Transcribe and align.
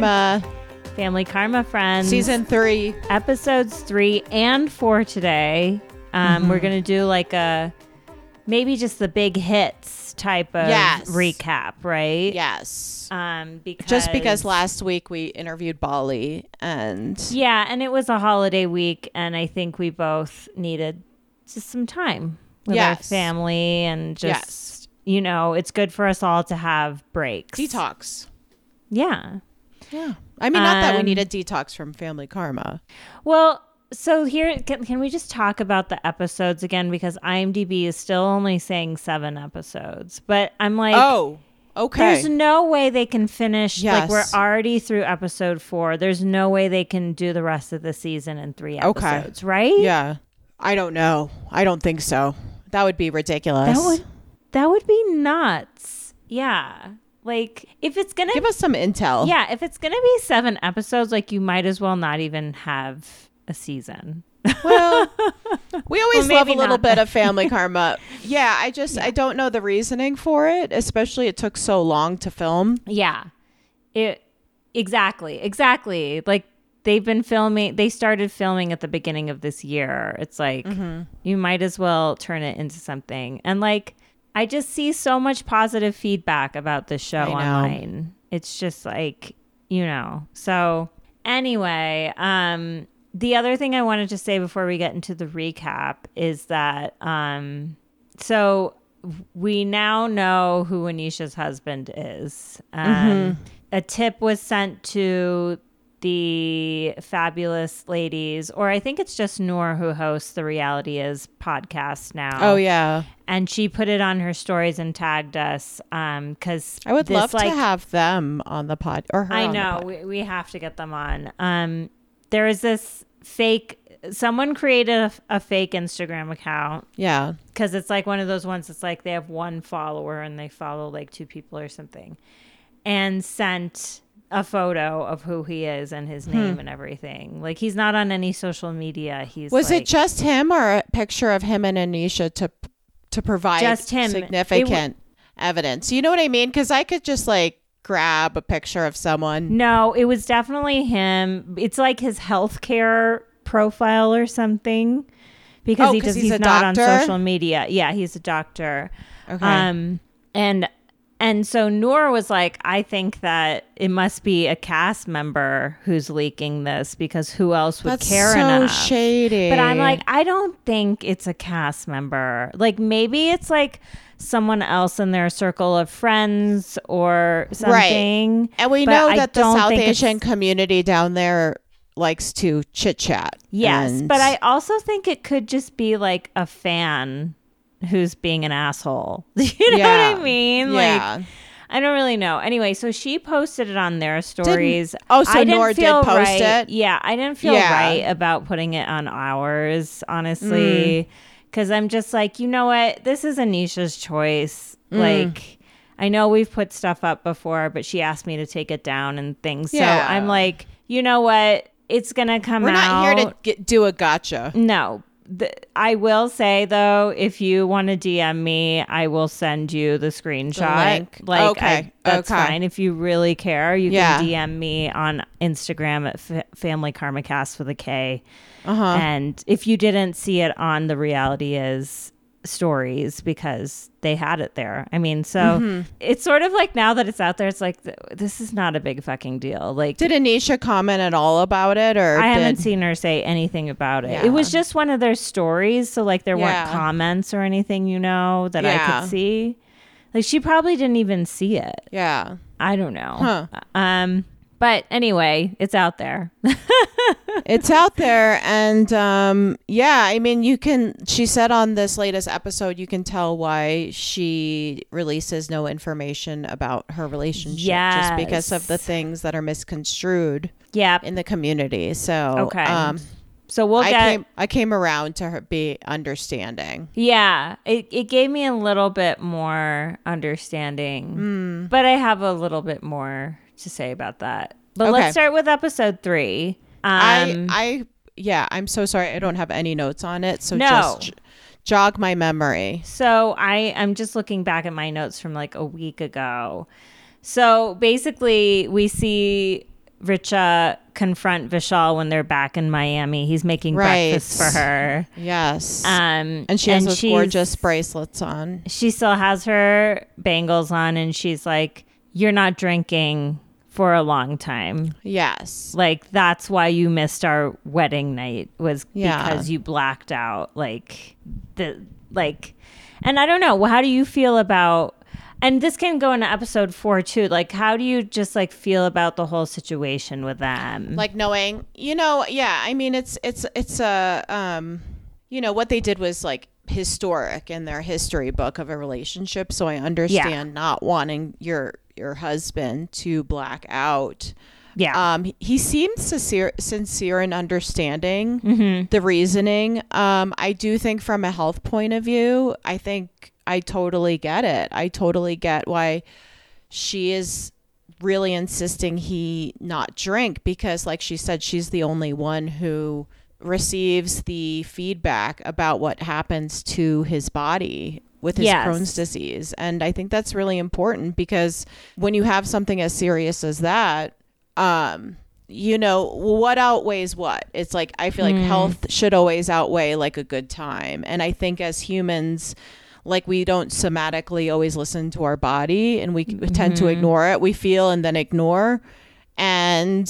Karma, 0.00 0.42
Family 0.96 1.24
Karma 1.24 1.64
Friends. 1.64 2.08
season 2.08 2.44
three. 2.44 2.94
episodes 3.10 3.80
three 3.80 4.22
and 4.30 4.70
four 4.70 5.04
today. 5.04 5.80
Um, 6.12 6.42
Mm-hmm. 6.42 6.50
We're 6.50 6.58
gonna 6.60 6.82
do 6.82 7.04
like 7.04 7.32
a 7.32 7.72
maybe 8.46 8.76
just 8.76 8.98
the 8.98 9.08
big 9.08 9.36
hits 9.36 10.14
type 10.14 10.54
of 10.54 10.68
Yes. 10.68 11.10
recap, 11.10 11.74
right? 11.82 12.32
Yes. 12.32 13.08
Um, 13.10 13.60
because 13.64 13.86
Just 13.86 14.12
because 14.12 14.44
last 14.44 14.82
week 14.82 15.10
we 15.10 15.26
interviewed 15.26 15.80
Bali 15.80 16.44
and 16.60 17.18
yeah, 17.30 17.66
and 17.68 17.82
it 17.82 17.90
was 17.92 18.08
a 18.08 18.18
holiday 18.18 18.66
week, 18.66 19.10
and 19.14 19.36
I 19.36 19.46
think 19.46 19.78
we 19.78 19.90
both 19.90 20.48
needed 20.56 21.02
just 21.52 21.68
some 21.70 21.86
time 21.86 22.38
with 22.66 22.78
our 22.78 22.96
family 22.96 23.84
and 23.84 24.16
just 24.16 24.28
Yes. 24.46 24.88
you 25.04 25.20
know, 25.20 25.52
it's 25.54 25.70
good 25.70 25.92
for 25.92 26.06
us 26.06 26.22
all 26.22 26.42
to 26.44 26.56
have 26.56 27.04
breaks. 27.12 27.58
detox. 27.58 28.26
Yeah. 28.90 29.40
Yeah. 29.94 30.14
I 30.40 30.50
mean, 30.50 30.62
not 30.62 30.80
that 30.82 30.94
we 30.94 31.00
Um, 31.00 31.06
need 31.06 31.18
a 31.18 31.24
detox 31.24 31.74
from 31.76 31.92
family 31.92 32.26
karma. 32.26 32.80
Well, 33.24 33.62
so 33.92 34.24
here, 34.24 34.58
can, 34.58 34.84
can 34.84 34.98
we 34.98 35.08
just 35.08 35.30
talk 35.30 35.60
about 35.60 35.88
the 35.88 36.04
episodes 36.06 36.62
again? 36.64 36.90
Because 36.90 37.16
IMDb 37.22 37.84
is 37.84 37.96
still 37.96 38.22
only 38.22 38.58
saying 38.58 38.96
seven 38.96 39.36
episodes. 39.38 40.20
But 40.26 40.52
I'm 40.58 40.76
like, 40.76 40.96
oh, 40.96 41.38
okay. 41.76 42.14
there's 42.14 42.28
no 42.28 42.64
way 42.66 42.90
they 42.90 43.06
can 43.06 43.28
finish. 43.28 43.82
Like, 43.84 44.10
we're 44.10 44.24
already 44.34 44.80
through 44.80 45.04
episode 45.04 45.62
four. 45.62 45.96
There's 45.96 46.24
no 46.24 46.48
way 46.48 46.66
they 46.66 46.84
can 46.84 47.12
do 47.12 47.32
the 47.32 47.42
rest 47.44 47.72
of 47.72 47.82
the 47.82 47.92
season 47.92 48.36
in 48.36 48.52
three 48.54 48.80
Okay. 48.80 49.06
episodes, 49.06 49.44
right? 49.44 49.78
yeah. 49.78 50.16
I 50.58 50.74
don't 50.76 50.94
know. 50.94 51.30
I 51.50 51.62
don't 51.64 51.82
think 51.82 52.00
so. 52.00 52.34
That 52.70 52.82
would 52.84 52.96
be 52.96 53.10
ridiculous. 53.10 53.76
That 53.78 53.84
would, 53.86 54.04
that 54.52 54.68
would 54.70 54.86
be 54.86 55.04
nuts. 55.12 56.14
Yeah. 56.26 56.94
Like, 57.24 57.64
if 57.82 57.96
it's 57.96 58.12
going 58.12 58.28
to 58.28 58.34
Give 58.34 58.44
us 58.44 58.56
some 58.56 58.74
intel. 58.74 59.26
Yeah, 59.26 59.50
if 59.50 59.62
it's 59.62 59.78
gonna 59.78 59.94
be 60.02 60.18
seven 60.20 60.58
episodes, 60.62 61.10
like 61.10 61.32
you 61.32 61.40
might 61.40 61.64
as 61.66 61.80
well 61.80 61.96
not 61.96 62.20
even 62.20 62.52
have 62.52 63.28
a 63.48 63.54
season. 63.54 64.22
Well, 64.62 65.10
we 65.88 66.02
always 66.02 66.28
Well, 66.28 66.36
love 66.38 66.48
a 66.48 66.52
little 66.52 66.66
not 66.68 66.82
bit 66.82 66.98
of 66.98 67.08
family 67.08 67.48
karma. 67.48 67.96
Yeah, 68.22 68.56
I 68.58 68.70
just 68.70 68.98
I 68.98 69.10
don't 69.10 69.36
know 69.36 69.48
the 69.50 69.60
reasoning 69.62 70.16
for 70.16 70.48
it, 70.48 70.70
especially 70.72 71.26
it 71.26 71.36
took 71.38 71.56
so 71.56 71.80
long 71.82 72.16
to 72.18 72.30
film. 72.30 72.76
Yeah. 72.86 73.24
It 73.94 74.22
exactly, 74.74 75.40
exactly. 75.40 76.22
Like 76.26 76.44
they've 76.84 77.04
been 77.04 77.22
filming 77.22 77.76
they 77.76 77.88
started 77.88 78.30
filming 78.32 78.72
at 78.72 78.80
the 78.80 78.88
beginning 78.88 79.30
of 79.30 79.40
this 79.40 79.64
year. 79.64 80.16
It's 80.18 80.38
like 80.38 80.66
Mm-hmm. 80.66 81.02
you 81.22 81.36
might 81.38 81.62
as 81.62 81.78
well 81.78 82.16
turn 82.16 82.42
it 82.42 82.56
into 82.58 82.76
something. 82.78 83.40
And 83.44 83.60
like 83.60 83.94
I 84.34 84.46
just 84.46 84.70
see 84.70 84.92
so 84.92 85.20
much 85.20 85.46
positive 85.46 85.94
feedback 85.94 86.56
about 86.56 86.88
this 86.88 87.00
show 87.02 87.24
online. 87.24 88.14
It's 88.30 88.58
just 88.58 88.84
like, 88.84 89.36
you 89.68 89.84
know. 89.86 90.26
So 90.32 90.90
anyway, 91.24 92.12
um 92.16 92.86
the 93.16 93.36
other 93.36 93.56
thing 93.56 93.76
I 93.76 93.82
wanted 93.82 94.08
to 94.08 94.18
say 94.18 94.40
before 94.40 94.66
we 94.66 94.76
get 94.76 94.92
into 94.94 95.14
the 95.14 95.26
recap 95.26 95.96
is 96.16 96.46
that 96.46 96.96
um 97.00 97.76
so 98.18 98.74
we 99.34 99.64
now 99.64 100.06
know 100.06 100.64
who 100.68 100.84
Anisha's 100.84 101.34
husband 101.34 101.90
is. 101.96 102.60
Um, 102.72 103.38
A 103.72 103.80
tip 103.82 104.20
was 104.20 104.40
sent 104.40 104.82
to 104.84 105.58
the 106.04 106.94
fabulous 107.00 107.88
ladies, 107.88 108.50
or 108.50 108.68
I 108.68 108.78
think 108.78 109.00
it's 109.00 109.16
just 109.16 109.40
Noor 109.40 109.74
who 109.74 109.94
hosts 109.94 110.32
the 110.32 110.44
Reality 110.44 110.98
Is 110.98 111.28
podcast 111.40 112.14
now. 112.14 112.38
Oh 112.52 112.56
yeah. 112.56 113.04
and 113.26 113.48
she 113.48 113.70
put 113.70 113.88
it 113.88 114.02
on 114.02 114.20
her 114.20 114.34
stories 114.34 114.78
and 114.78 114.94
tagged 114.94 115.34
us 115.34 115.80
because 115.90 116.78
I 116.84 116.92
would 116.92 117.06
this, 117.06 117.14
love 117.14 117.32
like, 117.32 117.48
to 117.48 117.56
have 117.56 117.90
them 117.90 118.42
on 118.44 118.66
the 118.66 118.76
pod 118.76 119.06
or 119.14 119.24
her 119.24 119.32
I 119.32 119.46
know 119.46 119.80
we, 119.82 120.04
we 120.04 120.18
have 120.18 120.50
to 120.50 120.58
get 120.58 120.76
them 120.76 120.92
on. 120.92 121.32
Um, 121.38 121.88
there 122.28 122.46
is 122.48 122.60
this 122.60 123.02
fake. 123.22 123.80
Someone 124.10 124.54
created 124.54 124.92
a, 124.92 125.12
a 125.30 125.40
fake 125.40 125.72
Instagram 125.72 126.30
account 126.30 126.86
Yeah. 126.96 127.32
because 127.46 127.72
it's 127.72 127.88
like 127.88 128.04
one 128.04 128.20
of 128.20 128.28
those 128.28 128.46
ones. 128.46 128.68
It's 128.68 128.82
like 128.82 129.04
they 129.04 129.12
have 129.12 129.30
one 129.30 129.62
follower 129.62 130.20
and 130.20 130.38
they 130.38 130.48
follow 130.48 130.90
like 130.90 131.10
two 131.10 131.24
people 131.24 131.58
or 131.58 131.68
something, 131.70 132.18
and 132.84 133.24
sent 133.24 134.02
a 134.30 134.42
photo 134.42 135.04
of 135.04 135.22
who 135.22 135.44
he 135.44 135.64
is 135.64 135.92
and 135.92 136.08
his 136.08 136.26
name 136.26 136.58
and 136.58 136.68
everything. 136.68 137.40
Like 137.40 137.58
he's 137.58 137.76
not 137.76 137.94
on 137.94 138.10
any 138.10 138.32
social 138.32 138.72
media. 138.72 139.24
He's 139.24 139.52
Was 139.52 139.70
like, 139.70 139.82
it 139.82 139.86
just 139.86 140.20
him 140.20 140.50
or 140.52 140.78
a 140.78 140.82
picture 140.92 141.30
of 141.30 141.42
him 141.42 141.64
and 141.64 141.76
Anisha 141.78 142.32
to 142.34 142.50
to 143.10 143.22
provide 143.22 143.60
Just 143.60 143.90
him. 143.90 144.10
Significant 144.10 144.96
evidence? 145.38 145.92
You 145.92 146.02
know 146.02 146.10
what 146.10 146.18
I 146.20 146.28
mean? 146.28 146.48
Because 146.48 146.70
I 146.70 146.82
could 146.84 147.04
just 147.04 147.28
like 147.28 147.60
grab 147.84 148.36
a 148.36 148.42
picture 148.42 148.86
of 148.86 148.96
someone. 148.96 149.56
No, 149.56 149.92
it 149.92 150.04
was 150.06 150.26
definitely 150.26 150.84
him. 150.84 151.54
It's 151.58 151.78
like 151.78 152.00
his 152.00 152.18
healthcare 152.18 153.20
profile 153.44 154.12
or 154.14 154.26
something 154.26 155.04
because 155.64 155.90
Oh, 155.90 155.92
he 155.92 156.00
does. 156.00 156.14
he's 156.14 156.24
He's, 156.30 156.40
not 156.40 156.64
on 156.64 156.74
social 156.74 157.18
media. 157.18 157.66
Yeah, 157.68 157.92
he's 157.92 158.16
a 158.16 158.20
doctor. 158.20 158.90
Okay. 159.28 159.46
Um, 159.46 160.00
and 160.34 160.68
and 161.24 161.46
so 161.46 161.70
Noor 161.70 162.10
was 162.10 162.28
like, 162.28 162.58
I 162.66 162.82
think 162.82 163.20
that 163.20 163.64
it 163.76 163.88
must 163.88 164.24
be 164.24 164.46
a 164.46 164.54
cast 164.54 165.08
member 165.08 165.78
who's 165.84 166.10
leaking 166.10 166.64
this 166.64 166.94
because 166.94 167.30
who 167.30 167.54
else 167.54 167.82
would 167.82 167.94
That's 167.94 168.06
care 168.06 168.34
so 168.34 168.40
enough? 168.40 168.70
shady. 168.70 169.48
But 169.48 169.58
I'm 169.58 169.78
like, 169.78 170.02
I 170.06 170.22
don't 170.22 170.54
think 170.66 171.02
it's 171.02 171.26
a 171.26 171.32
cast 171.32 171.88
member. 171.88 172.50
Like 172.52 172.78
maybe 172.78 173.30
it's 173.30 173.48
like 173.48 173.80
someone 174.18 174.60
else 174.60 175.00
in 175.00 175.12
their 175.12 175.30
circle 175.30 175.78
of 175.78 175.88
friends 175.88 176.78
or 176.90 177.48
something. 177.52 178.40
Right. 178.42 178.50
and 178.58 178.70
we 178.70 178.84
know 178.84 179.08
I 179.08 179.16
that 179.16 179.32
the 179.32 179.50
South 179.50 179.72
Asian 179.72 180.20
community 180.20 180.82
down 180.82 181.14
there 181.14 181.56
likes 181.96 182.34
to 182.34 182.64
chit 182.74 182.98
chat. 182.98 183.38
Yes, 183.50 184.02
but 184.02 184.20
I 184.20 184.36
also 184.42 184.78
think 184.80 185.08
it 185.08 185.24
could 185.24 185.48
just 185.48 185.78
be 185.78 185.96
like 185.96 186.30
a 186.36 186.44
fan 186.44 187.34
who's 187.84 188.14
being 188.14 188.44
an 188.44 188.52
asshole. 188.52 189.24
you 189.36 189.70
know 189.72 189.76
Yeah. 189.78 190.12
what 190.12 190.20
I 190.20 190.22
mean? 190.24 190.72
Yeah. 190.72 191.16
Like 191.16 191.26
I 191.70 191.80
don't 191.80 191.94
really 191.94 192.16
know. 192.16 192.38
Anyway, 192.38 192.74
so 192.74 192.92
she 192.92 193.18
posted 193.18 193.68
it 193.68 193.76
on 193.76 193.98
their 193.98 194.20
stories. 194.22 194.94
oh, 195.10 195.24
so 195.24 195.32
I 195.32 195.44
didn't 195.44 195.56
Noor 195.58 195.72
did 195.72 195.90
post 196.04 196.06
right- 196.08 196.40
it? 196.40 196.68
Yeah, 196.68 196.98
I 197.02 197.16
didn't 197.16 197.38
feel 197.38 197.54
Yeah. 197.54 197.72
right 197.72 198.02
about 198.10 198.44
putting 198.44 198.74
it 198.74 198.86
on 198.88 199.08
ours, 199.08 200.04
honestly, 200.08 201.08
Mm. 201.08 201.46
because 201.50 201.70
I'm 201.70 201.88
just 201.88 202.12
like, 202.12 202.38
you 202.38 202.46
know 202.46 202.66
what? 202.66 203.02
This 203.04 203.24
is 203.24 203.38
Anisha's 203.38 203.96
choice. 203.96 204.76
Mm. 204.92 204.98
Like. 205.00 205.58
I 205.96 206.08
know 206.08 206.26
we've 206.26 206.50
put 206.50 206.72
stuff 206.72 207.04
up 207.04 207.22
before, 207.22 207.70
but 207.70 207.84
she 207.84 208.02
asked 208.02 208.26
me 208.26 208.36
to 208.38 208.46
take 208.46 208.72
it 208.72 208.82
down 208.82 209.16
and 209.16 209.40
things. 209.42 209.72
Yeah. 209.72 210.04
So 210.08 210.12
I'm 210.12 210.26
like, 210.26 210.66
you 210.88 211.04
know 211.04 211.20
what? 211.20 211.68
It's 211.88 212.12
gonna 212.12 212.40
come 212.40 212.64
We're 212.64 212.70
out. 212.70 212.74
not 212.74 213.16
here 213.18 213.26
to 213.26 213.34
get, 213.44 213.64
do 213.64 213.84
a 213.84 213.92
gotcha. 213.92 214.50
No. 214.56 215.04
The, 215.26 215.50
I 215.74 215.94
will 215.94 216.28
say 216.28 216.66
though, 216.66 217.14
if 217.16 217.40
you 217.40 217.66
want 217.66 217.88
to 217.88 217.96
DM 217.96 218.38
me, 218.42 218.82
I 218.82 219.06
will 219.06 219.28
send 219.28 219.72
you 219.72 219.96
the 219.96 220.08
screenshot. 220.08 220.84
link. 220.98 221.20
Like, 221.22 221.50
Okay, 221.52 221.66
I, 221.66 221.92
that's 222.02 222.30
okay. 222.30 222.46
fine. 222.46 222.62
If 222.62 222.78
you 222.78 222.92
really 222.92 223.34
care, 223.34 223.74
you 223.76 223.90
Yeah. 223.90 224.18
can 224.18 224.26
DM 224.26 224.58
me 224.58 224.90
on 224.90 225.22
Instagram 225.40 226.06
at 226.08 226.16
F- 226.30 226.44
Family 226.54 226.92
Karma 226.92 227.22
Cast 227.22 227.58
with 227.58 227.68
a 227.70 227.74
K. 227.74 228.22
Uh 228.66 228.74
huh. 228.74 228.84
And 229.00 229.42
if 229.46 229.66
you 229.66 229.76
didn't 229.76 230.14
see 230.14 230.40
it 230.40 230.56
on 230.58 230.86
the 230.88 230.96
reality 230.96 231.54
is 231.56 232.12
stories 232.44 233.20
because 233.20 233.90
they 234.02 234.14
had 234.14 234.40
it 234.40 234.54
there. 234.54 234.86
I 234.92 234.98
mean, 234.98 235.24
so 235.24 235.40
Mm-hmm. 235.40 235.80
it's 236.00 236.22
sort 236.22 236.42
of 236.42 236.52
like 236.52 236.74
now 236.74 236.92
that 236.94 237.08
it's 237.08 237.20
out 237.20 237.38
there, 237.38 237.48
it's 237.48 237.60
like 237.60 237.82
th- 237.82 237.96
this 238.12 238.40
is 238.40 238.52
not 238.52 238.76
a 238.76 238.80
big 238.80 239.02
fucking 239.02 239.38
deal. 239.38 239.72
Like 239.74 239.96
Did 239.96 240.10
Anisha 240.10 240.60
comment 240.60 241.00
at 241.00 241.14
all 241.14 241.40
about 241.40 241.76
it, 241.78 241.96
or 241.96 242.18
I 242.18 242.26
haven't 242.28 242.56
seen 242.56 242.82
her 242.82 242.94
say 242.94 243.22
anything 243.22 243.70
about 243.70 244.04
it. 244.04 244.10
Yeah. 244.12 244.26
It 244.26 244.30
was 244.30 244.50
just 244.52 244.74
one 244.74 244.90
of 244.90 245.00
their 245.00 245.14
stories, 245.14 245.88
so 245.90 246.02
like 246.04 246.24
there 246.24 246.36
Yeah. 246.38 246.64
weren't 246.64 246.72
comments 246.72 247.32
or 247.32 247.40
anything, 247.40 247.86
you 247.86 247.98
know, 247.98 248.48
that 248.50 248.64
I 248.66 249.00
could 249.00 249.08
see. 249.08 249.56
Like 250.12 250.24
she 250.24 250.38
probably 250.38 250.76
didn't 250.76 250.96
even 250.96 251.26
see 251.26 251.56
it. 251.56 251.88
Yeah. 251.90 252.36
I 252.60 252.76
don't 252.76 252.94
know. 252.94 253.16
Huh. 253.18 253.46
Um 253.74 254.24
but 254.64 254.86
anyway, 254.90 255.54
it's 255.58 255.74
out 255.74 255.98
there. 255.98 256.32
it's 257.44 257.68
out 257.70 257.96
there 257.96 258.40
and 258.44 258.92
um 258.92 259.56
yeah 259.66 260.04
i 260.06 260.18
mean 260.20 260.42
you 260.44 260.56
can 260.56 260.94
she 261.06 261.26
said 261.26 261.50
on 261.50 261.74
this 261.74 261.98
latest 261.98 262.28
episode 262.28 262.78
you 262.78 262.86
can 262.86 263.02
tell 263.02 263.36
why 263.36 263.90
she 263.90 264.80
releases 264.92 265.50
no 265.50 265.66
information 265.66 266.44
about 266.46 266.84
her 266.90 267.06
relationship 267.08 267.66
just 267.66 268.16
because 268.16 268.52
of 268.52 268.66
the 268.68 268.78
things 268.78 269.22
that 269.22 269.34
are 269.34 269.42
misconstrued 269.42 270.48
yeah. 270.72 270.98
in 271.02 271.16
the 271.16 271.24
community 271.24 271.92
so 271.92 272.36
Okay. 272.46 272.64
um 272.64 272.98
So 273.48 273.66
we'll 273.66 273.80
I 273.82 273.90
get 273.90 274.08
came 274.08 274.26
I 274.38 274.46
came 274.46 274.72
around 274.72 275.16
to 275.16 275.28
her 275.28 275.40
be 275.42 275.76
understanding. 275.86 276.88
Yeah, 276.94 277.56
it, 277.66 277.86
it 277.90 278.04
gave 278.04 278.30
me 278.30 278.46
a 278.46 278.54
little 278.54 278.90
bit 278.90 279.20
more 279.20 279.98
understanding, 280.06 281.12
Hmm. 281.12 281.66
but 281.66 281.84
I 281.84 281.96
have 281.98 282.22
a 282.22 282.32
little 282.32 282.62
bit 282.62 282.82
more 282.82 283.38
to 283.64 283.70
say 283.70 283.90
about 283.90 284.20
that. 284.20 284.54
But 284.76 284.84
Okay. 284.88 284.92
let's 284.92 285.12
start 285.12 285.32
with 285.32 285.46
episode 285.48 285.98
three. 286.02 286.58
Um, 286.84 286.90
I 286.92 287.46
I 287.50 287.86
yeah, 288.16 288.46
I'm 288.50 288.66
so 288.66 288.86
sorry 288.86 289.08
I 289.08 289.18
don't 289.18 289.34
have 289.36 289.50
any 289.50 289.74
notes 289.74 290.04
on 290.04 290.22
it. 290.24 290.42
So 290.42 290.56
No. 290.56 290.68
just 290.68 291.00
j- 291.02 291.12
jog 291.64 291.98
my 291.98 292.14
memory. 292.14 292.82
So 292.84 293.34
I 293.38 293.72
I'm 293.76 293.94
just 293.94 294.14
looking 294.16 294.44
back 294.44 294.66
at 294.66 294.72
my 294.72 294.90
notes 294.90 295.18
from 295.20 295.34
like 295.34 295.54
a 295.54 295.64
week 295.64 296.00
ago. 296.00 296.66
So 297.22 297.74
basically, 297.76 298.68
we 298.68 298.86
see 298.88 299.66
Richa 300.02 300.76
confront 300.92 301.50
Vishal 301.50 301.96
when 301.96 302.10
they're 302.10 302.22
back 302.22 302.56
in 302.58 302.70
Miami. 302.70 303.26
He's 303.26 303.42
making 303.44 303.74
Right. 303.76 304.10
breakfast 304.12 304.36
for 304.38 304.58
her. 304.58 305.06
Yes. 305.16 305.82
Um, 305.86 306.44
and 306.48 306.60
she 306.60 306.70
has 306.70 306.84
those 306.84 307.00
gorgeous 307.00 307.56
bracelets 307.56 308.20
on. 308.20 308.62
She 308.66 308.90
still 308.90 309.14
has 309.14 309.44
her 309.46 310.04
bangles 310.18 310.70
on, 310.70 310.96
and 310.98 311.16
she's 311.16 311.46
like, 311.46 311.84
"You're 312.12 312.32
not 312.32 312.58
drinking 312.58 313.40
for 313.74 313.92
a 313.92 314.02
long 314.02 314.38
time. 314.38 314.94
Yes. 315.02 315.74
Like 315.76 316.08
that's 316.12 316.48
why 316.48 316.68
you 316.68 316.88
missed 316.88 317.24
our 317.24 317.58
wedding 317.64 318.14
night 318.14 318.48
was 318.58 318.86
Yeah. 318.94 319.28
because 319.28 319.50
you 319.50 319.58
blacked 319.58 320.12
out. 320.12 320.56
Like 320.56 321.16
the 321.56 321.80
like, 322.12 322.54
and 323.02 323.18
I 323.18 323.26
don't 323.26 323.40
know. 323.40 323.64
How 323.64 323.82
do 323.82 323.88
you 323.88 324.04
feel 324.04 324.38
about?" 324.38 324.94
And 325.42 325.60
this 325.60 325.76
can 325.76 325.98
go 325.98 326.12
into 326.12 326.30
episode 326.30 326.72
four 326.74 327.02
too. 327.02 327.26
Like, 327.28 327.50
how 327.52 327.76
do 327.76 327.82
you 327.84 328.02
just 328.04 328.34
like 328.36 328.52
feel 328.52 328.86
about 328.86 329.16
the 329.16 329.26
whole 329.26 329.44
situation 329.44 330.24
with 330.24 330.38
them? 330.38 330.94
like 330.96 331.14
knowing 331.16 331.66
you 331.74 331.94
know 331.96 332.24
yeah 332.28 332.62
i 332.64 332.72
mean 332.74 332.94
it's 332.94 333.18
it's 333.24 333.44
it's 333.56 333.80
a 333.80 334.24
um 334.28 334.80
you 335.30 335.40
know 335.40 335.52
what 335.52 335.68
they 335.68 335.80
did 335.80 335.98
was 335.98 336.22
like 336.24 336.46
historic 336.68 337.50
in 337.50 337.64
their 337.66 337.82
history 337.82 338.30
book 338.30 338.58
of 338.58 338.70
a 338.70 338.76
relationship 338.76 339.52
so 339.52 339.66
i 339.68 339.76
understand 339.76 340.54
not 340.54 340.82
wanting 340.82 341.34
your 341.40 341.74
your 341.96 342.14
husband 342.14 342.90
to 342.92 343.22
black 343.24 343.66
out. 343.68 344.34
Yeah, 344.76 345.14
um 345.14 345.32
he 345.38 345.56
seemed 345.58 345.98
sincere 345.98 346.52
sincere 346.58 347.20
in 347.20 347.32
understanding 347.32 348.40
Mm-hmm. 348.40 348.86
the 348.90 349.00
reasoning. 349.00 349.82
Um 349.92 350.34
i 350.36 350.52
do 350.52 350.78
think 350.78 351.00
from 351.00 351.24
a 351.24 351.30
health 351.30 351.62
point 351.62 351.92
of 351.92 352.02
view 352.04 352.56
i 352.64 352.76
think 352.76 353.32
i 353.46 353.60
totally 353.60 354.18
get 354.18 354.44
it. 354.44 354.68
I 354.72 354.88
totally 354.88 355.36
get 355.36 355.68
why 355.68 356.02
she 356.70 357.12
is 357.12 357.52
really 358.00 358.34
insisting 358.34 358.96
he 358.98 359.54
not 359.60 359.94
drink 359.94 360.42
because 360.42 360.86
like 360.86 361.00
she 361.00 361.16
said 361.16 361.42
she's 361.42 361.70
the 361.70 361.84
only 361.84 362.12
one 362.12 362.48
who 362.48 363.06
receives 363.38 364.22
the 364.24 364.62
feedback 364.64 365.40
about 365.44 365.78
what 365.78 366.00
happens 366.02 366.62
to 366.64 367.04
his 367.04 367.28
body 367.28 368.02
with 368.24 368.38
his 368.38 368.46
Yes. 368.46 368.66
Crohn's 368.66 368.94
disease. 368.94 369.52
And 369.52 369.82
I 369.84 369.92
think 369.92 370.10
that's 370.10 370.34
really 370.34 370.58
important 370.58 371.14
because 371.14 371.64
when 371.94 372.14
you 372.14 372.24
have 372.24 372.48
something 372.48 372.80
as 372.80 372.92
serious 372.92 373.44
as 373.44 373.60
that 373.60 374.16
um 374.56 375.16
you 375.46 375.76
know 375.76 376.06
what 376.06 376.56
outweighs 376.58 377.14
what? 377.14 377.44
It's 377.52 377.74
like 377.74 377.92
i 377.98 378.10
feel 378.10 378.24
like 378.24 378.34
health 378.34 378.90
should 378.90 379.14
always 379.14 379.48
outweigh 379.50 379.94
like 379.94 380.16
a 380.16 380.24
good 380.24 380.48
time. 380.50 381.04
And 381.06 381.22
i 381.22 381.30
think 381.32 381.60
as 381.60 381.80
humans 381.80 382.54
like 383.04 383.28
we 383.28 383.44
don't 383.44 383.70
somatically 383.70 384.50
always 384.50 384.76
listen 384.76 385.10
to 385.10 385.24
our 385.24 385.36
body 385.36 386.00
and 386.00 386.14
we 386.14 386.24
tend 386.24 386.76
to 386.78 386.86
ignore 386.86 387.28
it. 387.28 387.40
We 387.40 387.52
feel 387.52 387.90
and 387.90 388.02
then 388.02 388.16
ignore. 388.16 388.80
And 389.36 390.08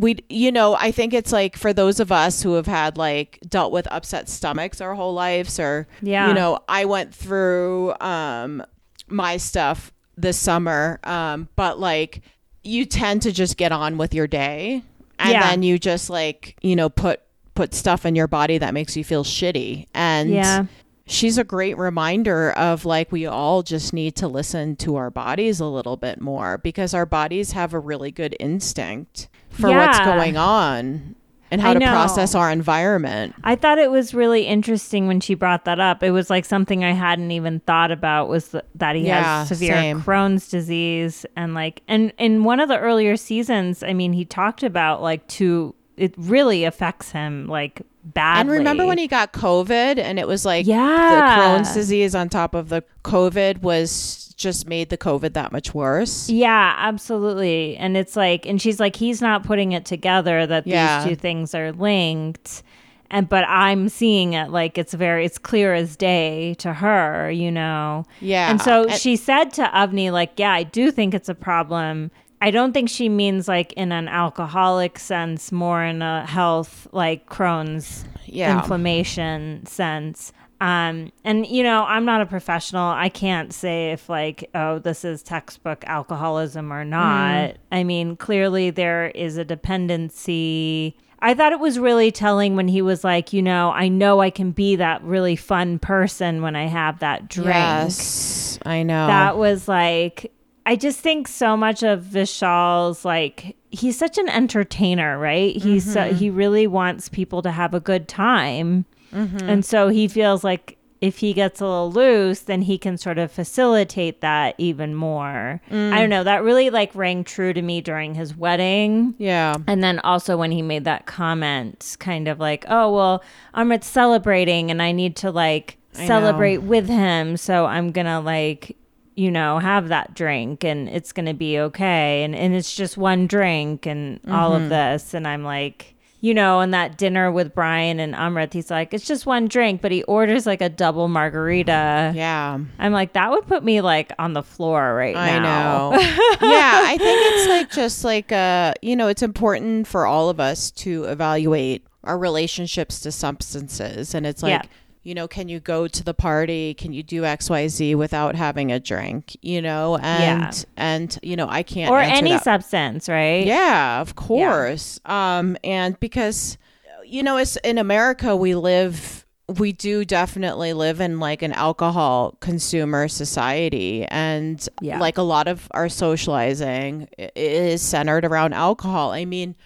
we 0.00 0.16
you 0.28 0.50
know 0.50 0.74
i 0.76 0.90
think 0.90 1.12
it's 1.12 1.30
like 1.32 1.56
for 1.56 1.72
those 1.72 2.00
of 2.00 2.10
us 2.10 2.42
who 2.42 2.54
have 2.54 2.66
had 2.66 2.96
like 2.96 3.38
dealt 3.48 3.70
with 3.72 3.86
upset 3.90 4.28
stomachs 4.28 4.80
our 4.80 4.94
whole 4.94 5.12
lives 5.14 5.60
or 5.60 5.86
Yeah. 6.00 6.28
you 6.28 6.34
know 6.34 6.58
i 6.68 6.84
went 6.84 7.14
through 7.14 7.94
um 8.00 8.64
my 9.08 9.36
stuff 9.36 9.92
this 10.16 10.38
summer 10.38 11.00
um 11.04 11.48
but 11.56 11.78
like 11.78 12.22
you 12.62 12.84
tend 12.86 13.22
to 13.22 13.32
just 13.32 13.56
get 13.56 13.72
on 13.72 13.98
with 13.98 14.14
your 14.14 14.26
day 14.26 14.82
and 15.18 15.32
Yeah. 15.32 15.50
then 15.50 15.62
you 15.62 15.78
just 15.78 16.08
like 16.08 16.56
you 16.62 16.76
know 16.76 16.88
put 16.88 17.20
put 17.54 17.74
stuff 17.74 18.06
in 18.06 18.14
your 18.14 18.28
body 18.28 18.56
that 18.58 18.72
makes 18.72 18.96
you 18.96 19.04
feel 19.04 19.24
shitty 19.24 19.86
and 19.94 20.30
Yeah. 20.30 20.64
She's 21.10 21.36
a 21.38 21.44
great 21.44 21.76
reminder 21.76 22.52
of 22.52 22.84
like 22.84 23.10
we 23.12 23.26
all 23.26 23.62
just 23.62 23.92
need 23.92 24.14
to 24.16 24.28
listen 24.28 24.76
to 24.76 24.96
our 24.96 25.10
bodies 25.10 25.60
a 25.60 25.66
little 25.66 25.96
bit 25.96 26.20
more 26.20 26.58
because 26.58 26.94
our 26.94 27.04
bodies 27.06 27.52
have 27.52 27.74
a 27.74 27.78
really 27.78 28.10
good 28.10 28.36
instinct 28.40 29.28
for 29.50 29.70
what's 29.70 29.98
going 30.00 30.36
on 30.36 31.14
and 31.50 31.60
how 31.60 31.74
to 31.74 31.80
process 31.80 32.36
our 32.36 32.48
environment. 32.50 33.34
I 33.42 33.56
thought 33.56 33.78
it 33.78 33.90
was 33.90 34.14
really 34.14 34.46
interesting 34.46 35.08
when 35.08 35.18
she 35.18 35.34
brought 35.34 35.64
that 35.64 35.80
up. 35.80 36.02
It 36.04 36.12
was 36.12 36.30
like 36.30 36.44
something 36.44 36.84
I 36.84 36.92
hadn't 36.92 37.32
even 37.32 37.58
thought 37.60 37.90
about 37.90 38.28
was 38.28 38.50
th- 38.50 38.64
that 38.76 38.94
he 38.94 39.06
Yeah, 39.06 39.40
has 39.40 39.48
severe 39.48 39.74
same. 39.74 40.00
Crohn's 40.00 40.48
disease 40.48 41.26
and 41.34 41.52
like 41.54 41.82
and 41.88 42.12
in 42.18 42.44
one 42.44 42.60
of 42.60 42.68
the 42.68 42.78
earlier 42.78 43.16
seasons, 43.16 43.82
I 43.82 43.94
mean, 43.94 44.12
he 44.12 44.24
talked 44.24 44.62
about 44.62 45.02
like 45.02 45.26
to 45.28 45.74
it 45.96 46.14
really 46.16 46.62
affects 46.64 47.10
him 47.10 47.48
like 47.48 47.82
badly. 48.04 48.40
And 48.40 48.50
remember 48.50 48.86
when 48.86 48.98
he 48.98 49.06
got 49.06 49.32
COVID 49.32 49.98
and 49.98 50.18
it 50.18 50.26
was 50.28 50.44
like 50.44 50.66
Yeah. 50.66 50.76
the 50.76 51.20
Crohn's 51.42 51.74
disease 51.74 52.14
on 52.14 52.28
top 52.28 52.54
of 52.54 52.68
the 52.68 52.82
COVID 53.04 53.62
was 53.62 54.34
just 54.36 54.66
made 54.66 54.88
the 54.88 54.96
COVID 54.96 55.34
that 55.34 55.52
much 55.52 55.74
worse. 55.74 56.30
Yeah, 56.30 56.74
absolutely. 56.78 57.76
And 57.76 57.96
it's 57.96 58.16
like, 58.16 58.46
and 58.46 58.60
she's 58.60 58.80
like, 58.80 58.96
he's 58.96 59.20
not 59.20 59.44
putting 59.44 59.72
it 59.72 59.84
together 59.84 60.46
that 60.46 60.66
Yeah. 60.66 61.00
these 61.04 61.10
two 61.10 61.16
things 61.16 61.54
are 61.54 61.72
linked. 61.72 62.62
And, 63.10 63.28
but 63.28 63.44
I'm 63.48 63.88
seeing 63.88 64.34
it 64.34 64.50
like 64.50 64.78
it's 64.78 64.94
very, 64.94 65.26
it's 65.26 65.36
clear 65.36 65.74
as 65.74 65.96
day 65.96 66.54
to 66.54 66.72
her, 66.72 67.28
you 67.30 67.50
know? 67.50 68.04
Yeah. 68.20 68.50
And 68.50 68.62
so 68.62 68.84
And- 68.84 68.92
she 68.92 69.16
said 69.16 69.52
to 69.54 69.64
Avni, 69.64 70.12
like, 70.12 70.32
yeah, 70.38 70.52
I 70.52 70.62
do 70.62 70.90
think 70.92 71.12
it's 71.12 71.28
a 71.28 71.34
problem. 71.34 72.10
I 72.42 72.50
don't 72.50 72.72
think 72.72 72.88
she 72.88 73.08
means 73.08 73.48
like 73.48 73.72
in 73.74 73.92
an 73.92 74.08
alcoholic 74.08 74.98
sense, 74.98 75.52
more 75.52 75.82
in 75.84 76.00
a 76.02 76.24
health, 76.26 76.88
like 76.92 77.28
Crohn's 77.28 78.04
Yeah. 78.26 78.56
inflammation 78.56 79.66
sense. 79.66 80.32
Um, 80.62 81.10
and 81.24 81.46
you 81.46 81.62
know, 81.62 81.84
I'm 81.84 82.04
not 82.04 82.20
a 82.20 82.26
professional. 82.26 82.90
I 82.90 83.08
can't 83.08 83.52
say 83.52 83.92
if 83.92 84.08
like, 84.08 84.48
oh, 84.54 84.78
this 84.78 85.04
is 85.04 85.22
textbook 85.22 85.84
alcoholism 85.86 86.72
or 86.72 86.84
not. 86.84 87.56
I 87.72 87.82
mean, 87.84 88.16
clearly 88.16 88.70
there 88.70 89.08
is 89.08 89.36
a 89.38 89.44
dependency. 89.44 90.96
I 91.22 91.34
thought 91.34 91.52
it 91.52 91.60
was 91.60 91.78
really 91.78 92.10
telling 92.10 92.56
when 92.56 92.68
he 92.68 92.80
was 92.82 93.04
like, 93.04 93.32
you 93.32 93.42
know, 93.42 93.70
I 93.72 93.88
know 93.88 94.20
I 94.20 94.30
can 94.30 94.52
be 94.52 94.76
that 94.76 95.02
really 95.02 95.36
fun 95.36 95.78
person 95.78 96.40
when 96.42 96.56
I 96.56 96.66
have 96.66 97.00
that 97.00 97.28
drink. 97.28 97.48
Yes, 97.48 98.58
I 98.64 98.82
know. 98.82 99.06
That 99.06 99.36
was 99.36 99.68
like 99.68 100.32
I 100.70 100.76
just 100.76 101.00
think 101.00 101.26
so 101.28 101.56
much 101.56 101.82
of 101.82 102.02
Vishal's 102.02 103.04
like 103.04 103.56
he's 103.70 103.98
such 103.98 104.18
an 104.18 104.28
entertainer, 104.28 105.18
right? 105.18 105.56
He's 105.56 105.84
Mm-hmm. 105.84 105.92
so, 106.10 106.14
he 106.14 106.30
really 106.30 106.66
wants 106.66 107.08
people 107.08 107.42
to 107.42 107.50
have 107.50 107.74
a 107.74 107.80
good 107.80 108.06
time. 108.08 108.84
Mm-hmm. 109.12 109.48
And 109.48 109.64
so 109.64 109.88
he 109.88 110.06
feels 110.08 110.44
like 110.44 110.76
if 111.00 111.18
he 111.18 111.32
gets 111.32 111.60
a 111.60 111.64
little 111.64 111.90
loose, 111.90 112.40
then 112.40 112.62
he 112.62 112.76
can 112.76 112.98
sort 112.98 113.16
of 113.18 113.32
facilitate 113.32 114.20
that 114.20 114.54
even 114.58 114.94
more. 114.94 115.60
Mm. 115.70 115.92
I 115.94 115.98
don't 115.98 116.10
know. 116.10 116.24
That 116.24 116.42
really 116.44 116.68
like 116.70 116.94
rang 116.94 117.24
true 117.24 117.52
to 117.54 117.62
me 117.62 117.80
during 117.80 118.14
his 118.14 118.36
wedding. 118.36 119.14
yeah. 119.18 119.54
And 119.66 119.82
then 119.82 119.98
also 120.00 120.36
when 120.36 120.50
he 120.50 120.60
made 120.62 120.84
that 120.84 121.06
comment, 121.06 121.96
kind 122.00 122.28
of 122.28 122.38
like, 122.38 122.64
oh, 122.68 122.92
well, 122.94 123.22
Amrit's 123.54 123.86
celebrating 123.86 124.70
and 124.70 124.82
I 124.82 124.92
need 124.92 125.16
to 125.16 125.30
like 125.30 125.78
I 125.96 126.02
know. 126.02 126.06
celebrate 126.06 126.58
with 126.58 126.86
him. 126.88 127.36
So 127.38 127.66
I'm 127.66 127.92
going 127.92 128.06
to 128.06 128.20
like, 128.20 128.76
you 129.20 129.30
know, 129.30 129.58
have 129.58 129.88
that 129.88 130.14
drink 130.14 130.64
and 130.64 130.88
it's 130.88 131.12
going 131.12 131.26
to 131.26 131.34
be 131.34 131.58
okay. 131.58 132.22
And, 132.24 132.34
and 132.34 132.54
it's 132.54 132.74
just 132.74 132.96
one 132.96 133.26
drink 133.26 133.84
and 133.84 134.18
all 134.28 134.52
Mm-hmm. 134.52 134.64
of 134.64 134.68
this. 134.70 135.12
And 135.12 135.28
I'm 135.28 135.44
like, 135.44 135.94
you 136.22 136.32
know, 136.34 136.60
and 136.60 136.72
that 136.72 136.96
dinner 136.96 137.30
with 137.30 137.54
Brian 137.54 138.00
and 138.00 138.14
Amrit, 138.14 138.52
he's 138.54 138.70
like, 138.70 138.94
it's 138.94 139.06
just 139.06 139.26
one 139.26 139.46
drink, 139.46 139.82
but 139.82 139.90
he 139.92 140.02
orders 140.04 140.46
like 140.46 140.62
a 140.62 140.68
double 140.70 141.08
margarita. 141.08 142.12
Yeah. 142.14 142.58
I'm 142.78 142.92
like, 142.92 143.12
that 143.12 143.30
would 143.30 143.46
put 143.46 143.62
me 143.64 143.80
like 143.82 144.12
on 144.18 144.32
the 144.32 144.42
floor 144.42 144.94
right 144.94 145.16
I 145.16 145.38
now. 145.38 145.90
know. 145.90 145.98
yeah, 146.00 146.82
I 146.86 146.96
think 146.98 147.18
it's 147.22 147.48
like 147.48 147.70
just 147.72 148.04
like 148.04 148.32
uh, 148.32 148.72
you 148.82 148.96
know, 148.96 149.08
it's 149.08 149.22
important 149.22 149.86
for 149.86 150.06
all 150.06 150.28
of 150.30 150.40
us 150.40 150.70
to 150.72 151.04
evaluate 151.04 151.86
our 152.04 152.16
relationships 152.18 153.00
to 153.00 153.12
substances 153.12 154.14
and 154.14 154.26
it's 154.26 154.42
like 154.42 154.62
Yeah. 154.62 154.68
You 155.02 155.14
know, 155.14 155.26
can 155.26 155.48
you 155.48 155.60
go 155.60 155.88
to 155.88 156.04
the 156.04 156.12
party? 156.14 156.74
Can 156.74 156.92
you 156.92 157.02
do 157.02 157.22
XYZ 157.22 157.94
without 157.96 158.34
having 158.34 158.70
a 158.70 158.78
drink? 158.78 159.36
You 159.42 159.62
know, 159.62 159.96
and 160.02 160.42
Yeah. 160.42 160.50
and 160.76 161.18
you 161.22 161.36
know, 161.36 161.48
I 161.48 161.62
can't 161.62 161.90
Or 161.90 161.98
any 162.00 162.32
that. 162.32 162.44
substance, 162.44 163.08
right? 163.08 163.46
Yeah, 163.46 164.00
of 164.00 164.14
course. 164.16 165.00
Um, 165.06 165.56
and 165.64 165.98
because 166.00 166.58
you 167.06 167.22
know, 167.22 167.38
it's 167.38 167.56
in 167.64 167.78
America 167.78 168.36
we 168.36 168.54
live 168.54 169.24
we 169.58 169.72
do 169.72 170.04
definitely 170.04 170.72
live 170.74 171.00
in 171.00 171.18
like 171.18 171.42
an 171.42 171.52
alcohol 171.52 172.36
consumer 172.38 173.08
society 173.08 174.04
and 174.06 174.68
Yeah. 174.80 175.00
like 175.00 175.18
a 175.18 175.22
lot 175.22 175.48
of 175.48 175.66
our 175.72 175.88
socializing 175.88 177.08
is 177.34 177.82
centered 177.82 178.24
around 178.24 178.52
alcohol. 178.52 179.10
I 179.10 179.24
mean, 179.24 179.56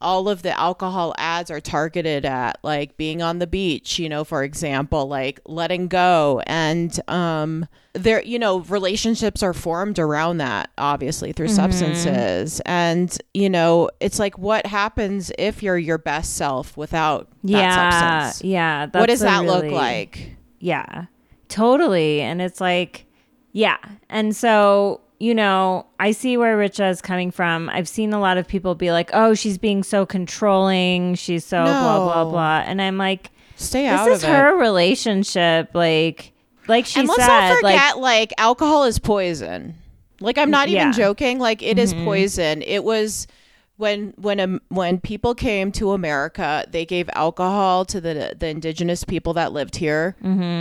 all 0.00 0.28
of 0.28 0.42
the 0.42 0.58
alcohol 0.58 1.14
ads 1.18 1.50
are 1.50 1.60
targeted 1.60 2.24
at 2.24 2.58
like 2.62 2.96
being 2.96 3.22
on 3.22 3.38
the 3.38 3.46
beach, 3.46 3.98
you 3.98 4.08
know, 4.08 4.24
for 4.24 4.42
example, 4.42 5.06
like 5.06 5.40
letting 5.46 5.88
go 5.88 6.42
and 6.46 7.00
um 7.08 7.66
there 7.92 8.22
you 8.22 8.38
know, 8.38 8.60
relationships 8.60 9.42
are 9.42 9.54
formed 9.54 9.98
around 9.98 10.38
that 10.38 10.70
obviously 10.78 11.32
through 11.32 11.48
substances. 11.48 12.60
And 12.66 13.16
you 13.32 13.48
know, 13.48 13.90
it's 14.00 14.18
like 14.18 14.36
what 14.38 14.66
happens 14.66 15.30
if 15.38 15.62
you're 15.62 15.78
your 15.78 15.98
best 15.98 16.36
self 16.36 16.76
without 16.76 17.30
that 17.44 17.50
yeah, 17.50 18.20
substance? 18.20 18.44
yeah. 18.44 18.86
what 18.92 19.06
does 19.06 19.20
that 19.20 19.44
look 19.44 19.70
like? 19.70 20.36
Yeah, 20.58 21.06
totally. 21.48 22.20
And 22.22 22.40
it's 22.40 22.60
like, 22.60 23.06
yeah. 23.52 23.76
And 24.08 24.34
so, 24.34 25.02
you 25.24 25.34
know, 25.34 25.86
I 25.98 26.10
see 26.10 26.36
where 26.36 26.54
Richa 26.54 26.90
is 26.90 27.00
coming 27.00 27.30
from. 27.30 27.70
I've 27.70 27.88
seen 27.88 28.12
a 28.12 28.20
lot 28.20 28.36
of 28.36 28.46
people 28.46 28.74
be 28.74 28.92
like, 28.92 29.08
"Oh, 29.14 29.32
she's 29.32 29.56
being 29.56 29.82
so 29.82 30.04
controlling. 30.04 31.14
She's 31.14 31.46
so 31.46 31.64
blah 31.64 32.04
blah 32.04 32.30
blah," 32.30 32.62
and 32.66 32.82
I'm 32.82 32.98
like, 32.98 33.30
Stay 33.56 33.86
out 33.86 34.04
"This 34.04 34.18
is 34.18 34.24
of 34.24 34.28
it. 34.28 34.32
her 34.34 34.54
relationship. 34.58 35.70
Like, 35.72 36.32
like 36.68 36.84
she 36.84 37.00
and 37.00 37.08
let's 37.08 37.22
said, 37.22 37.28
not 37.28 37.56
forget, 37.56 37.96
like." 37.96 38.02
like, 38.02 38.32
alcohol 38.36 38.84
is 38.84 38.98
poison. 38.98 39.76
Like 40.20 40.36
I'm 40.36 40.50
not 40.50 40.68
even 40.68 40.88
Yeah. 40.88 40.92
joking. 40.92 41.38
Like 41.38 41.62
it 41.62 41.78
is 41.78 41.94
mm-hmm. 41.94 42.04
poison. 42.04 42.60
It 42.60 42.84
was 42.84 43.26
when 43.76 44.14
when 44.16 44.38
um, 44.40 44.60
when 44.68 45.00
people 45.00 45.34
came 45.34 45.72
to 45.72 45.92
America, 45.92 46.64
they 46.70 46.84
gave 46.84 47.08
alcohol 47.14 47.84
to 47.86 48.00
the 48.00 48.34
the 48.38 48.48
indigenous 48.48 49.04
people 49.04 49.32
that 49.34 49.52
lived 49.52 49.76
here 49.76 50.16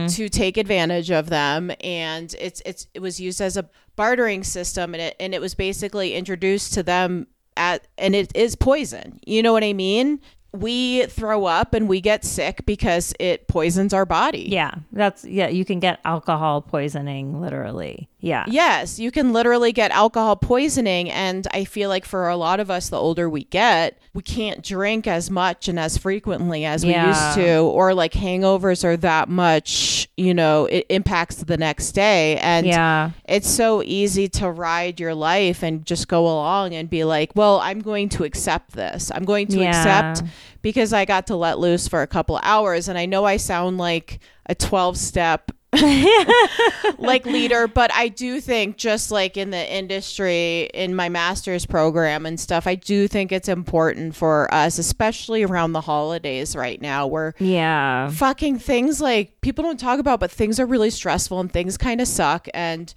to 0.10 0.30
take 0.30 0.58
advantage 0.58 1.12
of 1.12 1.30
them, 1.30 1.72
and 1.82 2.36
it's 2.40 2.62
it's 2.66 2.88
it 2.94 3.02
was 3.02 3.20
used 3.20 3.42
as 3.42 3.58
a 3.58 3.70
bartering 3.96 4.44
system, 4.44 4.94
and 4.94 5.02
it 5.02 5.16
and 5.20 5.34
it 5.36 5.42
was 5.42 5.54
basically 5.54 6.16
introduced 6.16 6.74
to 6.74 6.84
them 6.84 7.28
at 7.56 7.88
and 7.98 8.16
it 8.16 8.36
is 8.36 8.56
poison. 8.56 9.20
You 9.26 9.44
know 9.44 9.54
what 9.54 9.64
I 9.64 9.74
mean? 9.74 10.20
We 10.52 11.06
throw 11.08 11.46
up 11.46 11.74
and 11.74 11.88
we 11.88 12.00
get 12.00 12.24
sick 12.24 12.64
because 12.66 13.14
it 13.20 13.48
poisons 13.48 13.94
our 13.94 14.06
body. 14.06 14.48
Yeah, 14.50 14.76
that's 14.92 15.26
yeah. 15.26 15.48
You 15.48 15.66
can 15.66 15.80
get 15.80 16.00
alcohol 16.06 16.62
poisoning, 16.62 17.42
literally. 17.42 18.08
Yeah, 18.24 18.46
Yes, 18.48 19.00
you 19.00 19.12
can 19.12 19.34
literally 19.34 19.74
get 19.74 19.92
alcohol 19.92 20.38
poisoning. 20.38 21.12
And 21.12 21.46
I 21.54 21.66
feel 21.66 21.90
like 21.90 22.06
for 22.06 22.30
a 22.30 22.38
lot 22.38 22.62
of 22.62 22.72
us, 22.72 22.88
the 22.88 22.96
older 22.98 23.30
we 23.30 23.44
get, 23.44 24.00
we 24.14 24.22
can't 24.22 24.64
drink 24.64 25.08
as 25.08 25.30
much 25.30 25.68
and 25.68 25.78
as 25.78 25.98
frequently 25.98 26.64
as 26.64 26.86
we 26.86 26.92
Yeah. 26.92 27.08
used 27.10 27.36
to, 27.36 27.58
or 27.66 27.94
like 27.94 28.14
hangovers 28.14 28.86
are 28.86 28.96
that 28.98 29.28
much, 29.28 30.08
you 30.16 30.34
know, 30.34 30.66
it 30.68 30.86
impacts 30.90 31.36
the 31.44 31.58
next 31.58 31.92
day. 31.92 32.38
And 32.38 32.66
yeah, 32.66 33.12
it's 33.26 33.50
so 33.50 33.84
easy 33.84 34.30
to 34.30 34.50
ride 34.50 35.02
your 35.02 35.14
life 35.14 35.62
and 35.62 35.86
just 35.86 36.08
go 36.08 36.24
along 36.26 36.74
and 36.74 36.90
be 36.90 37.04
like, 37.04 37.32
well, 37.36 37.60
I'm 37.60 37.80
going 37.82 38.08
to 38.10 38.24
accept 38.24 38.72
this. 38.72 39.12
I'm 39.14 39.26
going 39.26 39.48
to 39.48 39.60
Yeah. 39.60 39.70
accept 40.12 40.30
because 40.62 40.94
I 40.94 41.04
got 41.04 41.28
to 41.28 41.36
let 41.36 41.60
loose 41.60 41.90
for 41.90 42.02
a 42.02 42.08
couple 42.08 42.40
hours. 42.42 42.88
And 42.88 42.98
I 42.98 43.06
know 43.06 43.26
I 43.26 43.36
sound 43.36 43.78
like 43.78 44.20
a 44.46 44.56
12 44.56 44.96
step 44.98 45.52
like 46.98 47.26
leader, 47.26 47.68
but 47.68 47.92
I 47.94 48.08
do 48.08 48.40
think 48.40 48.78
just 48.78 49.12
like 49.12 49.38
in 49.38 49.50
the 49.50 49.76
industry, 49.76 50.70
in 50.74 50.96
my 50.96 51.10
master's 51.10 51.66
program 51.66 52.26
and 52.26 52.40
stuff, 52.40 52.68
I 52.68 52.76
do 52.76 53.08
think 53.08 53.32
it's 53.32 53.50
important 53.50 54.16
for 54.16 54.54
us, 54.54 54.78
especially 54.78 55.44
around 55.44 55.74
the 55.74 55.82
holidays 55.82 56.56
right 56.56 56.82
now, 56.82 57.08
where 57.08 57.34
yeah, 57.40 58.10
fucking 58.10 58.60
things 58.60 59.02
like 59.02 59.40
people 59.42 59.64
don't 59.64 59.80
talk 59.80 60.00
about, 60.00 60.20
but 60.20 60.32
things 60.32 60.60
are 60.60 60.66
really 60.66 60.90
stressful 60.90 61.40
and 61.40 61.52
things 61.52 61.78
kind 61.78 62.02
of 62.02 62.08
suck. 62.08 62.48
And 62.54 62.94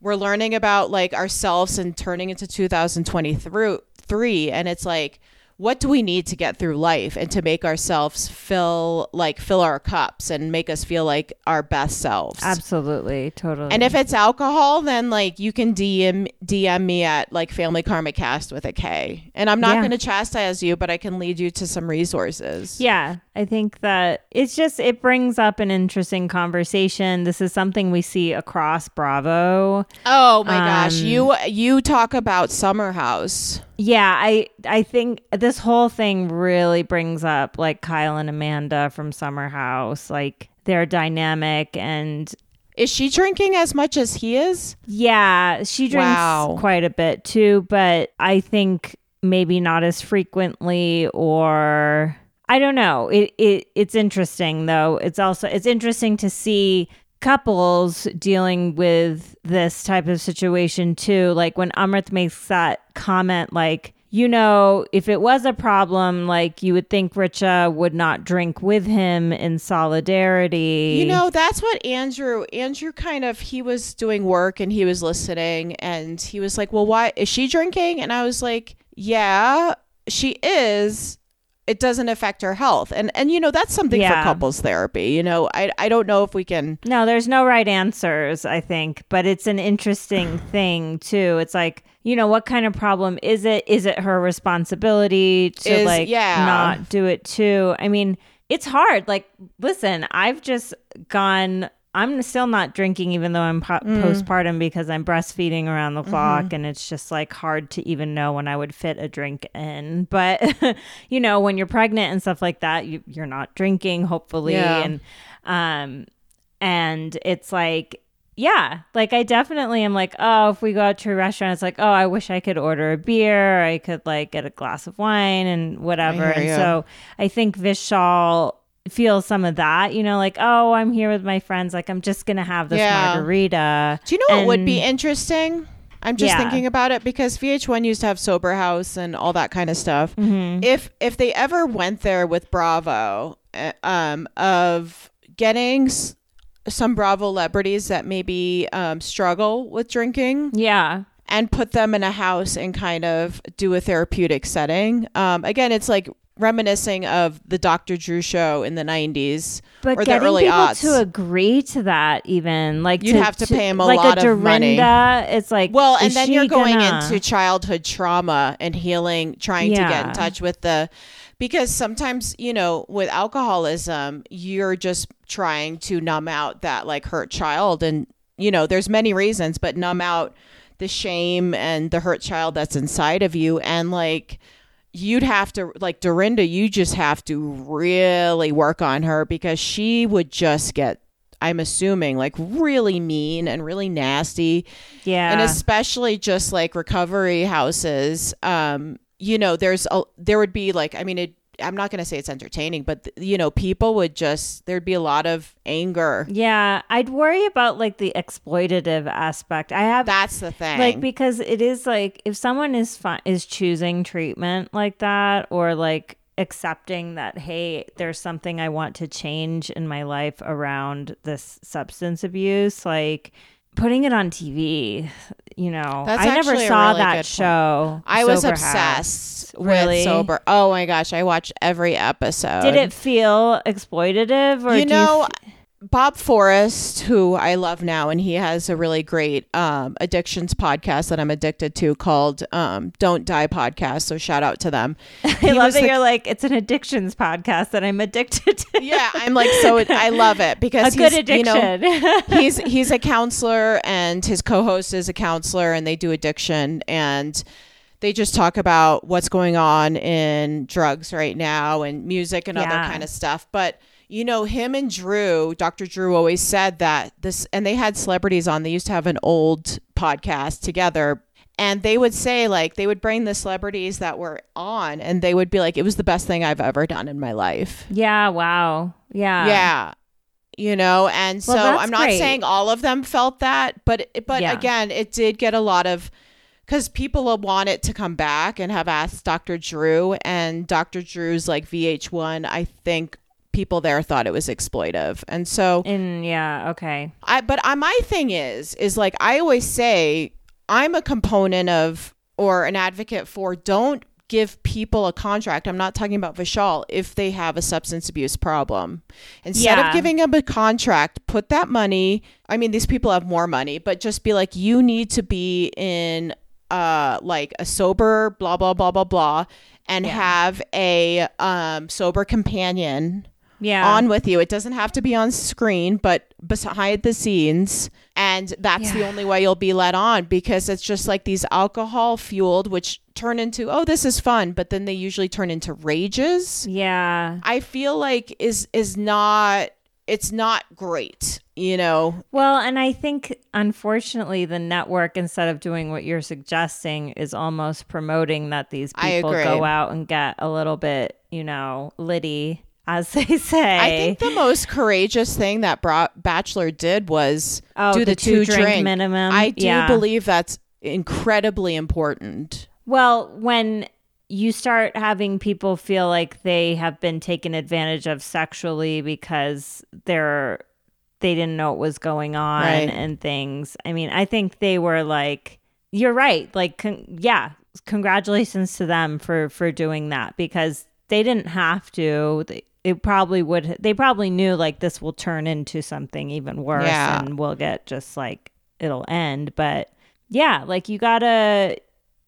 we're 0.00 0.14
learning 0.14 0.54
about 0.54 0.90
like 0.90 1.12
ourselves 1.12 1.78
and 1.78 1.96
turning 1.96 2.30
into 2.30 2.46
2023. 2.46 4.50
And 4.50 4.68
it's 4.68 4.86
like, 4.86 5.20
what 5.60 5.78
do 5.78 5.88
we 5.88 6.02
need 6.02 6.26
to 6.26 6.36
get 6.36 6.56
through 6.56 6.76
life 6.76 7.16
and 7.16 7.30
to 7.30 7.42
make 7.42 7.64
ourselves 7.66 8.28
fill 8.28 9.10
like 9.12 9.38
fill 9.38 9.60
our 9.60 9.78
cups 9.78 10.30
and 10.30 10.50
make 10.50 10.70
us 10.70 10.84
feel 10.84 11.04
like 11.04 11.32
our 11.46 11.62
best 11.62 12.00
selves? 12.00 12.40
absolutely, 12.42 13.30
totally. 13.32 13.70
And 13.70 13.82
if 13.82 13.94
it's 13.94 14.14
alcohol, 14.14 14.80
then 14.82 15.10
like 15.10 15.38
you 15.38 15.52
can 15.52 15.74
DM 15.74 16.28
DM 16.44 16.82
me 16.84 17.04
at 17.04 17.32
like 17.32 17.50
Family 17.50 17.82
Karma 17.82 18.12
Cast 18.12 18.52
with 18.52 18.64
a 18.64 18.72
K. 18.72 19.30
And 19.34 19.50
I'm 19.50 19.60
not 19.60 19.74
Yeah. 19.76 19.80
going 19.82 19.90
to 19.90 19.98
chastise 19.98 20.62
you, 20.62 20.76
but 20.76 20.88
I 20.90 20.96
can 20.96 21.18
lead 21.18 21.38
you 21.38 21.50
to 21.50 21.66
some 21.66 21.88
resources. 21.88 22.80
Yeah, 22.80 23.16
I 23.36 23.44
think 23.44 23.80
that 23.80 24.24
it's 24.30 24.56
just 24.56 24.80
it 24.80 25.02
brings 25.02 25.38
up 25.38 25.60
an 25.60 25.70
interesting 25.70 26.26
conversation. 26.28 27.24
This 27.24 27.40
is 27.40 27.52
something 27.52 27.90
we 27.90 28.02
see 28.02 28.32
across 28.32 28.88
Bravo. 28.88 29.86
Oh 30.06 30.44
my 30.44 30.58
gosh, 30.58 31.00
Um, 31.00 31.06
you 31.06 31.34
you 31.46 31.80
talk 31.82 32.14
about 32.14 32.50
Summer 32.50 32.92
House. 32.92 33.60
Yeah, 33.82 34.14
I 34.20 34.48
I 34.66 34.82
think 34.82 35.22
this 35.32 35.58
whole 35.58 35.88
thing 35.88 36.28
really 36.28 36.82
brings 36.82 37.24
up 37.24 37.56
like 37.56 37.80
Kyle 37.80 38.18
and 38.18 38.28
Amanda 38.28 38.90
from 38.90 39.10
Summer 39.10 39.48
House, 39.48 40.10
like 40.10 40.50
their 40.64 40.84
dynamic 40.84 41.74
and 41.78 42.30
Is 42.76 42.90
she 42.90 43.08
drinking 43.08 43.56
as 43.56 43.74
much 43.74 43.96
as 43.96 44.14
he 44.14 44.36
is? 44.36 44.76
yeah, 44.86 45.62
she 45.62 45.88
drinks 45.88 46.04
Wow. 46.16 46.56
quite 46.60 46.84
a 46.84 46.90
bit 46.90 47.24
too, 47.24 47.66
but 47.70 48.10
I 48.18 48.40
think 48.40 48.96
maybe 49.22 49.60
not 49.60 49.82
as 49.82 50.02
frequently 50.02 51.08
or 51.14 52.14
I 52.50 52.58
don't 52.58 52.74
know. 52.74 53.08
It 53.08 53.32
it 53.38 53.68
it's 53.74 53.94
interesting 53.94 54.66
though. 54.66 54.98
It's 55.00 55.18
also 55.18 55.48
it's 55.48 55.66
interesting 55.66 56.18
to 56.18 56.28
see 56.28 56.86
couples 57.20 58.04
dealing 58.18 58.74
with 58.74 59.36
this 59.44 59.84
type 59.84 60.08
of 60.08 60.20
situation 60.20 60.94
too. 60.94 61.32
Like 61.32 61.56
when 61.58 61.70
Amrit 61.72 62.12
makes 62.12 62.48
that 62.48 62.80
comment 62.94 63.52
like 63.52 63.94
you 64.12 64.26
know, 64.26 64.84
if 64.90 65.08
it 65.08 65.20
was 65.20 65.44
a 65.44 65.52
problem, 65.52 66.26
like 66.26 66.64
you 66.64 66.74
would 66.74 66.90
think 66.90 67.14
Richa 67.14 67.72
would 67.72 67.94
not 67.94 68.24
drink 68.24 68.60
with 68.60 68.84
him 68.84 69.32
in 69.32 69.60
solidarity. 69.60 70.96
You 70.98 71.06
know, 71.06 71.30
that's 71.30 71.62
what 71.62 71.84
Andrew 71.86 72.42
Andrew 72.52 72.92
kind 72.92 73.24
of 73.24 73.38
he 73.38 73.62
was 73.62 73.94
doing 73.94 74.24
work 74.24 74.58
and 74.58 74.72
he 74.72 74.84
was 74.84 75.00
listening 75.00 75.76
and 75.76 76.20
he 76.20 76.40
was 76.40 76.58
like, 76.58 76.72
"Well, 76.72 76.86
why 76.86 77.12
is 77.14 77.28
she 77.28 77.46
drinking?" 77.46 78.00
And 78.00 78.12
I 78.12 78.24
was 78.24 78.42
like, 78.42 78.74
"Yeah, 78.96 79.74
she 80.08 80.30
is." 80.42 81.19
It 81.70 81.78
doesn't 81.80 82.08
affect 82.08 82.42
her 82.42 82.54
health. 82.54 82.92
And 82.94 83.10
and 83.14 83.30
you 83.30 83.38
know, 83.40 83.50
that's 83.50 83.72
something 83.72 84.00
Yeah. 84.00 84.22
for 84.22 84.28
couples 84.30 84.60
therapy. 84.60 85.10
You 85.12 85.22
know, 85.22 85.48
I 85.54 85.70
I 85.78 85.88
don't 85.88 86.06
know 86.06 86.24
if 86.24 86.34
we 86.34 86.44
can 86.44 86.78
No, 86.84 87.06
there's 87.06 87.28
no 87.28 87.44
right 87.44 87.68
answers, 87.68 88.44
I 88.44 88.60
think, 88.60 89.02
but 89.08 89.24
it's 89.26 89.46
an 89.46 89.58
interesting 89.58 90.38
thing 90.52 90.98
too. 90.98 91.38
It's 91.40 91.54
like, 91.54 91.84
you 92.02 92.16
know, 92.16 92.26
what 92.26 92.44
kind 92.46 92.66
of 92.66 92.72
problem 92.72 93.18
is 93.22 93.44
it? 93.44 93.62
Is 93.68 93.86
it 93.86 93.98
her 94.00 94.20
responsibility 94.20 95.50
to 95.50 95.70
Is- 95.70 95.86
like 95.86 96.08
yeah. 96.08 96.44
not 96.46 96.88
do 96.88 97.04
it 97.06 97.24
too? 97.24 97.74
I 97.78 97.88
mean, 97.88 98.18
it's 98.48 98.66
hard. 98.66 99.06
Like, 99.06 99.30
listen, 99.60 100.06
I've 100.10 100.42
just 100.42 100.74
gone 101.08 101.70
I'm 101.92 102.22
still 102.22 102.46
not 102.46 102.74
drinking 102.74 103.12
even 103.12 103.32
though 103.32 103.40
I'm 103.40 103.60
po- 103.60 103.80
Mm. 103.80 104.02
postpartum 104.02 104.58
because 104.60 104.88
I'm 104.88 105.04
breastfeeding 105.04 105.66
around 105.66 105.94
the 105.94 106.04
clock 106.04 106.44
Mm-hmm. 106.44 106.54
and 106.54 106.66
it's 106.66 106.88
just 106.88 107.10
like 107.10 107.32
hard 107.32 107.70
to 107.70 107.88
even 107.88 108.14
know 108.14 108.32
when 108.32 108.46
I 108.46 108.56
would 108.56 108.72
fit 108.74 108.96
a 108.98 109.08
drink 109.08 109.46
in. 109.54 110.04
But 110.10 110.40
you 111.08 111.18
know, 111.20 111.40
when 111.40 111.58
you're 111.58 111.66
pregnant 111.66 112.12
and 112.12 112.20
stuff 112.22 112.40
like 112.40 112.60
that, 112.60 112.86
you, 112.86 113.02
you're 113.06 113.26
not 113.26 113.54
drinking 113.56 114.04
hopefully 114.04 114.52
Yeah. 114.54 114.84
and 114.84 115.00
um 115.44 116.06
and 116.60 117.18
it's 117.24 117.50
like 117.52 118.02
yeah 118.36 118.80
like 118.94 119.12
i 119.12 119.22
definitely 119.22 119.82
am 119.82 119.92
like 119.94 120.14
oh 120.18 120.50
if 120.50 120.62
we 120.62 120.72
go 120.72 120.80
out 120.82 120.98
to 120.98 121.10
a 121.10 121.14
restaurant 121.14 121.52
it's 121.52 121.62
like 121.62 121.76
oh 121.78 121.88
i 121.90 122.06
wish 122.06 122.30
i 122.30 122.38
could 122.40 122.56
order 122.56 122.92
a 122.92 122.96
beer 122.96 123.62
i 123.64 123.76
could 123.78 124.00
like 124.06 124.30
get 124.30 124.44
a 124.46 124.50
glass 124.50 124.86
of 124.86 124.96
wine 124.98 125.46
and 125.46 125.78
whatever 125.80 126.24
and 126.24 126.46
ya. 126.48 126.56
so 126.56 126.84
i 127.18 127.26
think 127.28 127.56
vishal 127.58 128.54
feels 128.88 129.26
some 129.26 129.44
of 129.44 129.56
that 129.56 129.92
you 129.94 130.02
know 130.02 130.16
like 130.16 130.36
oh 130.40 130.72
i'm 130.72 130.90
here 130.92 131.10
with 131.10 131.22
my 131.22 131.38
friends 131.38 131.74
like 131.74 131.88
i'm 131.90 132.00
just 132.00 132.24
gonna 132.26 132.42
have 132.42 132.68
this 132.70 132.78
Yeah. 132.78 133.12
margarita 133.14 134.00
Do 134.06 134.14
you 134.14 134.20
know 134.28 134.38
what 134.38 134.46
would 134.46 134.64
be 134.64 134.80
interesting? 134.80 135.66
I'm 136.02 136.16
just 136.16 136.32
Yeah. 136.32 136.38
thinking 136.38 136.64
about 136.64 136.92
it 136.92 137.04
because 137.04 137.36
VH1 137.36 137.84
used 137.84 138.00
to 138.00 138.06
have 138.06 138.18
Sober 138.18 138.54
House 138.54 138.96
and 138.96 139.14
all 139.14 139.34
that 139.34 139.50
kind 139.50 139.68
of 139.68 139.76
stuff. 139.76 140.16
Mm-hmm. 140.16 140.64
If 140.64 140.88
if 140.98 141.18
they 141.18 141.30
ever 141.34 141.66
went 141.66 142.00
there 142.00 142.26
with 142.26 142.50
Bravo, 142.50 143.36
uh, 143.52 143.72
um, 143.82 144.26
of 144.38 145.10
getting 145.36 145.88
s- 145.88 146.16
some 146.66 146.94
Bravo 146.94 147.26
celebrities 147.26 147.88
that 147.88 148.06
maybe 148.06 148.66
um, 148.72 149.02
struggle 149.02 149.68
with 149.68 149.88
drinking 149.88 150.52
yeah 150.54 151.02
and 151.28 151.52
put 151.52 151.72
them 151.72 151.94
in 151.94 152.02
a 152.02 152.10
house 152.10 152.56
and 152.56 152.72
kind 152.72 153.04
of 153.04 153.42
do 153.58 153.74
a 153.74 153.80
therapeutic 153.82 154.46
setting. 154.46 155.06
Um, 155.14 155.44
again, 155.44 155.70
it's 155.70 155.88
like 155.90 156.08
reminiscing 156.40 157.06
of 157.06 157.40
the 157.48 157.58
Dr. 157.58 157.96
Drew 157.96 158.20
show 158.22 158.62
in 158.62 158.74
the 158.74 158.82
90s 158.82 159.60
but 159.82 159.92
or 159.98 160.00
the 160.02 160.04
getting 160.06 160.26
early 160.28 160.42
people 160.44 160.58
aughts. 160.58 160.80
to 160.80 160.98
agree 160.98 161.62
to 161.62 161.82
that 161.84 162.22
even 162.26 162.82
like 162.82 163.02
You'd 163.02 163.16
have 163.16 163.36
to 163.36 163.46
pay 163.46 163.68
'em 163.68 163.80
a 163.80 163.86
like 163.86 163.96
lot 163.98 164.18
a 164.24 164.30
of 164.32 164.38
money. 164.40 164.76
It's 164.78 165.50
like 165.50 165.70
Well, 165.72 165.96
and 166.00 166.12
then 166.12 166.30
you're 166.32 166.46
going 166.46 166.78
gonna- 166.78 167.04
into 167.04 167.20
childhood 167.20 167.84
trauma 167.84 168.56
and 168.60 168.74
healing, 168.74 169.36
trying 169.40 169.70
to 169.70 169.76
get 169.76 170.06
in 170.06 170.12
touch 170.12 170.40
with 170.40 170.60
the 170.62 170.88
because 171.38 171.70
sometimes, 171.70 172.34
you 172.38 172.52
know, 172.52 172.84
with 172.88 173.08
alcoholism, 173.08 174.24
you're 174.30 174.76
just 174.76 175.08
trying 175.26 175.78
to 175.78 176.00
numb 176.00 176.28
out 176.28 176.62
that 176.62 176.86
like 176.86 177.06
hurt 177.06 177.30
child 177.30 177.82
and 177.82 178.06
you 178.36 178.50
know, 178.50 178.66
there's 178.66 178.88
many 178.88 179.12
reasons, 179.12 179.58
but 179.58 179.76
numb 179.76 180.00
out 180.00 180.34
the 180.78 180.88
shame 180.88 181.52
and 181.52 181.90
the 181.90 182.00
hurt 182.00 182.22
child 182.22 182.54
that's 182.54 182.74
inside 182.74 183.22
of 183.22 183.34
you 183.34 183.58
and 183.58 183.90
like 183.90 184.38
you'd 184.92 185.22
have 185.22 185.52
to 185.54 185.72
like 185.80 186.00
Dorinda, 186.00 186.44
you 186.44 186.68
just 186.68 186.94
have 186.94 187.24
to 187.26 187.52
really 187.52 188.52
work 188.52 188.82
on 188.82 189.02
her 189.02 189.24
because 189.24 189.58
she 189.58 190.06
would 190.06 190.30
just 190.30 190.74
get 190.74 191.00
I'm 191.42 191.58
assuming 191.60 192.18
like 192.18 192.34
really 192.38 193.00
mean 193.00 193.48
and 193.48 193.64
really 193.64 193.88
nasty. 193.88 194.66
Yeah. 195.04 195.32
and 195.32 195.40
especially 195.40 196.18
just 196.18 196.52
like 196.52 196.74
recovery 196.74 197.44
houses. 197.44 198.34
Um 198.42 198.98
you 199.20 199.38
know 199.38 199.54
there's 199.54 199.86
a 199.90 200.02
there 200.16 200.38
would 200.38 200.52
be 200.52 200.72
like 200.72 200.94
i 200.94 201.04
mean 201.04 201.18
it 201.18 201.34
I'm 201.62 201.76
not 201.76 201.90
going 201.90 201.98
to 201.98 202.04
say 202.04 202.18
it's 202.18 202.28
entertaining, 202.28 202.82
but 202.82 203.08
you 203.16 203.36
know, 203.38 203.50
people 203.50 203.94
would 203.96 204.14
just 204.16 204.66
there'd 204.66 204.84
be 204.84 204.94
a 204.94 205.00
lot 205.00 205.26
of 205.26 205.54
anger. 205.66 206.26
Yeah, 206.30 206.82
I'd 206.90 207.08
worry 207.08 207.44
about 207.46 207.78
like 207.78 207.98
the 207.98 208.12
exploitative 208.16 209.06
aspect. 209.06 209.72
I 209.72 209.80
have 209.80 210.06
That's 210.06 210.40
the 210.40 210.52
thing. 210.52 210.78
like 210.78 211.00
because 211.00 211.40
it 211.40 211.60
is 211.62 211.86
like 211.86 212.22
if 212.24 212.36
someone 212.36 212.74
is 212.74 212.96
fi- 212.96 213.20
is 213.24 213.46
choosing 213.46 214.04
treatment 214.04 214.72
like 214.72 214.98
that 214.98 215.46
or 215.50 215.74
like 215.74 216.16
accepting 216.38 217.16
that 217.16 217.36
hey 217.36 217.84
there's 217.96 218.18
something 218.18 218.62
i 218.62 218.68
want 218.68 218.96
to 218.96 219.06
change 219.06 219.68
in 219.70 219.86
my 219.86 220.02
life 220.04 220.40
around 220.40 221.14
this 221.24 221.58
substance 221.62 222.24
abuse 222.24 222.86
like 222.86 223.32
putting 223.76 224.04
it 224.04 224.12
on 224.12 224.30
tv 224.30 225.10
you 225.60 225.70
know 225.70 226.04
That's 226.06 226.22
i 226.22 226.26
never 226.26 226.56
saw 226.56 226.88
really 226.88 226.98
that 227.00 227.26
show 227.26 228.02
I 228.06 228.24
was 228.24 228.40
Sober 228.40 228.52
obsessed 228.54 229.52
House. 229.52 229.54
really 229.58 229.96
with 229.96 230.04
sober. 230.04 230.40
Oh 230.46 230.70
my 230.70 230.86
gosh, 230.86 231.12
I 231.12 231.22
watched 231.22 231.52
every 231.60 231.96
episode. 231.96 232.62
did 232.62 232.76
it 232.76 232.92
feel 232.92 233.60
exploitative 233.66 234.64
or 234.64 234.74
you 234.76 234.86
know, 234.86 235.26
f- 235.44 235.52
Bob 235.82 236.18
Forrest, 236.18 237.00
who 237.00 237.34
I 237.36 237.54
love 237.54 237.82
now, 237.82 238.10
and 238.10 238.20
he 238.20 238.34
has 238.34 238.68
a 238.68 238.76
really 238.76 239.02
great 239.02 239.48
um, 239.56 239.96
addictions 239.98 240.52
podcast 240.52 241.08
that 241.08 241.18
I'm 241.18 241.30
addicted 241.30 241.74
to 241.76 241.94
called 241.94 242.42
um, 242.52 242.92
"Don't 242.98 243.24
Die" 243.24 243.46
podcast. 243.46 244.02
So 244.02 244.18
shout 244.18 244.42
out 244.42 244.60
to 244.60 244.70
them. 244.70 244.96
i 245.24 245.28
He 245.30 245.52
love 245.54 245.72
that 245.72 245.80
the- 245.80 245.86
you're 245.86 245.98
like 245.98 246.26
it's 246.26 246.44
an 246.44 246.52
addictions 246.52 247.14
podcast 247.14 247.70
that 247.70 247.82
i'm 247.82 247.98
addicted 248.00 248.58
to 248.58 248.66
yeah, 248.82 249.08
I'm 249.14 249.32
like 249.32 249.48
so. 249.62 249.78
I 249.88 250.10
love 250.10 250.38
it 250.40 250.60
because 250.60 250.94
a 250.94 250.98
good 250.98 251.12
he's, 251.12 251.28
you 251.38 251.44
know, 251.44 251.58
addiction 251.74 252.38
he's 252.38 252.58
he's 252.58 252.90
a 252.90 252.98
counselor 252.98 253.80
and 253.82 254.22
his 254.24 254.42
co-host 254.42 254.92
is 254.92 255.08
a 255.08 255.14
counselor 255.14 255.72
and 255.72 255.86
they 255.86 255.96
do 255.96 256.10
addiction 256.12 256.82
and 256.88 257.42
they 258.00 258.12
just 258.12 258.34
talk 258.34 258.58
about 258.58 259.06
what's 259.06 259.30
going 259.30 259.56
on 259.56 259.96
in 259.96 260.66
drugs 260.66 261.12
right 261.14 261.36
now 261.38 261.82
and 261.82 262.04
music 262.04 262.48
and 262.48 262.58
other 262.58 262.68
kind 262.68 263.02
of 263.02 263.08
stuff 263.08 263.46
but 263.50 263.80
you 264.10 264.24
know 264.24 264.44
him 264.44 264.74
and 264.74 264.90
drew 264.90 265.54
dr 265.56 265.86
drew 265.86 266.14
always 266.16 266.40
said 266.40 266.78
that 266.80 267.12
this 267.20 267.46
and 267.52 267.64
they 267.64 267.74
had 267.76 267.96
celebrities 267.96 268.48
on 268.48 268.62
they 268.64 268.70
used 268.70 268.86
to 268.86 268.92
have 268.92 269.06
an 269.06 269.18
old 269.22 269.78
podcast 269.94 270.60
together 270.62 271.22
and 271.58 271.82
they 271.82 271.96
would 271.96 272.12
say 272.14 272.48
like 272.48 272.74
they 272.74 272.86
would 272.86 273.00
bring 273.00 273.24
the 273.24 273.34
celebrities 273.34 273.98
that 273.98 274.18
were 274.18 274.40
on 274.56 275.00
and 275.00 275.22
they 275.22 275.32
would 275.34 275.50
be 275.50 275.60
like 275.60 275.76
it 275.78 275.82
was 275.82 275.96
the 275.96 276.04
best 276.04 276.26
thing 276.26 276.42
i've 276.42 276.60
ever 276.60 276.86
done 276.86 277.06
in 277.08 277.20
my 277.20 277.32
life 277.32 277.86
yeah 277.90 278.28
wow 278.28 278.92
yeah 279.12 279.46
yeah 279.46 279.92
you 280.58 280.74
know 280.74 281.06
and 281.08 281.42
Well, 281.46 281.56
so 281.56 281.78
i'm 281.78 281.90
not 281.90 282.06
great. 282.06 282.18
saying 282.18 282.42
all 282.42 282.68
of 282.68 282.82
them 282.82 283.02
felt 283.04 283.38
that 283.38 283.84
but 283.84 284.08
but 284.26 284.42
Yeah. 284.42 284.52
again 284.52 284.90
it 284.90 285.12
did 285.12 285.38
get 285.38 285.54
a 285.54 285.60
lot 285.60 285.86
of 285.86 286.10
because 286.66 286.88
people 286.88 287.24
will 287.24 287.38
want 287.38 287.68
it 287.68 287.82
to 287.84 287.92
come 287.92 288.14
back 288.16 288.58
and 288.58 288.72
have 288.72 288.88
asked 288.88 289.24
dr 289.24 289.56
drew 289.58 290.14
and 290.22 290.66
dr 290.66 291.00
drew's 291.02 291.46
like 291.46 291.68
vh1 291.70 292.44
i 292.48 292.64
think 292.64 293.16
people 293.52 293.80
there 293.80 294.02
thought 294.02 294.26
it 294.26 294.32
was 294.32 294.46
exploitive 294.48 295.22
and 295.28 295.46
so 295.48 295.82
and 295.84 296.24
yeah 296.24 296.70
okay 296.70 297.12
I 297.24 297.40
but 297.40 297.58
I, 297.64 297.74
my 297.74 297.96
thing 298.04 298.30
is 298.30 298.74
is 298.76 298.96
like 298.96 299.14
I 299.20 299.38
always 299.38 299.64
say 299.66 300.32
I'm 300.68 300.94
a 300.94 301.02
component 301.02 301.68
of 301.68 302.14
or 302.36 302.64
an 302.64 302.76
advocate 302.76 303.26
for 303.28 303.54
don't 303.56 304.04
give 304.28 304.62
people 304.62 305.08
a 305.08 305.12
contract. 305.12 305.66
I'm 305.66 305.76
not 305.76 305.92
talking 305.96 306.14
about 306.14 306.36
Vishal 306.36 306.84
if 306.88 307.16
they 307.16 307.32
have 307.32 307.56
a 307.56 307.62
substance 307.62 308.08
abuse 308.08 308.36
problem. 308.36 309.02
Instead 309.44 309.76
Yeah. 309.78 309.88
of 309.88 309.92
giving 309.92 310.18
them 310.18 310.32
a 310.32 310.40
contract, 310.40 311.26
put 311.26 311.48
that 311.48 311.68
money. 311.68 312.22
I 312.48 312.56
mean, 312.56 312.70
these 312.70 312.86
people 312.86 313.10
have 313.10 313.26
more 313.26 313.48
money, 313.48 313.78
but 313.78 313.98
just 313.98 314.22
be 314.22 314.32
like, 314.32 314.54
you 314.54 314.80
need 314.84 315.10
to 315.10 315.24
be 315.24 315.72
in 315.76 316.32
uh 316.70 317.18
like 317.22 317.52
a 317.58 317.64
sober 317.64 318.36
blah 318.38 318.56
blah 318.56 318.72
blah 318.72 318.92
blah 318.92 319.02
blah 319.02 319.44
and 319.86 320.06
Yeah. 320.06 320.12
have 320.12 320.62
a 320.72 321.26
um 321.40 321.88
sober 321.88 322.24
companion 322.24 323.26
yeah 323.60 323.86
on 323.94 324.08
with 324.08 324.26
you. 324.26 324.40
It 324.40 324.48
doesn't 324.48 324.72
have 324.72 324.92
to 324.92 325.02
be 325.02 325.14
on 325.14 325.30
screen, 325.30 325.96
but 325.96 326.32
behind 326.46 327.02
the 327.02 327.12
scenes. 327.12 327.90
And 328.16 328.54
that's 328.58 328.90
the 328.92 329.06
only 329.06 329.24
way 329.24 329.40
you'll 329.40 329.54
be 329.54 329.72
let 329.72 329.94
on 329.94 330.24
because 330.24 330.68
it's 330.68 330.82
just 330.82 331.08
like 331.08 331.24
these 331.24 331.46
alcohol 331.50 332.16
fueled, 332.16 332.70
which 332.70 333.00
turn 333.14 333.38
into, 333.38 333.70
oh, 333.70 333.84
this 333.84 334.04
is 334.04 334.20
fun, 334.20 334.52
but 334.52 334.70
then 334.70 334.84
they 334.84 334.92
usually 334.92 335.28
turn 335.28 335.50
into 335.50 335.72
rages. 335.74 336.66
yeah 336.66 337.40
I 337.44 337.60
feel 337.60 337.96
like 337.96 338.34
is 338.38 338.68
is 338.72 338.96
not 338.96 339.70
it's 340.06 340.32
not 340.32 340.64
great, 340.74 341.38
you 341.54 341.76
know. 341.76 342.24
Well, 342.32 342.56
and 342.58 342.80
I 342.80 342.92
think 342.92 343.36
unfortunately 343.54 344.44
the 344.44 344.58
network 344.58 345.16
instead 345.16 345.48
of 345.48 345.60
doing 345.60 345.92
what 345.92 346.02
you're 346.02 346.20
suggesting 346.20 347.10
is 347.10 347.32
almost 347.32 347.86
promoting 347.86 348.50
that 348.50 348.70
these 348.70 348.92
people 348.92 349.30
go 349.30 349.62
out 349.62 349.92
and 349.92 350.08
get 350.08 350.34
a 350.38 350.50
little 350.50 350.76
bit, 350.76 351.16
you 351.30 351.44
know, 351.44 351.92
litty 351.96 352.64
as 352.98 353.10
they 353.12 353.36
say. 353.38 353.78
I 353.78 353.88
think 353.90 354.18
the 354.18 354.30
most 354.30 354.68
courageous 354.68 355.36
thing 355.36 355.60
that 355.62 355.80
brought 355.82 356.22
Bachelor 356.22 356.70
did 356.70 357.08
was 357.08 357.62
Oh, 357.76 357.92
do 357.94 358.00
the 358.00 358.06
the, 358.12 358.16
two, 358.16 358.44
two-drink 358.44 358.60
drink 358.62 358.84
minimum? 358.84 359.32
I 359.32 359.50
do 359.50 359.66
Yeah. 359.66 359.86
believe 359.86 360.24
that's 360.24 360.58
incredibly 360.82 361.74
important. 361.76 362.68
Well, 362.86 363.28
when 363.38 363.86
you 364.28 364.52
start 364.52 364.96
having 364.96 365.38
people 365.38 365.76
feel 365.76 366.06
like 366.08 366.42
they 366.42 366.74
have 366.76 367.00
been 367.00 367.18
taken 367.20 367.54
advantage 367.54 368.06
of 368.06 368.22
sexually 368.22 369.00
because 369.00 369.84
they're 370.04 370.60
they 371.20 371.34
didn't 371.34 371.56
know 371.56 371.70
what 371.72 371.78
was 371.78 371.98
going 371.98 372.34
on 372.34 372.62
Right. 372.62 372.88
and 372.88 373.20
things. 373.20 373.76
I 373.84 373.92
mean, 373.92 374.08
I 374.10 374.24
think 374.24 374.58
they 374.58 374.78
were 374.78 375.02
like 375.02 375.58
you're 375.92 376.12
right. 376.14 376.48
Like 376.54 376.78
con- 376.78 377.04
yeah, 377.08 377.50
congratulations 377.86 378.76
to 378.78 378.86
them 378.86 379.18
for 379.18 379.48
for 379.48 379.70
doing 379.72 380.08
that 380.10 380.36
because 380.36 380.86
they 381.08 381.22
didn't 381.24 381.48
have 381.48 381.90
to. 381.92 382.44
They, 382.46 382.62
it 382.84 383.02
probably 383.02 383.42
would 383.42 383.76
they 383.80 383.92
probably 383.94 384.30
knew 384.30 384.54
like 384.54 384.80
this 384.80 385.02
will 385.02 385.12
turn 385.12 385.46
into 385.46 385.82
something 385.82 386.30
even 386.30 386.62
worse 386.64 386.84
Yeah. 386.84 387.20
and 387.20 387.38
we'll 387.38 387.54
get 387.56 387.86
just 387.86 388.16
like 388.16 388.50
it'll 388.78 389.04
end, 389.08 389.54
but 389.56 389.92
yeah, 390.28 390.64
like 390.66 390.88
you 390.88 390.96
got 390.98 391.18
to 391.20 391.76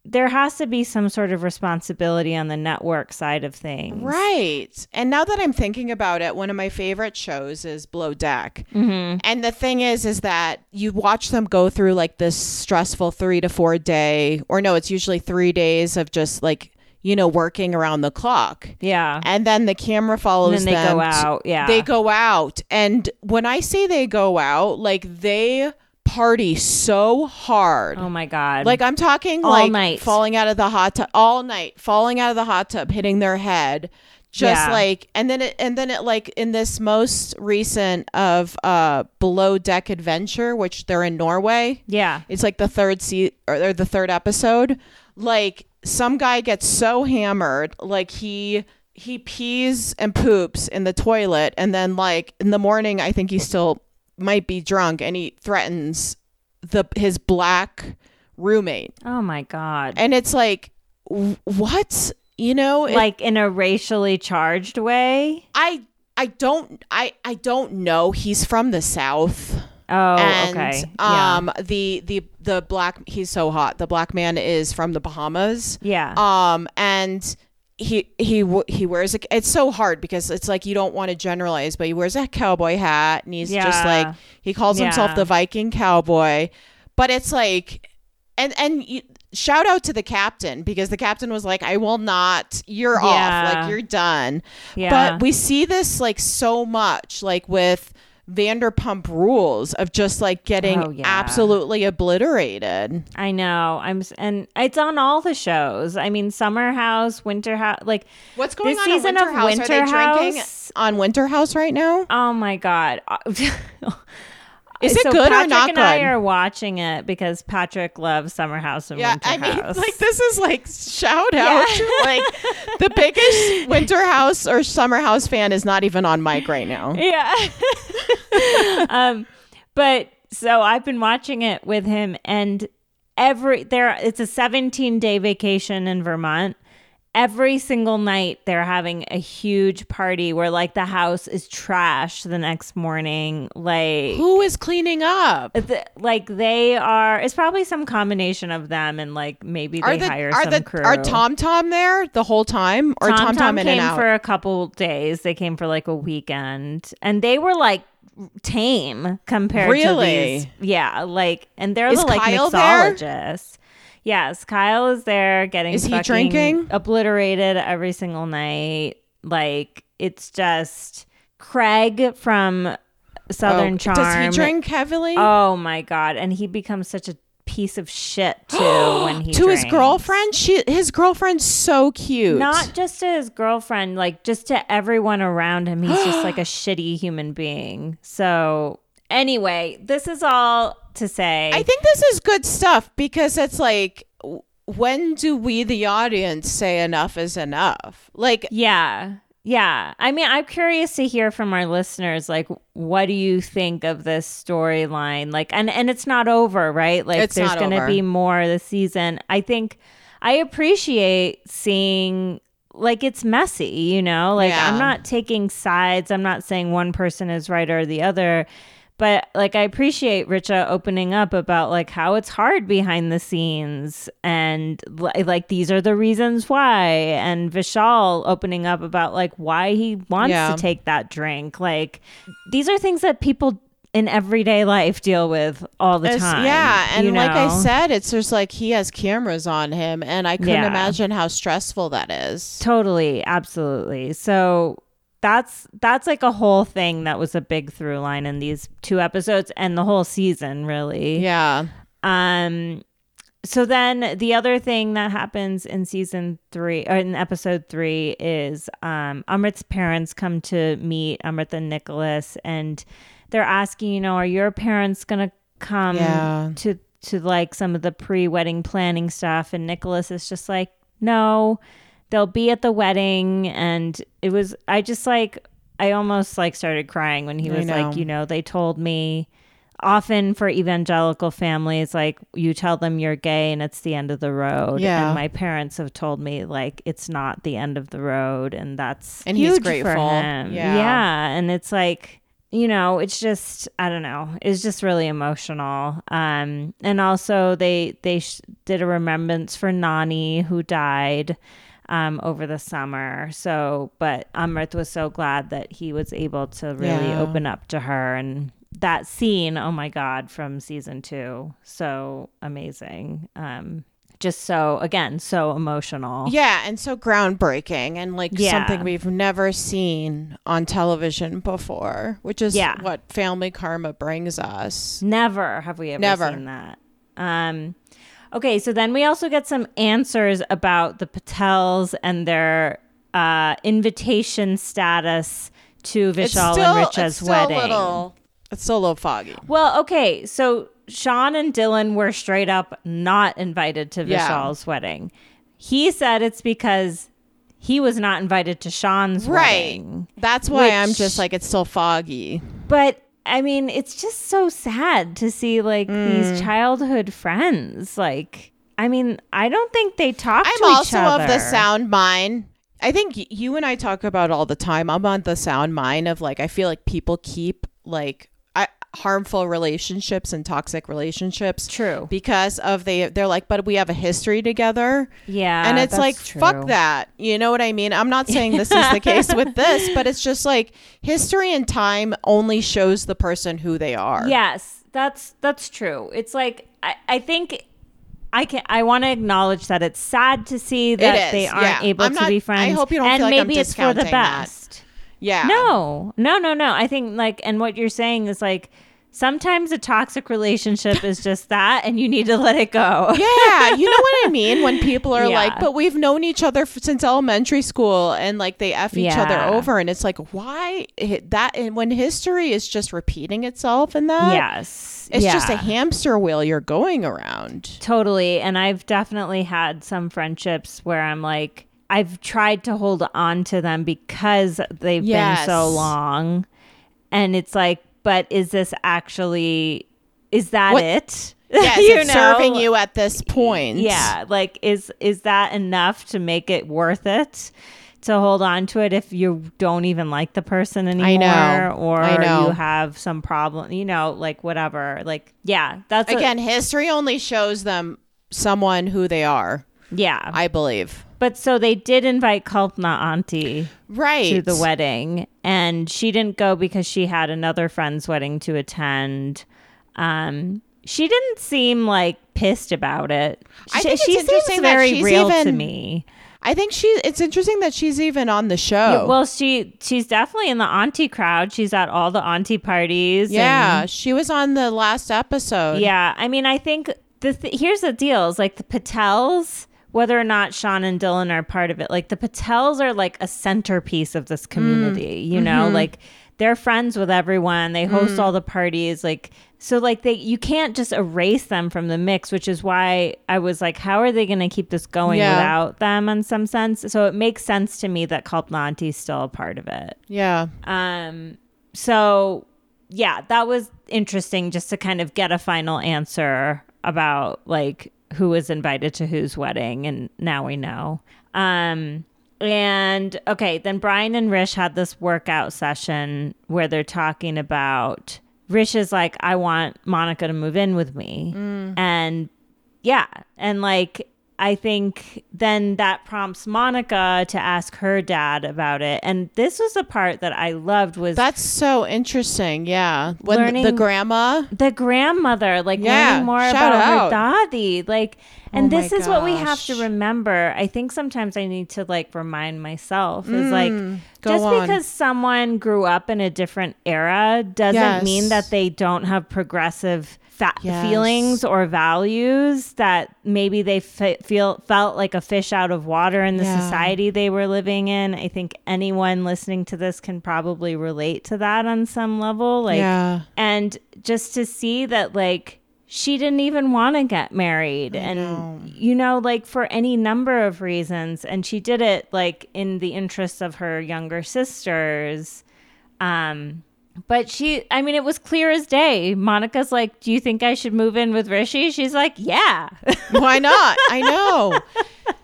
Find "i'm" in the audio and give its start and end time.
5.39-5.53, 28.83-28.97, 103.83-104.03, 200.31-200.45, 214.69-214.79, 216.11-216.23, 350.71-350.93, 360.67-360.75, 364.91-365.07, 377.95-378.11, 392.05-392.15, 393.41-393.47, 421.03-421.21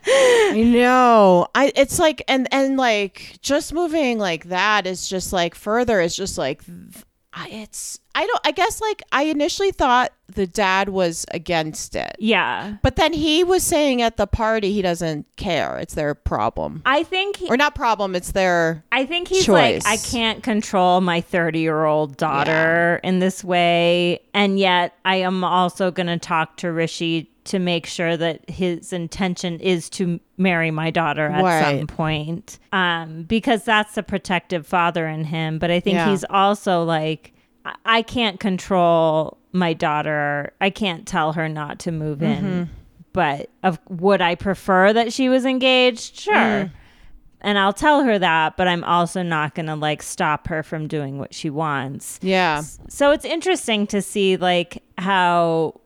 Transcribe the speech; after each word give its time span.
I 0.06 0.62
know. 0.62 1.48
I 1.54 1.72
it's 1.74 1.98
like 1.98 2.22
and 2.28 2.46
and 2.52 2.76
like 2.76 3.38
just 3.40 3.72
moving 3.72 4.18
like 4.18 4.44
that 4.50 4.86
is 4.86 5.08
just 5.08 5.32
like 5.32 5.54
further 5.54 6.00
is 6.00 6.14
just 6.14 6.36
like 6.36 6.62
it's 7.48 7.98
I 8.14 8.26
don't 8.26 8.40
I 8.44 8.50
guess 8.50 8.80
like 8.80 9.02
I 9.12 9.24
initially 9.24 9.70
thought 9.70 10.12
the 10.34 10.46
dad 10.46 10.88
was 10.90 11.24
against 11.32 11.94
it. 11.96 12.16
yeah 12.18 12.76
But 12.82 12.96
then 12.96 13.12
he 13.12 13.44
was 13.44 13.62
saying 13.62 14.02
at 14.02 14.16
the 14.16 14.26
party 14.26 14.72
he 14.72 14.82
doesn't 14.82 15.26
care. 15.36 15.78
It's 15.78 15.94
their 15.94 16.14
problem. 16.14 16.82
i 16.84 17.02
think 17.02 17.36
he, 17.36 17.48
Or 17.48 17.56
not 17.56 17.74
problem, 17.74 18.14
it's 18.16 18.32
their 18.32 18.84
I 18.92 19.06
think 19.06 19.28
he's 19.28 19.44
choice. 19.46 19.84
like, 19.84 19.92
I 19.92 19.96
can't 20.02 20.42
control 20.42 21.00
my 21.00 21.20
30 21.20 21.60
year 21.60 21.84
old 21.84 22.16
daughter 22.16 23.00
in 23.04 23.20
this 23.20 23.42
way. 23.44 24.20
And 24.34 24.58
yet 24.58 24.94
I 25.04 25.16
am 25.16 25.44
also 25.44 25.90
going 25.90 26.08
to 26.08 26.18
talk 26.18 26.56
to 26.58 26.72
Rishi 26.72 27.30
to 27.48 27.58
make 27.58 27.86
sure 27.86 28.16
that 28.16 28.48
his 28.48 28.92
intention 28.92 29.60
is 29.60 29.90
to 29.90 30.20
marry 30.36 30.70
my 30.70 30.90
daughter 30.90 31.26
at 31.26 31.42
Right. 31.44 31.78
some 31.80 31.86
point. 31.86 32.58
Um, 32.72 33.22
because 33.24 33.64
that's 33.64 33.94
the 33.94 34.02
protective 34.02 34.66
father 34.66 35.06
in 35.06 35.24
him. 35.24 35.58
But 35.58 35.70
I 35.70 35.80
think 35.80 35.96
Yeah. 35.96 36.10
he's 36.10 36.24
also 36.30 36.84
like, 36.84 37.32
I- 37.64 37.74
I 37.84 38.02
can't 38.02 38.38
control 38.40 39.38
my 39.52 39.72
daughter. 39.72 40.52
I 40.60 40.70
can't 40.70 41.06
tell 41.06 41.32
her 41.32 41.48
not 41.48 41.78
to 41.80 41.92
move 41.92 42.18
Mm-hmm. 42.20 42.46
in. 42.46 42.70
But 43.12 43.50
of 43.62 43.78
would 43.88 44.20
I 44.20 44.34
prefer 44.34 44.92
that 44.92 45.12
she 45.12 45.28
was 45.28 45.44
engaged? 45.44 46.20
Sure 46.20 46.34
Mm. 46.34 46.70
and 47.40 47.58
I'll 47.58 47.72
tell 47.72 48.02
her 48.04 48.18
that, 48.18 48.56
but 48.56 48.68
I'm 48.68 48.84
also 48.84 49.22
not 49.22 49.54
going 49.54 49.66
to 49.66 49.74
like 49.74 50.02
stop 50.02 50.48
her 50.48 50.62
from 50.62 50.86
doing 50.86 51.18
what 51.18 51.32
she 51.34 51.50
wants. 51.50 52.18
Yeah. 52.22 52.62
So 52.88 53.10
it's 53.10 53.24
interesting 53.24 53.86
to 53.88 54.02
see 54.02 54.36
like 54.36 54.82
how 54.98 55.80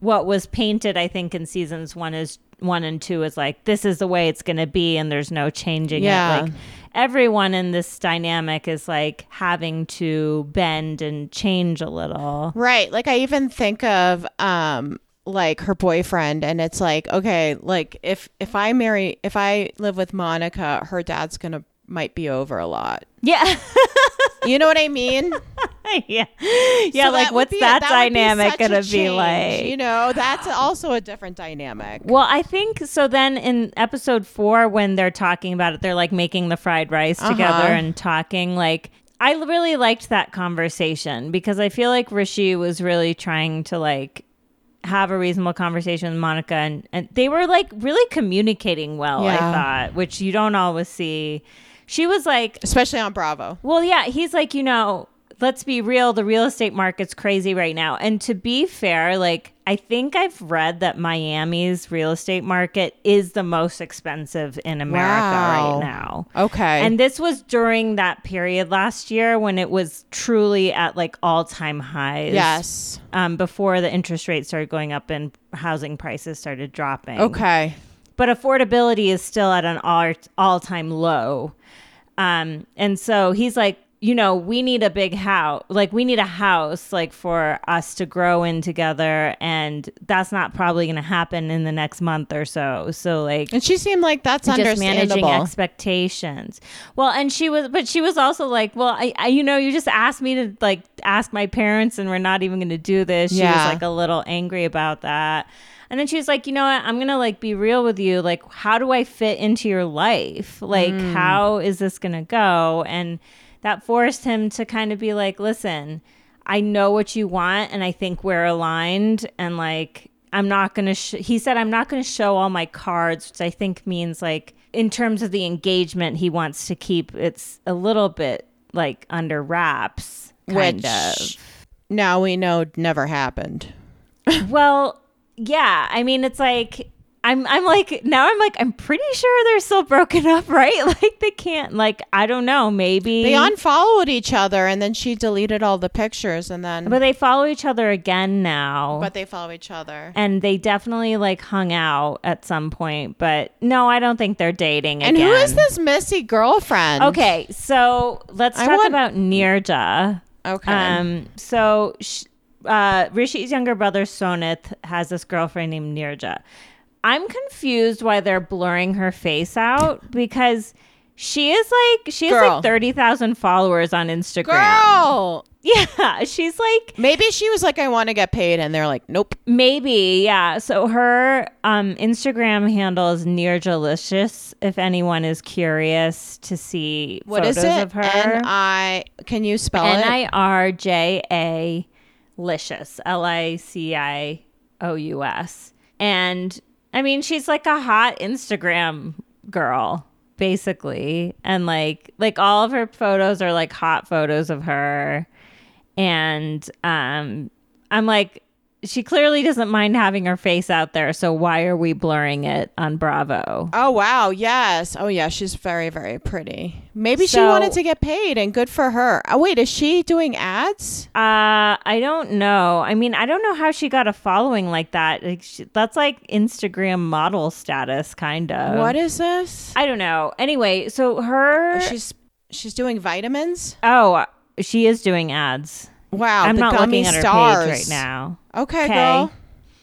what 0.00 0.26
was 0.26 0.46
painted 0.46 0.96
I 0.96 1.08
think 1.08 1.34
in 1.34 1.46
seasons 1.46 1.94
1 1.96 2.14
is 2.14 2.38
1 2.60 2.84
and 2.84 3.00
2 3.00 3.22
is 3.22 3.36
like 3.36 3.64
this 3.64 3.84
is 3.84 3.98
the 3.98 4.06
way 4.06 4.28
it's 4.28 4.42
going 4.42 4.56
to 4.56 4.66
be 4.66 4.96
and 4.96 5.10
there's 5.12 5.30
no 5.30 5.48
changing 5.50 6.02
Yeah. 6.04 6.38
it. 6.38 6.42
Like 6.44 6.52
everyone 6.94 7.54
in 7.54 7.70
this 7.72 7.98
dynamic 7.98 8.66
is 8.66 8.88
like 8.88 9.26
having 9.28 9.86
to 9.86 10.44
bend 10.52 11.00
and 11.02 11.30
change 11.30 11.80
a 11.80 11.88
little. 11.90 12.52
Right. 12.54 12.90
Like 12.90 13.06
I 13.08 13.18
even 13.18 13.48
think 13.48 13.84
of 13.84 14.26
um 14.38 14.98
like 15.24 15.60
her 15.60 15.74
boyfriend 15.74 16.42
and 16.44 16.60
it's 16.60 16.80
like 16.80 17.06
okay, 17.08 17.56
like 17.60 17.98
if 18.02 18.28
if 18.40 18.54
I 18.56 18.72
marry 18.72 19.18
if 19.22 19.36
I 19.36 19.70
live 19.78 19.96
with 19.96 20.12
Monica, 20.14 20.84
her 20.88 21.02
dad's 21.02 21.36
going 21.36 21.52
to 21.52 21.62
might 21.88 22.14
be 22.14 22.28
over 22.28 22.58
a 22.58 22.66
lot. 22.66 23.04
Yeah. 23.22 23.56
You 24.46 24.58
know 24.58 24.66
what 24.66 24.78
I 24.78 24.88
mean? 24.88 25.32
yeah. 26.06 26.24
Yeah, 26.92 27.06
So 27.06 27.10
like 27.12 27.26
that 27.28 27.34
what's 27.34 27.52
a- 27.52 27.60
that, 27.60 27.82
dynamic 27.82 28.56
going 28.56 28.70
to 28.70 28.88
be 28.88 29.10
like? 29.10 29.64
You 29.64 29.76
know, 29.76 30.12
that's 30.14 30.46
also 30.46 30.92
a 30.92 31.00
different 31.00 31.36
dynamic. 31.36 32.02
Well, 32.04 32.24
I 32.26 32.42
think 32.42 32.78
so. 32.86 33.08
Then 33.08 33.36
in 33.36 33.72
episode 33.76 34.26
four, 34.26 34.68
when 34.68 34.94
they're 34.94 35.10
talking 35.10 35.52
about 35.52 35.74
it, 35.74 35.82
they're 35.82 35.96
like 35.96 36.12
making 36.12 36.48
the 36.48 36.56
fried 36.56 36.90
rice 36.92 37.18
together 37.18 37.64
Uh-huh. 37.64 37.72
and 37.74 37.96
talking. 37.96 38.54
Like, 38.56 38.90
I 39.20 39.32
really 39.34 39.76
liked 39.76 40.08
that 40.08 40.32
conversation 40.32 41.30
because 41.30 41.58
I 41.58 41.68
feel 41.68 41.90
like 41.90 42.10
Rishi 42.12 42.54
was 42.56 42.80
really 42.80 43.12
trying 43.14 43.64
to 43.64 43.78
like 43.78 44.24
have 44.84 45.10
a 45.10 45.18
reasonable 45.18 45.52
conversation 45.52 46.12
with 46.12 46.20
Monica, 46.20 46.54
and, 46.54 46.88
and 46.92 47.08
they 47.12 47.28
were 47.28 47.46
like 47.46 47.68
really 47.74 48.08
communicating 48.10 48.96
well. 48.98 49.26
I 49.26 49.36
thought, 49.36 49.94
which 49.94 50.20
you 50.20 50.32
don't 50.32 50.54
always 50.54 50.88
see. 50.88 51.42
She 51.88 52.06
was 52.06 52.24
like, 52.26 52.58
especially 52.62 53.00
on 53.00 53.12
Bravo. 53.12 53.58
well, 53.62 53.82
yeah, 53.82 54.04
he's 54.04 54.32
like, 54.32 54.54
you 54.54 54.62
know, 54.62 55.08
let's 55.40 55.62
be 55.64 55.80
real, 55.80 56.12
the 56.12 56.24
real 56.24 56.44
estate 56.44 56.72
market's 56.72 57.14
crazy 57.14 57.54
right 57.54 57.74
now. 57.74 57.96
And 57.96 58.20
to 58.22 58.34
be 58.34 58.66
fair, 58.66 59.18
like 59.18 59.52
I 59.68 59.76
think 59.76 60.16
I've 60.16 60.40
read 60.40 60.80
that 60.80 60.98
Miami's 60.98 61.90
real 61.92 62.10
estate 62.12 62.42
market 62.42 62.96
is 63.04 63.32
the 63.32 63.42
most 63.42 63.80
expensive 63.82 64.58
in 64.64 64.80
America 64.80 65.20
Wow. 65.20 65.72
right 65.74 65.80
now. 65.84 66.26
Okay. 66.34 66.80
And 66.80 66.98
this 66.98 67.20
was 67.20 67.42
during 67.42 67.96
that 67.96 68.24
period 68.24 68.70
last 68.70 69.10
year 69.10 69.38
when 69.38 69.58
it 69.58 69.68
was 69.70 70.06
truly 70.10 70.72
at 70.72 70.96
like 70.96 71.16
all 71.22 71.44
time 71.44 71.80
highs. 71.80 72.32
yes. 72.32 72.98
Um, 73.12 73.36
before 73.36 73.80
the 73.80 73.92
interest 73.92 74.26
rates 74.26 74.48
started 74.48 74.70
going 74.70 74.92
up 74.92 75.10
and 75.10 75.30
housing 75.52 75.96
prices 75.98 76.38
started 76.38 76.72
dropping. 76.72 77.20
Okay. 77.20 77.74
But 78.18 78.28
affordability 78.28 79.06
is 79.08 79.22
still 79.22 79.50
at 79.52 79.64
an 79.64 79.78
all 79.78 80.12
all 80.36 80.60
time 80.60 80.90
low. 80.90 81.52
Um, 82.18 82.66
and 82.76 82.98
so 82.98 83.32
he's 83.32 83.56
like, 83.56 83.78
you 84.00 84.14
know, 84.14 84.34
we 84.34 84.60
need 84.62 84.82
a 84.82 84.90
big 84.90 85.14
house. 85.14 85.62
Like 85.68 85.92
we 85.92 86.04
need 86.04 86.18
a 86.18 86.24
house 86.24 86.92
like 86.92 87.12
for 87.12 87.58
us 87.66 87.94
to 87.96 88.06
grow 88.06 88.42
in 88.44 88.60
together. 88.60 89.34
And 89.40 89.88
that's 90.06 90.30
not 90.30 90.52
probably 90.54 90.86
gonna 90.86 91.00
happen 91.02 91.50
in 91.50 91.64
the 91.64 91.72
next 91.72 92.00
month 92.00 92.32
or 92.32 92.44
so. 92.44 92.90
So 92.92 93.22
like 93.24 93.52
And 93.52 93.62
she 93.62 93.76
seemed 93.76 94.02
like 94.02 94.22
that's 94.24 94.46
just 94.46 94.80
managing 94.80 95.24
expectations. 95.42 96.60
Well, 96.96 97.10
and 97.10 97.32
she 97.32 97.48
was, 97.50 97.68
but 97.68 97.88
she 97.88 98.00
was 98.00 98.16
also 98.16 98.46
like, 98.46 98.74
well, 98.76 98.88
I, 98.96 99.12
I, 99.16 99.28
you 99.28 99.42
know, 99.42 99.56
you 99.56 99.72
just 99.72 99.88
asked 99.88 100.22
me 100.22 100.34
to 100.34 100.56
like 100.60 100.82
ask 101.04 101.32
my 101.32 101.46
parents, 101.46 101.98
and 101.98 102.08
we're 102.08 102.18
not 102.18 102.42
even 102.42 102.58
going 102.58 102.68
to 102.70 102.78
do 102.78 103.04
this. 103.04 103.32
She 103.32 103.38
Yeah. 103.38 103.54
was 103.66 103.74
like 103.74 103.82
a 103.82 103.88
little 103.88 104.22
angry 104.26 104.64
about 104.64 105.00
that. 105.02 105.48
And 105.90 105.98
then 105.98 106.06
she 106.06 106.16
was 106.16 106.28
like, 106.28 106.46
you 106.46 106.52
know 106.52 106.64
what? 106.64 106.82
I'm 106.84 106.96
going 106.96 107.08
to 107.08 107.16
like 107.16 107.40
be 107.40 107.54
real 107.54 107.82
with 107.82 107.98
you. 107.98 108.20
Like, 108.20 108.42
how 108.52 108.78
do 108.78 108.90
I 108.92 109.04
fit 109.04 109.38
into 109.38 109.68
your 109.68 109.84
life? 109.84 110.60
Like, 110.60 110.92
Mm. 110.92 111.12
how 111.14 111.58
is 111.58 111.78
this 111.78 111.98
going 111.98 112.12
to 112.12 112.22
go? 112.22 112.84
And 112.86 113.18
that 113.62 113.82
forced 113.82 114.24
him 114.24 114.50
to 114.50 114.64
kind 114.64 114.92
of 114.92 114.98
be 114.98 115.14
like, 115.14 115.40
listen, 115.40 116.02
I 116.46 116.60
know 116.60 116.90
what 116.90 117.16
you 117.16 117.26
want, 117.28 117.72
and 117.72 117.82
I 117.84 117.92
think 117.92 118.22
we're 118.24 118.44
aligned. 118.44 119.26
And 119.38 119.56
like, 119.56 120.10
I'm 120.32 120.48
not 120.48 120.74
going 120.74 120.86
to, 120.86 120.94
sh-, 120.94 121.12
he 121.18 121.38
said, 121.38 121.56
I'm 121.56 121.70
not 121.70 121.88
going 121.88 122.02
to 122.02 122.08
show 122.08 122.36
all 122.36 122.50
my 122.50 122.66
cards, 122.66 123.30
which 123.30 123.40
I 123.40 123.50
think 123.50 123.86
means 123.86 124.20
like, 124.22 124.54
in 124.74 124.90
terms 124.90 125.22
of 125.22 125.30
the 125.30 125.46
engagement, 125.46 126.18
he 126.18 126.28
wants 126.28 126.66
to 126.68 126.74
keep 126.76 127.14
it's 127.14 127.58
a 127.66 127.72
little 127.72 128.10
bit 128.10 128.46
like 128.74 129.06
under 129.08 129.42
wraps, 129.42 130.34
kind 130.50 130.76
which 130.76 130.84
of. 131.36 131.36
now 131.88 132.20
we 132.20 132.36
know 132.36 132.66
never 132.76 133.06
happened. 133.06 133.72
Well, 134.48 135.00
yeah. 135.38 135.88
I 135.90 136.02
mean, 136.02 136.24
it's 136.24 136.38
like 136.38 136.90
I'm 137.24 137.46
I'm 137.48 137.64
like 137.64 138.02
now 138.04 138.28
I'm 138.30 138.38
like 138.38 138.56
I'm 138.60 138.72
pretty 138.72 139.02
sure 139.12 139.44
they're 139.44 139.60
still 139.60 139.82
broken 139.82 140.24
up, 140.26 140.48
right? 140.62 140.86
Like 140.86 141.18
they 141.20 141.32
can't 141.32 141.74
like 141.74 142.00
I 142.12 142.26
don't 142.26 142.44
know, 142.46 142.70
maybe 142.70 143.24
They 143.24 143.34
unfollowed 143.34 144.08
each 144.08 144.32
other 144.32 144.66
and 144.68 144.80
then 144.80 144.94
she 144.94 145.16
deleted 145.16 145.62
all 145.62 145.78
the 145.78 145.88
pictures 145.88 146.48
and 146.48 146.64
then 146.64 146.88
but 146.88 147.00
they 147.00 147.12
follow 147.12 147.44
each 147.44 147.64
other 147.64 147.90
again 147.90 148.40
now. 148.42 148.98
but 149.00 149.14
they 149.14 149.24
follow 149.24 149.50
each 149.50 149.70
other. 149.70 150.12
and 150.14 150.42
they 150.42 150.56
definitely 150.56 151.16
like 151.16 151.40
hung 151.40 151.72
out 151.72 152.20
at 152.22 152.44
some 152.44 152.70
point, 152.70 153.18
but 153.18 153.52
no, 153.60 153.88
I 153.88 153.98
don't 153.98 154.16
think 154.16 154.38
they're 154.38 154.52
dating 154.52 155.02
And 155.02 155.16
again. 155.16 155.26
who 155.28 155.34
is 155.34 155.54
this 155.54 155.76
messy 155.78 156.22
girlfriend? 156.22 157.02
Okay, 157.02 157.48
so 157.50 158.22
let's 158.30 158.58
I 158.60 158.66
talk 158.66 158.76
want- 158.78 158.88
about 158.88 159.14
Nirja. 159.14 160.22
Okay. 160.46 160.72
Um, 160.72 161.26
so 161.36 161.94
sh- 162.00 162.22
uh, 162.64 163.08
Rishi's 163.12 163.50
younger 163.50 163.74
brother 163.74 164.04
Sonith 164.04 164.72
has 164.84 165.08
this 165.08 165.24
girlfriend 165.24 165.70
named 165.70 165.96
Nirja. 165.96 166.40
I'm 167.04 167.26
confused 167.28 168.02
why 168.02 168.20
they're 168.20 168.40
blurring 168.40 168.94
her 168.94 169.12
face 169.12 169.56
out 169.56 170.10
because 170.10 170.74
she 171.14 171.52
is 171.52 171.72
like 171.72 172.12
she 172.12 172.26
has 172.28 172.40
Girl. 172.40 172.54
like 172.54 172.62
thirty 172.62 172.92
thousand 172.92 173.36
followers 173.36 173.92
on 173.92 174.08
Instagram. 174.08 174.82
Girl. 174.82 175.44
Yeah, 175.60 176.22
she's 176.24 176.58
like 176.58 176.94
Maybe 176.96 177.24
she 177.30 177.50
was 177.50 177.62
like, 177.64 177.78
I 177.80 177.88
want 177.88 178.08
to 178.08 178.14
get 178.14 178.30
paid, 178.32 178.58
and 178.60 178.72
they're 178.74 178.86
like, 178.86 179.02
Nope. 179.08 179.34
maybe 179.44 180.22
yeah. 180.24 180.58
So 180.58 180.86
her 180.86 181.46
um, 181.64 181.94
Instagram 181.96 182.72
handle 182.72 183.10
is 183.10 183.26
Nirjalicious. 183.26 184.54
If 184.62 184.78
anyone 184.78 185.24
is 185.24 185.42
curious 185.42 186.38
to 186.38 186.56
see 186.56 187.20
What 187.26 187.44
is 187.44 187.58
it? 187.58 187.82
of 187.82 187.92
her, 187.92 188.02
N 188.02 188.42
I. 188.44 189.04
Can 189.26 189.44
you 189.44 189.58
spell 189.58 189.84
N 189.84 189.98
it? 189.98 190.06
I 190.06 190.26
R 190.32 190.72
J 190.72 191.22
A 191.30 191.86
licious. 192.38 193.00
L 193.04 193.24
I 193.24 193.56
C 193.56 193.94
I 193.94 194.42
O 194.80 194.94
U 194.94 195.22
S. 195.22 195.72
And 196.00 196.58
I 196.94 197.02
mean, 197.02 197.20
she's 197.20 197.48
like 197.48 197.66
a 197.66 197.80
hot 197.80 198.18
Instagram 198.18 199.14
girl, 199.50 200.06
basically. 200.36 201.34
And 201.44 201.66
like 201.66 202.14
like 202.18 202.38
all 202.38 202.64
of 202.64 202.70
her 202.70 202.86
photos 202.86 203.42
are 203.42 203.52
like 203.52 203.72
hot 203.72 204.08
photos 204.08 204.48
of 204.48 204.62
her. 204.62 205.26
And 205.96 206.68
um 206.84 207.50
I'm 207.90 208.06
like 208.06 208.42
she 208.84 209.02
clearly 209.02 209.42
doesn't 209.42 209.68
mind 209.68 209.96
having 209.96 210.26
her 210.26 210.36
face 210.36 210.70
out 210.70 210.92
there, 210.92 211.12
so 211.12 211.32
why 211.32 211.64
are 211.64 211.76
we 211.76 211.92
blurring 211.92 212.44
it 212.44 212.70
on 212.78 212.96
Bravo? 212.96 213.68
Oh 213.72 213.90
wow, 213.90 214.30
yes. 214.30 214.96
Oh 214.98 215.08
yeah, 215.08 215.28
she's 215.28 215.54
very 215.54 215.90
very 215.90 216.18
pretty. 216.18 216.82
Maybe 216.94 217.26
she 217.26 217.38
wanted 217.40 217.72
to 217.72 217.82
get 217.82 218.00
paid, 218.00 218.38
and 218.38 218.54
good 218.54 218.68
for 218.70 218.90
her. 218.90 219.22
Oh 219.28 219.38
wait, 219.38 219.58
is 219.58 219.68
she 219.68 220.02
doing 220.02 220.36
ads? 220.36 221.08
Uh, 221.14 221.76
I 221.84 221.98
don't 222.00 222.32
know. 222.32 222.80
I 222.80 222.94
mean, 222.94 223.14
I 223.14 223.26
don't 223.26 223.42
know 223.42 223.54
how 223.54 223.70
she 223.70 223.88
got 223.88 224.06
a 224.06 224.12
following 224.12 224.68
like 224.70 224.92
that. 224.92 225.22
Like, 225.22 225.42
she, 225.42 225.64
that's 225.72 225.96
like 225.96 226.24
Instagram 226.28 227.00
model 227.00 227.50
status, 227.50 228.14
kind 228.14 228.52
of. 228.52 228.78
what 228.78 228.94
is 228.96 229.18
this? 229.18 229.72
I 229.76 229.86
don't 229.86 229.98
know. 229.98 230.32
Anyway, 230.38 230.88
so 230.88 231.20
her. 231.20 231.80
She's 231.80 232.14
she's 232.50 232.74
doing 232.74 233.00
vitamins. 233.00 233.76
oh, 233.82 234.24
she 234.60 234.86
is 234.86 235.02
doing 235.02 235.32
ads. 235.32 235.90
Wow, 236.10 236.44
I'm 236.44 236.56
the 236.56 236.60
not 236.60 236.80
looking 236.80 237.06
at 237.06 237.14
her 237.14 237.20
stars. 237.20 237.64
page 237.64 237.72
right 237.74 237.88
now. 237.88 238.38
Okay, 238.54 238.84
Okay. 238.84 238.94
girl. 238.94 239.32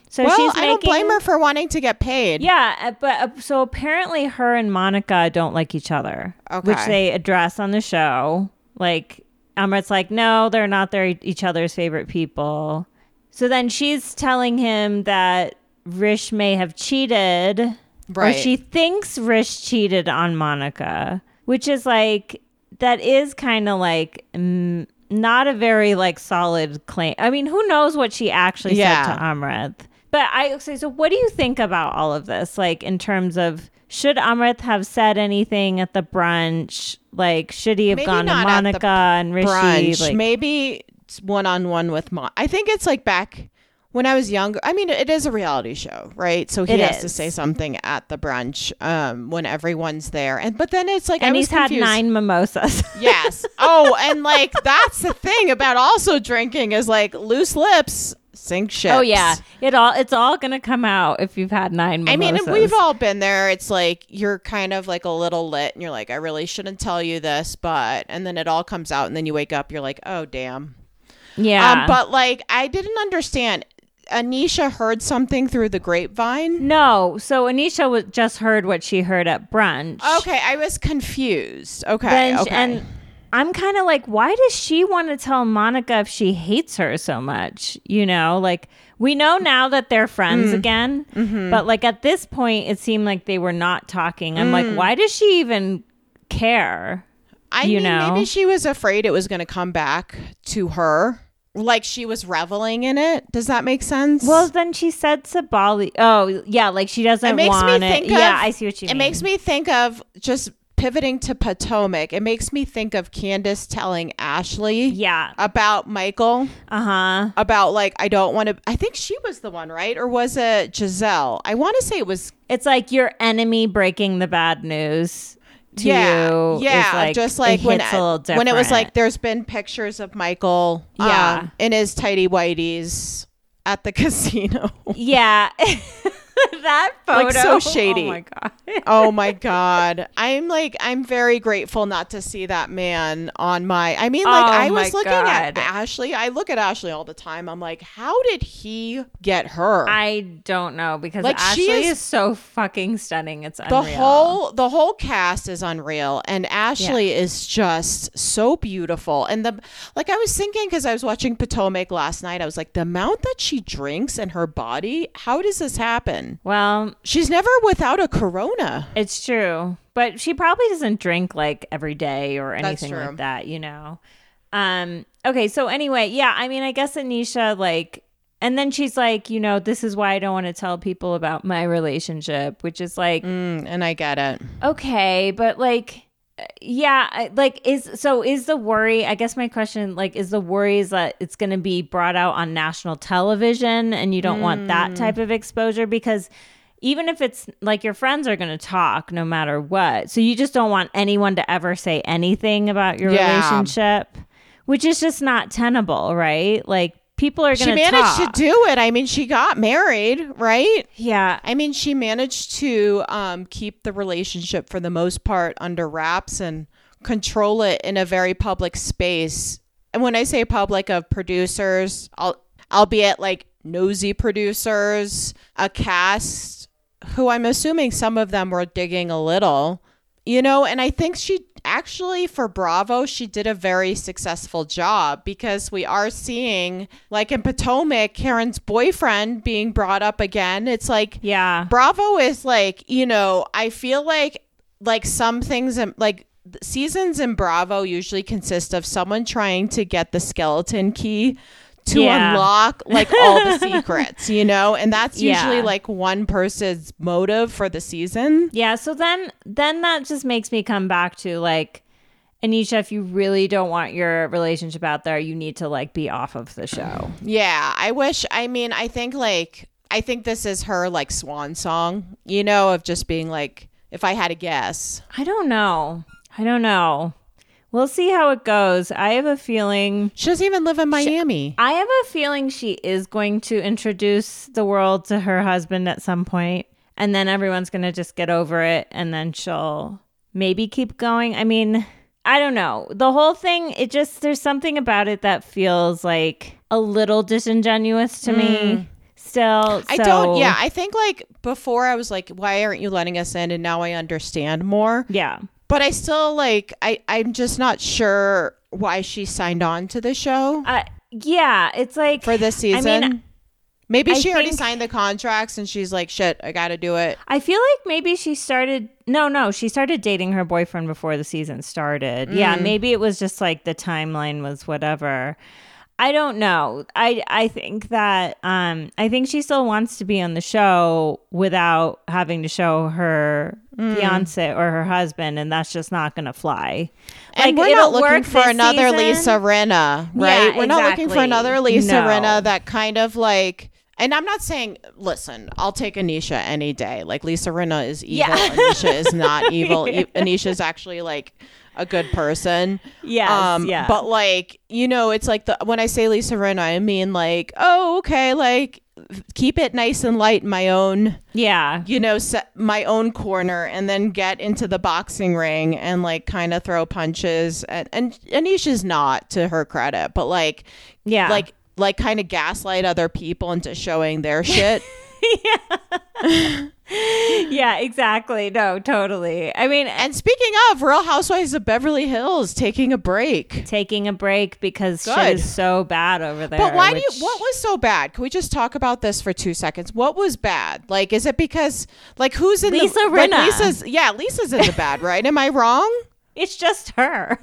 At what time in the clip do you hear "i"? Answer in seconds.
0.64-0.66, 27.18-27.30, 30.32-30.58, 42.38-42.48, 44.06-44.14, 44.62-44.74, 62.10-62.18, 66.10-66.16, 72.50-72.68, 80.44-80.56, 97.52-97.64, 108.42-108.52, 117.98-118.10, 118.68-118.76, 121.46-121.56, 143.98-144.10, 144.52-144.70, 146.14-146.30, 149.88-150.22, 160.10-160.16, 160.86-160.94, 162.42-162.46, 176.36-176.48, 176.64-176.72, 180.14-180.20, 183.84-183.94, 189.06-189.16, 208.78-208.92, 211.44-211.56, 220.16-220.24, 230.82-230.90, 243.54-243.70, 267.76-267.92, 268.30-268.48, 268.72-268.88, 269.90-270.02, 274.04-274.14, 275.18-275.24, 276.38-276.44, 278.92-279.14, 281.58-281.72, 291.36-291.44, 292.24-292.40, 299.88-299.98, 300.58-300.70, 301.86-301.96, 303.82-303.92, 305.82-305.90, 306.82-307.02, 313.04-313.08, 314.12-314.16, 316.44-316.52, 317.28-317.40, 325.98-326.12, 326.96-327.24, 327.28-327.48, 328.98-329.08, 355.80-355.86, 356.60-356.80, 379.56-379.68, 395.38-395.50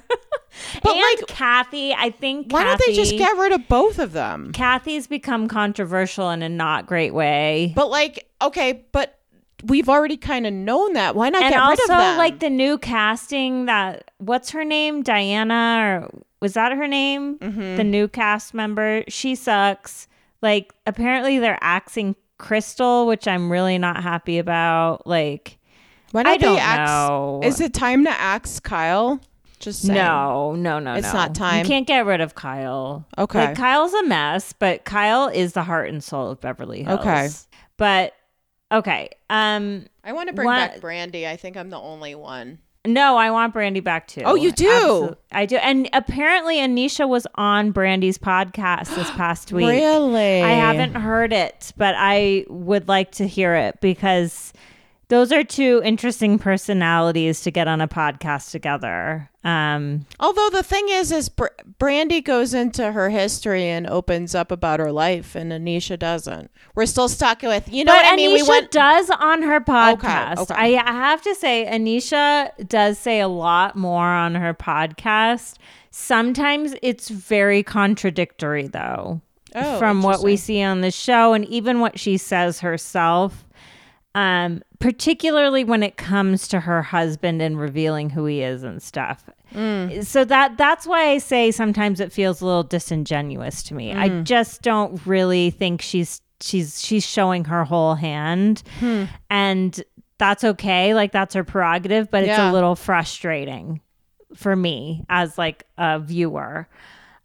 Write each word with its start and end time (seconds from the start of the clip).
But, 0.83 0.91
and 0.91 1.01
like, 1.19 1.27
Kathy, 1.27 1.93
I 1.95 2.11
think 2.11 2.51
Why 2.53 2.63
don't 2.63 2.79
they 2.85 2.93
just 2.93 3.17
get 3.17 3.35
rid 3.37 3.53
of 3.53 3.67
both 3.67 3.97
of 3.97 4.13
them? 4.13 4.51
Kathy's 4.51 5.07
become 5.07 5.47
controversial 5.47 6.29
in 6.29 6.43
a 6.43 6.49
not 6.49 6.85
great 6.85 7.11
way. 7.13 7.73
But 7.75 7.89
like, 7.89 8.29
okay, 8.39 8.85
but 8.91 9.17
we've 9.63 9.89
already 9.89 10.15
kind 10.17 10.45
of 10.45 10.53
known 10.53 10.93
that. 10.93 11.15
Why 11.15 11.29
not 11.29 11.41
and 11.41 11.53
get 11.53 11.57
rid 11.57 11.63
also 11.69 11.83
of 11.83 11.87
them? 11.87 11.99
Also, 11.99 12.17
like 12.19 12.39
the 12.39 12.51
new 12.51 12.77
casting 12.77 13.65
that 13.65 14.11
what's 14.19 14.51
her 14.51 14.63
name 14.63 15.01
diana 15.01 16.07
or 16.13 16.21
was 16.39 16.53
that 16.53 16.71
her 16.73 16.87
name 16.87 17.39
Mm-hmm. 17.39 17.77
the 17.77 17.83
new 17.83 18.07
cast 18.07 18.53
member 18.53 19.03
she 19.07 19.33
sucks 19.35 20.07
like 20.41 20.73
apparently 20.85 21.39
they're 21.39 21.57
axing 21.61 22.15
crystal 22.37 23.07
which 23.07 23.27
i'm 23.27 23.51
really 23.51 23.77
not 23.77 24.03
happy 24.03 24.37
about 24.37 25.07
like 25.07 25.57
Why 26.13 26.21
I 26.21 26.23
don't 26.37 26.39
don't 26.39 26.55
they 26.55 26.61
axe? 26.61 26.89
know. 26.89 27.41
Is 27.43 27.59
it 27.59 27.73
time 27.73 28.05
to 28.05 28.09
axe 28.11 28.59
Kyle? 28.61 29.19
Just 29.59 29.83
saying. 29.83 29.95
no 29.97 30.55
no 30.55 30.79
no 30.79 30.93
It's 30.95 31.07
no. 31.07 31.19
not 31.19 31.35
time. 31.35 31.59
you 31.59 31.65
can't 31.69 31.87
get 31.87 32.05
rid 32.05 32.19
of 32.19 32.35
kyle 32.35 33.05
Okay. 33.17 33.45
like 33.45 33.55
kyle's 33.55 33.93
a 33.93 34.03
mess 34.03 34.51
but 34.51 34.83
kyle 34.83 35.29
is 35.29 35.53
the 35.53 35.63
heart 35.63 35.87
and 35.87 36.03
soul 36.03 36.31
of 36.31 36.41
beverly 36.41 36.83
hills 36.83 36.99
Okay. 36.99 37.29
but 37.77 38.13
okay 38.73 39.09
um 39.29 39.85
I 40.03 40.11
want 40.11 40.27
to 40.27 40.33
bring 40.33 40.47
What- 40.47 40.71
back 40.73 40.81
Brandi. 40.81 41.25
I 41.25 41.37
think 41.37 41.55
I'm 41.55 41.69
the 41.69 41.79
only 41.79 42.13
one. 42.13 42.59
No, 42.85 43.15
I 43.15 43.31
want 43.31 43.53
Brandi 43.55 43.81
back 43.81 44.05
too. 44.07 44.23
Oh, 44.25 44.35
you 44.35 44.51
do? 44.51 44.67
Absol- 44.67 45.15
I 45.31 45.45
do. 45.45 45.55
And 45.55 45.87
apparently 45.93 46.57
Anisha 46.57 47.07
was 47.07 47.25
on 47.35 47.71
Brandi's 47.71 48.17
podcast 48.17 48.93
this 48.95 49.09
past 49.11 49.53
week. 49.53 49.67
Really? 49.69 50.43
I 50.43 50.49
haven't 50.49 50.95
heard 50.95 51.31
it, 51.31 51.71
but 51.77 51.95
I 51.97 52.43
would 52.49 52.89
like 52.89 53.11
to 53.13 53.25
hear 53.29 53.55
it 53.55 53.79
because 53.79 54.51
those 55.13 55.31
are 55.31 55.43
two 55.43 55.79
interesting 55.85 56.39
personalities 56.39 57.41
to 57.41 57.51
get 57.51 57.67
on 57.67 57.81
a 57.81 57.87
podcast 57.87 58.49
together. 58.49 59.29
Um, 59.43 60.07
Although 60.19 60.49
the 60.49 60.63
thing 60.63 60.87
is, 60.89 61.11
is 61.11 61.29
Br- 61.29 61.47
Brandi 61.79 62.23
goes 62.23 62.55
into 62.55 62.91
her 62.93 63.11
history 63.11 63.65
and 63.65 63.85
opens 63.85 64.33
up 64.33 64.51
about 64.51 64.79
her 64.79 64.91
life, 64.91 65.35
and 65.35 65.51
Anisha 65.51 65.99
doesn't. 65.99 66.49
We're 66.73 66.87
still 66.87 67.07
stuck 67.09 67.43
with, 67.43 67.71
you 67.71 67.83
know 67.85 67.91
but 67.93 68.03
what 68.03 68.13
I 68.13 68.15
mean? 68.15 68.31
Anisha 68.31 68.43
we 68.43 68.49
went. 68.49 68.71
does 68.71 69.09
on 69.11 69.43
her 69.43 69.61
podcast. 69.61 70.37
okay. 70.49 70.77
I 70.77 70.81
I 70.83 70.91
have 70.91 71.21
to 71.21 71.35
say, 71.35 71.67
Anisha 71.69 72.49
does 72.67 72.97
say 72.97 73.19
a 73.19 73.27
lot 73.27 73.75
more 73.75 74.07
on 74.07 74.33
her 74.33 74.53
podcast. 74.55 75.57
Sometimes 75.91 76.73
it's 76.81 77.09
very 77.09 77.61
contradictory, 77.61 78.65
though, 78.67 79.21
Oh, 79.53 79.77
from 79.77 80.01
what 80.01 80.23
we 80.23 80.37
see 80.37 80.63
on 80.63 80.81
the 80.81 80.89
show 80.89 81.33
and 81.33 81.45
even 81.45 81.79
what 81.81 81.99
she 81.99 82.17
says 82.17 82.61
herself. 82.61 83.42
Um, 84.15 84.61
particularly 84.79 85.63
when 85.63 85.81
it 85.81 85.97
comes 85.97 86.47
to 86.49 86.59
her 86.59 86.83
husband 86.83 87.41
and 87.41 87.59
revealing 87.59 88.11
who 88.11 88.25
he 88.25 88.41
is 88.41 88.61
and 88.63 88.81
stuff. 88.81 89.27
Mm. 89.55 90.05
So 90.05 90.23
that 90.25 90.55
that's 90.57 90.85
why 90.85 91.09
I 91.09 91.17
say 91.17 91.49
sometimes 91.51 91.99
it 91.99 92.11
feels 92.11 92.39
a 92.41 92.45
little 92.45 92.63
disingenuous 92.63 93.63
to 93.63 93.73
me. 93.73 93.91
I 93.93 94.09
Mm. 94.09 94.23
just 94.23 94.61
don't 94.61 95.03
really 95.07 95.49
think 95.49 95.81
she's 95.81 96.21
she's 96.41 96.79
she's 96.83 97.03
showing 97.05 97.45
her 97.45 97.63
whole 97.63 97.95
hand. 97.95 98.61
Hmm. 98.79 99.05
And 99.31 99.83
that's 100.19 100.43
okay. 100.43 100.93
Like 100.93 101.11
that's 101.11 101.33
her 101.33 101.43
prerogative, 101.43 102.11
but 102.11 102.21
it's 102.23 102.29
Yeah. 102.37 102.51
a 102.51 102.53
little 102.53 102.75
frustrating 102.75 103.81
for 104.35 104.55
me 104.55 105.05
as 105.09 105.37
like 105.39 105.65
a 105.77 105.99
viewer. 105.99 106.67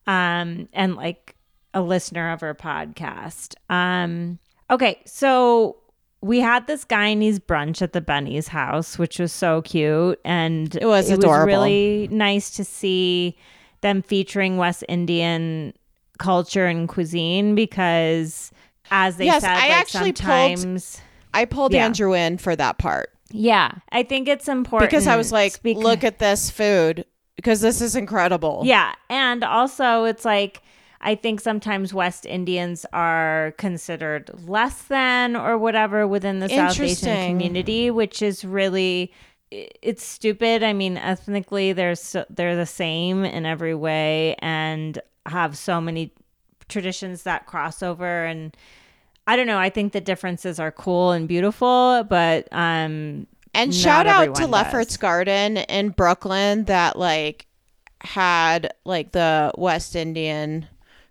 Um 0.06 0.68
and 0.72 0.96
like 0.96 1.36
a 1.74 1.82
listener 1.82 2.32
of 2.32 2.40
her 2.40 2.54
podcast. 2.54 3.54
Um 3.68 4.38
okay, 4.70 5.02
so 5.04 5.76
we 6.20 6.40
had 6.40 6.66
this 6.66 6.84
guy 6.84 7.06
and 7.08 7.22
his 7.22 7.38
brunch 7.38 7.80
at 7.80 7.92
the 7.92 8.00
Benni's 8.00 8.48
house, 8.48 8.98
which 8.98 9.18
was 9.18 9.32
so 9.32 9.62
cute, 9.62 10.18
and 10.24 10.74
It 10.76 10.86
was 10.86 11.10
it 11.10 11.18
adorable. 11.18 11.46
was 11.46 11.46
really 11.46 12.08
nice 12.10 12.50
to 12.56 12.64
see 12.64 13.36
them 13.80 14.02
featuring 14.02 14.56
West 14.56 14.84
Indian 14.88 15.72
culture 16.18 16.66
and 16.66 16.88
cuisine 16.88 17.54
because, 17.54 18.50
as 18.90 19.16
they 19.18 19.26
Yes, 19.26 19.42
said, 19.42 19.52
I 19.52 19.68
like 19.68 19.70
actually 19.78 20.12
pulled- 20.12 20.58
sometimes, 20.58 21.00
I 21.32 21.44
pulled 21.44 21.72
Yeah. 21.72 21.84
Andrew 21.84 22.14
in 22.14 22.38
for 22.38 22.56
that 22.56 22.78
part 22.78 23.10
yeah, 23.30 23.72
I 23.92 24.04
think 24.04 24.26
it's 24.26 24.48
important 24.48 24.90
because 24.90 25.06
I 25.06 25.14
was 25.16 25.30
like, 25.32 25.52
speak- 25.52 25.76
look 25.76 26.02
at 26.02 26.18
this 26.18 26.48
food 26.50 27.04
because 27.36 27.60
this 27.60 27.82
is 27.82 27.94
incredible. 27.94 28.62
Yeah. 28.64 28.94
And 29.10 29.44
also, 29.44 30.04
it's 30.04 30.24
like, 30.24 30.62
I 31.00 31.14
think 31.14 31.40
sometimes 31.40 31.94
West 31.94 32.26
Indians 32.26 32.84
are 32.92 33.54
considered 33.56 34.30
less 34.48 34.82
than 34.82 35.36
or 35.36 35.56
whatever 35.56 36.06
within 36.08 36.40
the 36.40 36.48
South 36.48 36.80
Asian 36.80 37.28
community, 37.28 37.90
which 37.90 38.20
is 38.20 38.44
really 38.44 39.12
it's 39.50 40.04
stupid. 40.04 40.62
I 40.62 40.72
mean, 40.72 40.96
ethnically, 40.96 41.72
they're 41.72 41.94
so, 41.94 42.26
they're 42.28 42.56
the 42.56 42.66
same 42.66 43.24
in 43.24 43.46
every 43.46 43.74
way, 43.74 44.34
and 44.40 45.00
have 45.26 45.56
so 45.56 45.80
many 45.80 46.12
traditions 46.68 47.22
that 47.22 47.46
cross 47.46 47.82
over. 47.82 48.24
And 48.24 48.56
I 49.26 49.36
don't 49.36 49.46
know. 49.46 49.58
I 49.58 49.70
think 49.70 49.92
the 49.92 50.00
differences 50.00 50.58
are 50.58 50.72
cool 50.72 51.12
and 51.12 51.28
beautiful, 51.28 52.04
but 52.04 52.48
um, 52.52 53.26
And 53.54 53.74
shout 53.74 54.06
out 54.06 54.34
to 54.36 54.46
Lefferts. 54.46 54.96
Garden 54.96 55.58
in 55.58 55.90
Brooklyn 55.90 56.64
that 56.64 56.98
like 56.98 57.46
had 58.00 58.72
like 58.84 59.12
the 59.12 59.52
West 59.56 59.96
Indian 59.96 60.66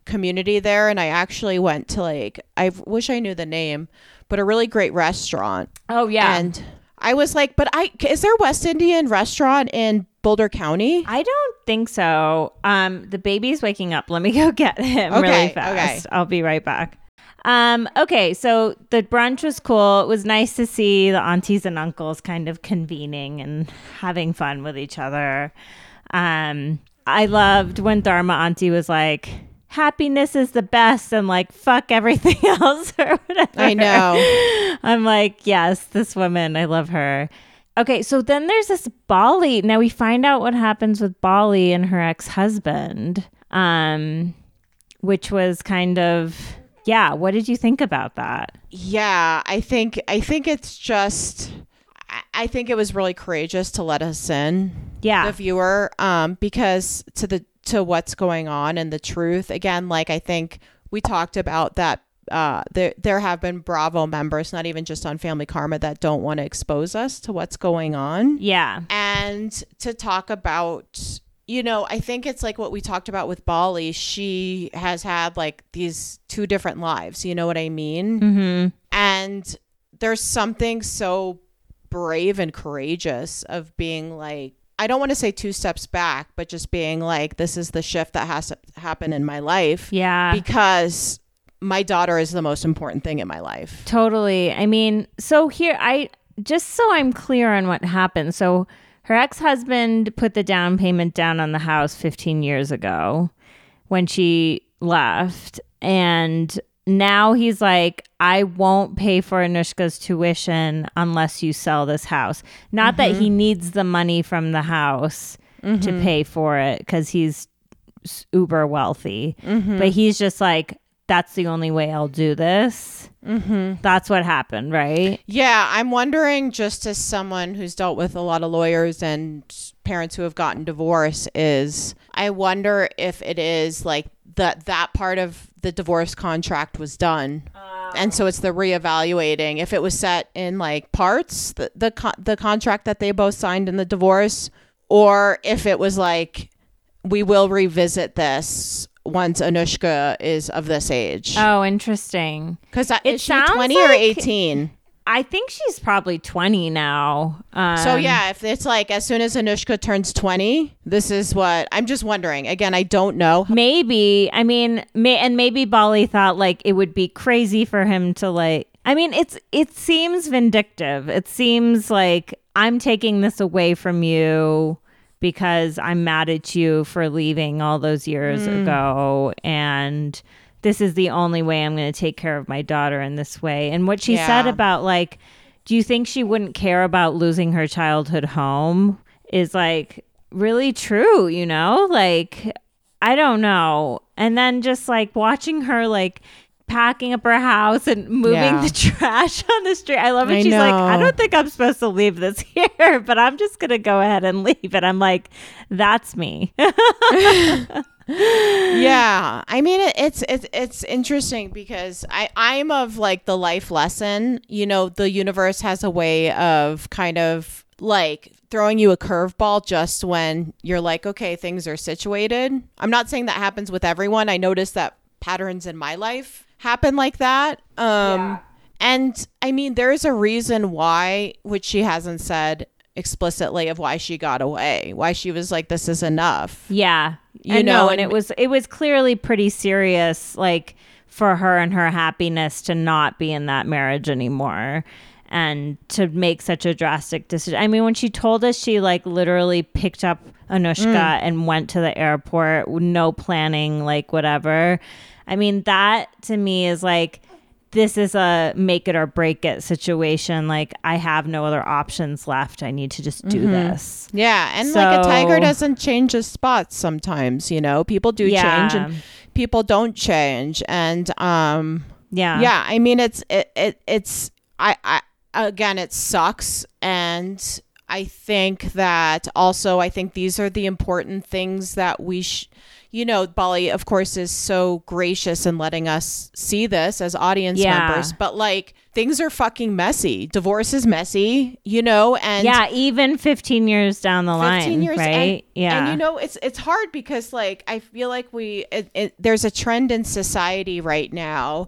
community 0.08 0.60
there 0.60 0.90
and 0.90 1.00
I 1.00 1.08
actually 1.08 1.60
went 1.60 1.88
to 1.90 2.02
like 2.02 2.40
I 2.58 2.72
wish 2.86 3.10
I 3.10 3.20
knew 3.20 3.36
the 3.36 3.46
name, 3.46 3.88
but 4.30 4.40
a 4.40 4.44
really 4.44 4.68
great 4.68 4.94
restaurant. 4.94 5.70
oh 5.90 6.08
yeah, 6.08 6.38
And 6.38 6.64
I 6.98 7.14
was 7.14 7.36
like, 7.36 7.56
but 7.56 7.70
I 7.74 7.92
is 8.08 8.22
there 8.22 8.34
a 8.34 8.38
West 8.40 8.66
Indian 8.66 9.08
restaurant 9.08 9.70
in 9.74 10.08
Boulder 10.24 10.50
County? 10.50 11.06
I 11.08 11.22
don't 11.22 11.56
think 11.68 11.90
so. 11.90 12.54
Um, 12.64 13.08
the 13.10 13.20
baby's 13.20 13.62
waking 13.62 13.94
up. 13.94 14.10
Let 14.10 14.22
me 14.22 14.32
go 14.32 14.52
get 14.52 14.80
him 14.84 15.14
Okay, 15.14 15.22
really 15.22 15.54
fast. 15.54 16.06
Okay. 16.08 16.16
I'll 16.16 16.26
be 16.26 16.42
right 16.42 16.64
back. 16.64 16.98
Um, 17.46 17.88
okay, 17.96 18.34
so 18.34 18.76
the 18.90 19.04
brunch 19.04 19.44
was 19.44 19.60
cool. 19.60 20.02
It 20.02 20.08
was 20.08 20.26
nice 20.26 20.56
to 20.58 20.66
see 20.66 21.12
the 21.12 21.22
aunties 21.22 21.66
and 21.66 21.80
uncles 21.80 22.20
kind 22.20 22.50
of 22.50 22.62
convening 22.62 23.40
and 23.40 23.70
having 24.00 24.34
fun 24.34 24.64
with 24.64 24.78
each 24.78 25.00
other. 25.00 25.54
Um, 26.12 26.80
I 27.06 27.26
loved 27.28 27.80
when 27.80 28.02
Dharma 28.02 28.34
auntie 28.34 28.70
was 28.70 28.90
like, 28.90 29.30
happiness 29.68 30.36
is 30.36 30.52
the 30.52 30.62
best 30.64 31.14
and 31.14 31.28
like 31.28 31.52
fuck 31.52 31.92
everything 31.92 32.38
else 32.62 32.94
or 32.98 33.18
whatever. 33.28 33.52
I 33.60 33.74
know. 33.74 34.78
I'm 34.84 35.04
like, 35.04 35.46
yes, 35.46 35.84
this 35.86 36.16
woman, 36.16 36.56
I 36.56 36.66
love 36.66 36.90
her. 36.90 37.30
Okay, 37.78 38.02
so 38.02 38.22
then 38.24 38.48
there's 38.48 38.68
this 38.68 38.88
Bali. 39.08 39.62
Now 39.62 39.78
we 39.80 39.90
find 39.90 40.26
out 40.26 40.42
what 40.42 40.56
happens 40.56 41.00
with 41.00 41.20
Bali 41.22 41.74
and 41.74 41.86
her 41.86 42.02
ex-husband, 42.02 43.28
um, 43.52 44.34
which 45.02 45.32
was 45.32 45.62
kind 45.62 46.00
of 46.00 46.36
yeah. 46.86 47.14
What 47.14 47.32
did 47.32 47.48
you 47.48 47.58
think 47.58 47.82
about 47.82 48.16
that? 48.16 48.58
Yeah, 48.72 49.44
I 49.46 49.62
think 49.62 50.00
I 50.08 50.22
think 50.22 50.48
it's 50.48 50.78
just 50.78 51.52
I- 52.34 52.48
think 52.48 52.70
it 52.70 52.76
was 52.78 52.96
really 52.96 53.14
courageous 53.14 53.70
to 53.72 53.84
let 53.84 54.02
us 54.02 54.30
in. 54.30 54.72
Yeah, 55.04 55.28
the 55.28 55.34
viewer 55.34 55.92
um 56.00 56.36
because 56.40 57.04
to 57.16 57.28
the 57.28 57.46
to 57.68 57.84
what's 57.84 58.16
going 58.16 58.48
on 58.48 58.78
and 58.78 58.92
the 58.92 59.00
truth. 59.00 59.50
Again 59.50 59.88
like 59.90 60.10
i 60.10 60.20
think 60.20 60.60
we 60.92 61.02
talked 61.02 61.38
about 61.38 61.76
that 61.76 62.04
uh 62.32 62.64
there 62.74 62.94
there 62.98 63.20
have 63.20 63.40
been 63.40 63.60
bravo 63.60 64.06
members 64.06 64.52
not 64.52 64.66
even 64.66 64.84
just 64.84 65.06
on 65.06 65.18
family 65.18 65.46
karma 65.46 65.80
that 65.80 66.00
don't 66.00 66.22
want 66.22 66.40
to 66.40 66.46
expose 66.46 66.96
us 66.96 67.20
to 67.22 67.32
what's 67.32 67.58
going 67.58 67.96
on. 67.96 68.38
Yeah, 68.40 68.82
and 68.90 69.52
to 69.80 69.94
talk 69.94 70.30
about 70.30 71.20
you 71.48 71.64
know 71.64 71.88
i 71.90 72.00
think 72.00 72.26
it's 72.26 72.44
like 72.44 72.58
what 72.58 72.72
we 72.72 72.82
talked 72.82 73.08
about 73.08 73.28
with 73.28 73.46
bali. 73.46 73.92
She 73.94 74.70
has 74.74 75.04
had 75.04 75.38
like 75.38 75.64
these 75.72 76.20
two 76.28 76.46
different 76.48 76.80
lives 76.80 77.24
you 77.24 77.36
know 77.36 77.48
what 77.48 77.58
i 77.58 77.70
mean? 77.70 78.20
Mm-hmm. 78.20 78.68
and 78.92 79.56
there's 80.00 80.22
something 80.22 80.82
so 80.84 81.40
brave 81.90 82.40
and 82.40 82.54
courageous 82.54 83.44
of 83.44 83.76
being 83.78 84.18
like, 84.18 84.54
I 84.80 84.88
don't 84.88 85.00
want 85.00 85.10
to 85.10 85.16
say 85.16 85.32
two 85.32 85.52
steps 85.52 85.88
back, 85.88 86.30
but 86.36 86.50
just 86.50 86.70
being 86.72 87.00
like, 87.00 87.38
this 87.38 87.58
is 87.58 87.72
the 87.72 87.82
shift 87.82 88.14
that 88.14 88.28
has 88.28 88.48
to 88.48 88.58
happen 88.76 89.12
in 89.12 89.26
my 89.26 89.40
life 89.40 89.92
yeah. 89.92 90.34
because 90.34 91.20
my 91.62 91.82
daughter 91.84 92.20
is 92.20 92.32
the 92.32 92.42
most 92.42 92.64
important 92.64 93.04
thing 93.04 93.20
in 93.20 93.28
my 93.28 93.40
life. 93.40 93.82
Totally. 93.86 94.52
I 94.52 94.66
mean, 94.68 95.08
so 95.18 95.48
here 95.48 95.78
I 95.80 96.10
just 96.44 96.70
so 96.70 96.94
I'm 96.94 97.12
clear 97.12 97.54
on 97.54 97.68
what 97.68 97.84
happened. 97.84 98.36
So 98.36 98.68
her 99.04 99.16
ex-husband 99.16 100.16
put 100.16 100.34
the 100.34 100.44
down 100.44 100.78
payment 100.78 101.14
down 101.14 101.40
on 101.40 101.54
the 101.54 101.60
house 101.60 101.96
15 101.96 102.44
years 102.44 102.72
ago 102.72 103.32
when 103.88 104.06
she 104.06 104.62
left 104.80 105.60
and 105.82 106.60
now 106.88 107.34
he's 107.34 107.62
like 107.62 108.08
I 108.20 108.44
won't 108.44 108.96
pay 108.96 109.22
for 109.22 109.40
Anushka's 109.40 110.00
tuition 110.00 110.88
unless 110.96 111.44
you 111.44 111.54
sell 111.54 111.86
this 111.86 112.06
house. 112.06 112.42
Not 112.72 112.98
that 112.98 113.12
he 113.12 113.28
mm-hmm. 113.28 113.38
needs 113.38 113.72
the 113.72 113.84
money 113.84 114.22
from 114.22 114.54
the 114.54 114.64
house 114.64 115.38
to 115.62 115.68
mm-hmm. 115.68 116.02
pay 116.02 116.24
for 116.24 116.58
it 116.58 116.88
cuz 116.88 117.10
he's 117.10 117.48
uber 118.32 118.66
wealthy. 118.66 119.36
Mm-hmm. 119.44 119.78
But 119.78 119.90
he's 119.90 120.18
just 120.18 120.42
like 120.42 120.80
that's 121.08 121.34
the 121.34 121.48
only 121.48 121.72
way 121.72 121.92
I'll 121.92 122.10
do 122.10 122.36
this. 122.36 123.10
That's 123.82 124.10
what 124.10 124.24
happened, 124.24 124.74
right? 124.74 125.22
Yeah, 125.26 125.68
I'm 125.72 125.90
wondering, 125.90 126.52
just 126.52 126.86
as 126.86 126.98
someone 126.98 127.56
who's 127.56 127.76
dealt 127.76 127.98
with 127.98 128.16
a 128.16 128.22
lot 128.22 128.44
of 128.44 128.52
lawyers 128.52 129.02
and 129.02 129.44
parents 129.84 130.16
who 130.16 130.24
have 130.24 130.36
gotten 130.36 130.66
divorce, 130.66 131.28
is 131.34 131.96
I 132.14 132.30
wonder 132.30 132.90
if 132.98 133.22
it 133.22 133.40
is 133.40 133.86
like 133.86 134.08
that 134.38 134.66
that 134.66 134.94
part 134.94 135.18
of 135.18 135.52
the 135.62 135.72
divorce 135.72 136.16
contract 136.16 136.80
was 136.80 136.96
done 136.96 137.44
oh. 137.54 137.92
and 137.96 138.14
so 138.14 138.26
it's 138.26 138.40
the 138.40 138.54
reevaluating. 138.54 139.58
If 139.58 139.74
it 139.74 139.82
was 139.82 139.98
set 139.98 140.30
in 140.34 140.58
like 140.58 140.92
parts, 140.92 141.54
the 141.54 141.72
the 141.76 141.92
con- 141.92 142.14
the 142.18 142.38
contract 142.38 142.86
that 142.86 143.00
they 143.00 143.12
both 143.12 143.36
signed 143.36 143.68
in 143.68 143.78
the 143.78 143.86
divorce, 143.86 144.50
or 144.90 145.40
if 145.44 145.66
it 145.66 145.80
was 145.80 145.98
like 145.98 146.50
we 147.04 147.24
will 147.24 147.50
revisit 147.50 148.16
this 148.16 148.88
once 149.06 149.42
Anushka 149.42 150.18
is 150.20 150.50
of 150.50 150.66
this 150.66 150.92
age. 150.92 151.36
Oh, 151.38 151.64
interesting. 151.64 152.58
Because 152.62 152.92
It 152.92 153.02
is 153.06 153.22
she 153.22 153.28
sounds 153.28 153.52
twenty 153.52 153.82
or 153.82 153.92
eighteen? 153.92 154.72
I 155.10 155.24
think 155.24 155.50
she's 155.50 155.80
probably 155.80 156.20
20 156.20 156.70
now. 156.70 157.40
Um, 157.54 157.78
So 157.78 157.96
yeah, 157.96 158.30
if 158.30 158.44
it's 158.44 158.66
like 158.66 158.92
as 158.92 159.06
soon 159.06 159.22
as 159.22 159.36
Anushka 159.36 159.80
turns 159.80 160.12
twenty, 160.14 160.76
this 160.86 161.10
is 161.10 161.34
what 161.34 161.68
I'm 161.72 161.86
just 161.86 162.04
wondering. 162.04 162.48
Again, 162.48 162.74
I 162.74 162.84
don't 162.84 163.16
know. 163.18 163.46
maybe 163.50 164.30
i 164.34 164.44
mean 164.44 164.84
may 164.94 165.18
and 165.18 165.36
maybe 165.38 165.66
bali 165.66 166.06
thought 166.06 166.38
like 166.38 166.62
it 166.66 166.74
would 166.74 166.94
be 166.94 167.08
crazy 167.08 167.64
for 167.66 167.86
him 167.86 168.14
to 168.14 168.30
like 168.30 168.68
i 168.86 168.94
mean 168.94 169.14
it's 169.14 169.38
it 169.52 169.72
seems 169.74 170.28
vindictive 170.28 171.10
it 171.10 171.28
seems 171.28 171.90
like 171.90 172.34
i'm 172.56 172.78
taking 172.80 173.22
this 173.22 173.40
away 173.40 173.74
from 173.74 174.04
you 174.04 174.78
because 175.20 175.80
i'm 175.80 176.04
mad 176.04 176.30
at 176.30 176.54
you 176.56 176.84
for 176.84 177.10
leaving 177.10 177.62
all 177.62 177.80
those 177.80 178.08
years 178.08 178.46
ago 178.48 179.34
and 179.44 180.22
this 180.68 180.82
is 180.82 180.96
the 180.96 181.10
only 181.10 181.42
way 181.42 181.64
i'm 181.64 181.78
going 181.78 181.92
to 181.92 181.98
take 181.98 182.18
care 182.18 182.36
of 182.36 182.50
my 182.50 182.62
daughter 182.62 183.00
in 183.00 183.16
this 183.16 183.42
way. 183.42 183.72
And 183.72 183.88
what 183.88 184.02
she 184.04 184.18
said 184.18 184.48
about 184.48 184.84
like 184.84 185.18
do 185.64 185.76
you 185.76 185.82
think 185.82 186.08
she 186.08 186.26
wouldn't 186.26 186.56
care 186.56 186.84
about 186.84 187.16
losing 187.16 187.54
her 187.54 187.68
childhood 187.68 188.26
home 188.26 189.00
is 189.32 189.54
like 189.54 190.04
really 190.32 190.74
true 190.74 191.28
you 191.28 191.46
know? 191.46 191.88
Like 191.90 192.52
I 193.02 193.16
don't 193.16 193.40
know. 193.40 194.02
And 194.18 194.38
then 194.38 194.62
just 194.62 194.90
like 194.90 195.16
watching 195.16 195.62
her 195.62 195.88
like 195.88 196.20
packing 196.68 197.14
up 197.14 197.24
her 197.24 197.40
house 197.40 197.88
and 197.88 198.08
moving 198.10 198.34
Yeah. 198.34 198.62
the 198.62 198.70
trash 198.74 199.44
on 199.50 199.64
the 199.64 199.74
street. 199.76 199.98
I 199.98 200.12
love 200.12 200.30
it. 200.30 200.36
I 200.36 200.42
She's 200.44 200.54
like, 200.54 200.74
I 200.74 200.98
don't 200.98 201.16
think 201.18 201.34
I'm 201.34 201.50
supposed 201.50 201.80
to 201.80 201.88
leave 201.88 202.18
this 202.18 202.40
here, 202.56 203.00
but 203.00 203.18
I'm 203.18 203.38
just 203.38 203.60
going 203.60 203.70
to 203.70 203.78
go 203.78 204.02
ahead 204.02 204.24
and 204.24 204.44
leave. 204.44 204.74
And 204.76 204.86
I'm 204.86 205.00
like, 205.00 205.30
that's 205.70 206.16
me. 206.16 206.54
yeah 208.10 209.44
i 209.50 209.60
mean 209.62 209.82
it, 209.82 209.94
it's 209.98 210.24
it's 210.30 210.46
it's 210.54 210.84
interesting 210.86 211.50
because 211.50 212.06
i 212.10 212.30
i'm 212.38 212.72
of 212.72 212.98
like 212.98 213.26
the 213.26 213.38
life 213.38 213.70
lesson 213.70 214.40
you 214.48 214.66
know 214.66 214.88
the 214.88 215.10
universe 215.12 215.60
has 215.60 215.84
a 215.84 215.90
way 215.90 216.32
of 216.32 216.90
kind 216.90 217.18
of 217.18 217.66
like 217.82 218.32
throwing 218.50 218.80
you 218.80 218.92
a 218.92 218.98
curveball 218.98 219.66
just 219.66 220.06
when 220.06 220.54
you're 220.64 220.80
like 220.80 221.06
okay 221.06 221.36
things 221.36 221.68
are 221.68 221.76
situated 221.76 222.54
i'm 222.78 222.90
not 222.90 223.10
saying 223.10 223.26
that 223.26 223.36
happens 223.36 223.70
with 223.70 223.84
everyone 223.84 224.30
i 224.30 224.38
notice 224.38 224.72
that 224.72 224.96
patterns 225.20 225.66
in 225.66 225.76
my 225.78 225.96
life 225.96 226.46
happen 226.60 226.96
like 226.96 227.18
that 227.18 227.62
um 227.78 228.40
and 228.80 229.28
i 229.42 229.52
mean 229.52 229.74
there's 229.76 230.06
a 230.06 230.14
reason 230.14 230.72
why 230.72 231.34
which 231.44 231.66
she 231.66 231.82
hasn't 231.84 232.22
said 232.22 232.66
explicitly 232.96 233.68
of 233.68 233.78
why 233.80 233.98
she 233.98 234.18
got 234.18 234.42
away 234.42 234.92
why 234.96 235.12
she 235.14 235.32
was 235.32 235.52
like 235.52 235.68
this 235.70 235.88
is 235.88 236.02
enough 236.04 236.66
yeah. 236.70 237.16
You 237.44 237.58
You 237.58 237.64
know, 237.64 237.86
know, 237.86 237.90
and 237.90 238.02
and- 238.02 238.12
it 238.12 238.14
was, 238.14 238.32
it 238.38 238.48
was 238.48 238.66
clearly 238.66 239.16
pretty 239.16 239.50
serious, 239.52 240.36
like 240.36 240.76
for 241.06 241.36
her 241.36 241.60
and 241.60 241.72
her 241.72 241.92
happiness 241.92 242.64
to 242.64 242.74
not 242.74 243.20
be 243.20 243.32
in 243.32 243.46
that 243.46 243.68
marriage 243.68 244.10
anymore 244.10 244.84
and 245.30 245.78
to 245.90 246.08
make 246.08 246.42
such 246.42 246.66
a 246.66 246.74
drastic 246.74 247.28
decision. 247.28 247.60
I 247.62 247.68
mean, 247.68 247.84
when 247.84 247.94
she 247.94 248.10
told 248.10 248.44
us 248.44 248.58
she 248.58 248.80
like 248.82 249.06
literally 249.06 249.62
picked 249.62 250.04
up 250.04 250.20
Anushka 250.50 251.20
and 251.22 251.46
went 251.48 251.70
to 251.72 251.82
the 251.82 251.98
airport, 251.98 252.70
no 252.70 253.12
planning, 253.12 253.84
like 253.84 254.14
whatever. 254.14 254.80
I 255.28 255.36
mean, 255.36 255.64
that 255.64 256.08
to 256.24 256.38
me 256.38 256.68
is 256.68 256.84
like 256.84 257.22
this 257.72 257.98
is 257.98 258.16
a 258.16 258.54
make 258.56 258.88
it 258.88 258.96
or 258.96 259.06
break 259.06 259.44
it 259.44 259.62
situation. 259.62 260.48
Like 260.48 260.74
I 260.86 260.96
have 260.96 261.28
no 261.28 261.44
other 261.46 261.68
options 261.68 262.28
left. 262.28 262.64
I 262.64 262.72
need 262.72 262.92
to 262.92 263.04
just 263.04 263.28
do 263.28 263.42
this. 263.42 264.08
Yeah, 264.14 264.52
and 264.56 264.72
like 264.72 265.00
a 265.00 265.04
tiger 265.04 265.40
doesn't 265.40 265.78
change 265.78 266.14
his 266.14 266.26
spots 266.28 266.78
sometimes, 266.78 267.52
you 267.52 267.60
know. 267.60 267.84
People 267.84 268.14
do 268.14 268.26
Yeah. 268.26 268.42
change 268.70 268.74
and 268.74 269.04
people 269.34 269.64
don't 269.64 269.96
change. 269.96 270.64
And 270.70 271.12
um 271.20 271.84
Yeah. 272.10 272.40
yeah, 272.40 272.64
I 272.66 272.80
mean 272.80 273.02
it's 273.02 273.22
it, 273.30 273.52
it 273.56 273.82
it's 273.86 274.32
I 274.58 274.78
I 274.86 275.02
again 275.34 275.78
it 275.78 275.92
sucks 275.92 276.66
and 276.82 277.62
I 277.90 278.04
think 278.04 278.74
that 278.74 279.28
also 279.36 279.80
I 279.80 279.90
think 279.90 280.14
these 280.14 280.40
are 280.40 280.50
the 280.50 280.66
important 280.66 281.26
things 281.26 281.76
that 281.76 282.00
we 282.02 282.22
sh- 282.22 282.50
you 282.90 283.04
know, 283.06 283.28
Bali 283.28 283.70
of 283.70 283.86
course 283.86 284.16
is 284.18 284.32
so 284.32 284.82
gracious 284.86 285.46
in 285.46 285.58
letting 285.58 285.88
us 285.88 286.32
see 286.36 286.68
this 286.68 287.02
as 287.02 287.16
audience 287.16 287.60
Yeah. 287.60 287.80
members, 287.88 288.14
but 288.14 288.36
like 288.36 288.74
things 288.94 289.20
are 289.22 289.30
fucking 289.30 289.76
messy. 289.76 290.28
Divorce 290.28 290.74
is 290.74 290.88
messy, 290.88 291.60
you 291.64 291.82
know, 291.82 292.16
and 292.16 292.46
yeah, 292.46 292.68
even 292.72 293.18
15 293.18 293.68
years 293.68 294.02
down 294.02 294.26
the 294.26 294.34
15 294.34 294.40
line, 294.40 294.82
years 294.82 294.98
right? 294.98 295.06
and, 295.06 295.42
yeah. 295.54 295.80
and 295.80 295.88
you 295.90 295.98
know 295.98 296.18
it's 296.18 296.38
it's 296.42 296.58
hard 296.58 296.92
because 296.92 297.34
like 297.34 297.64
i 297.68 297.80
feel 297.80 298.10
like 298.10 298.32
we 298.32 298.66
it, 298.72 298.90
it, 298.94 299.14
there's 299.20 299.44
a 299.46 299.52
trend 299.52 299.92
in 299.92 300.04
society 300.04 300.82
right 300.82 301.12
now 301.14 301.68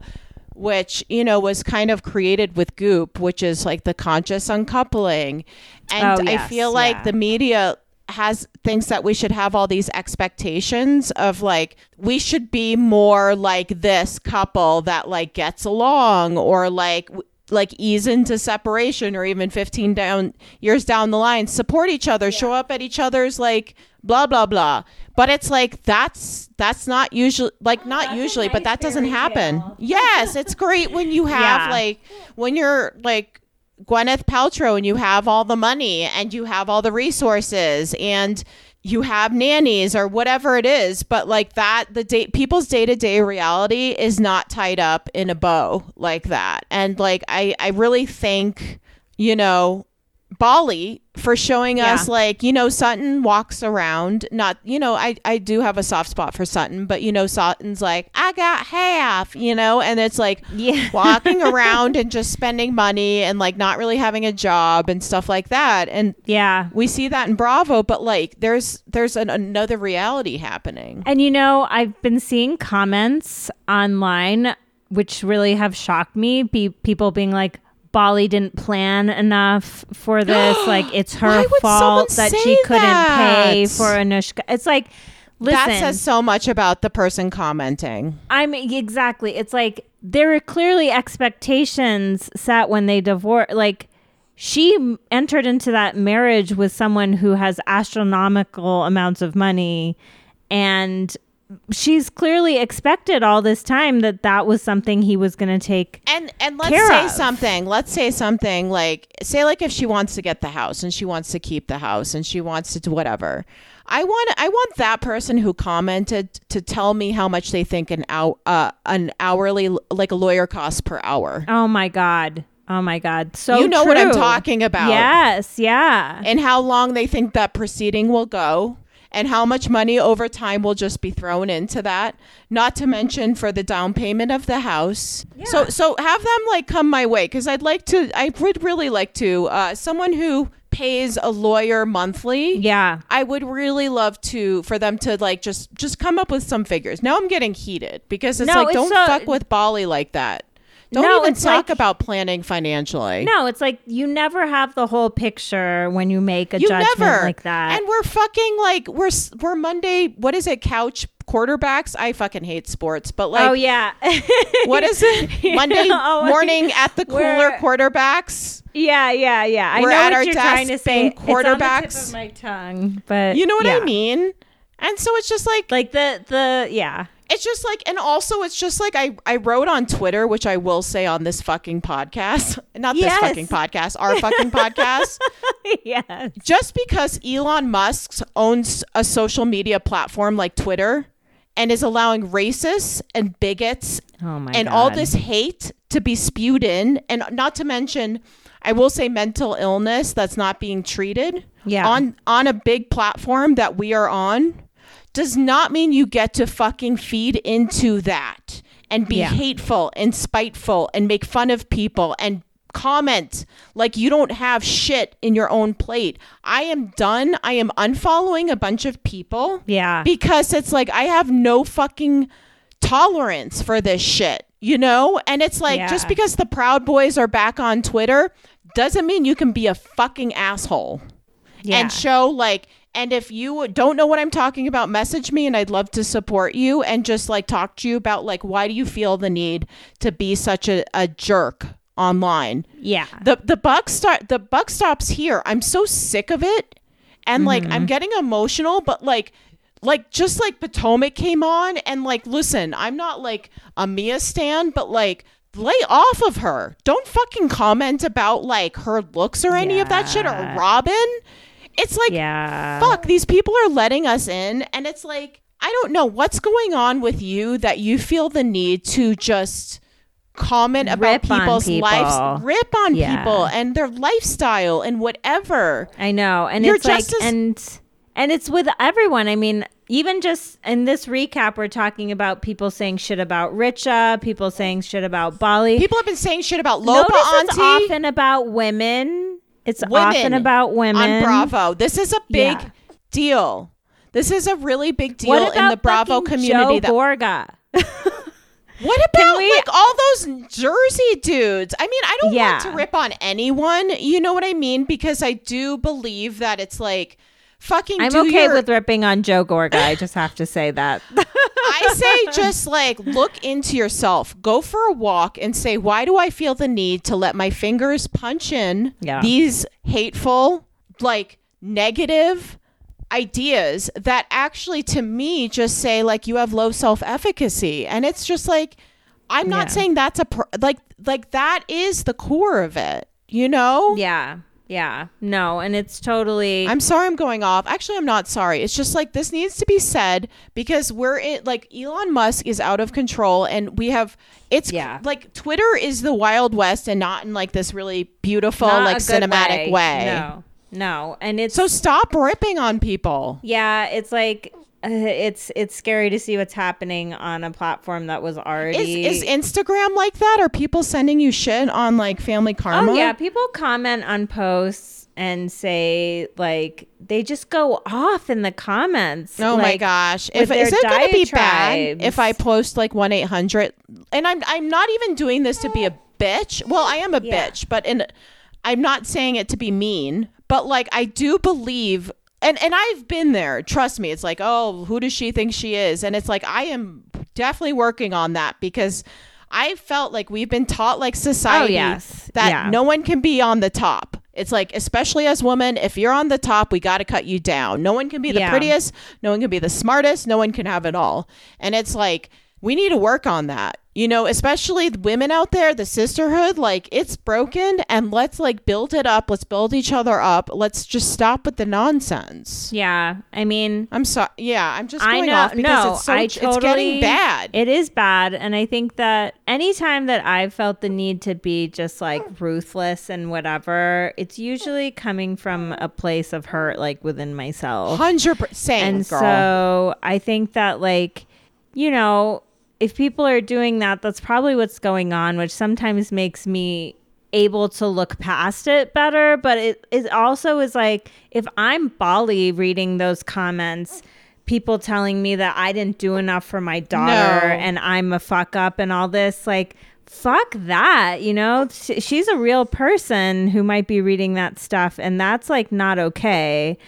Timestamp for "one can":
392.83-393.19, 397.93-398.21, 399.31-399.49, 400.37-400.67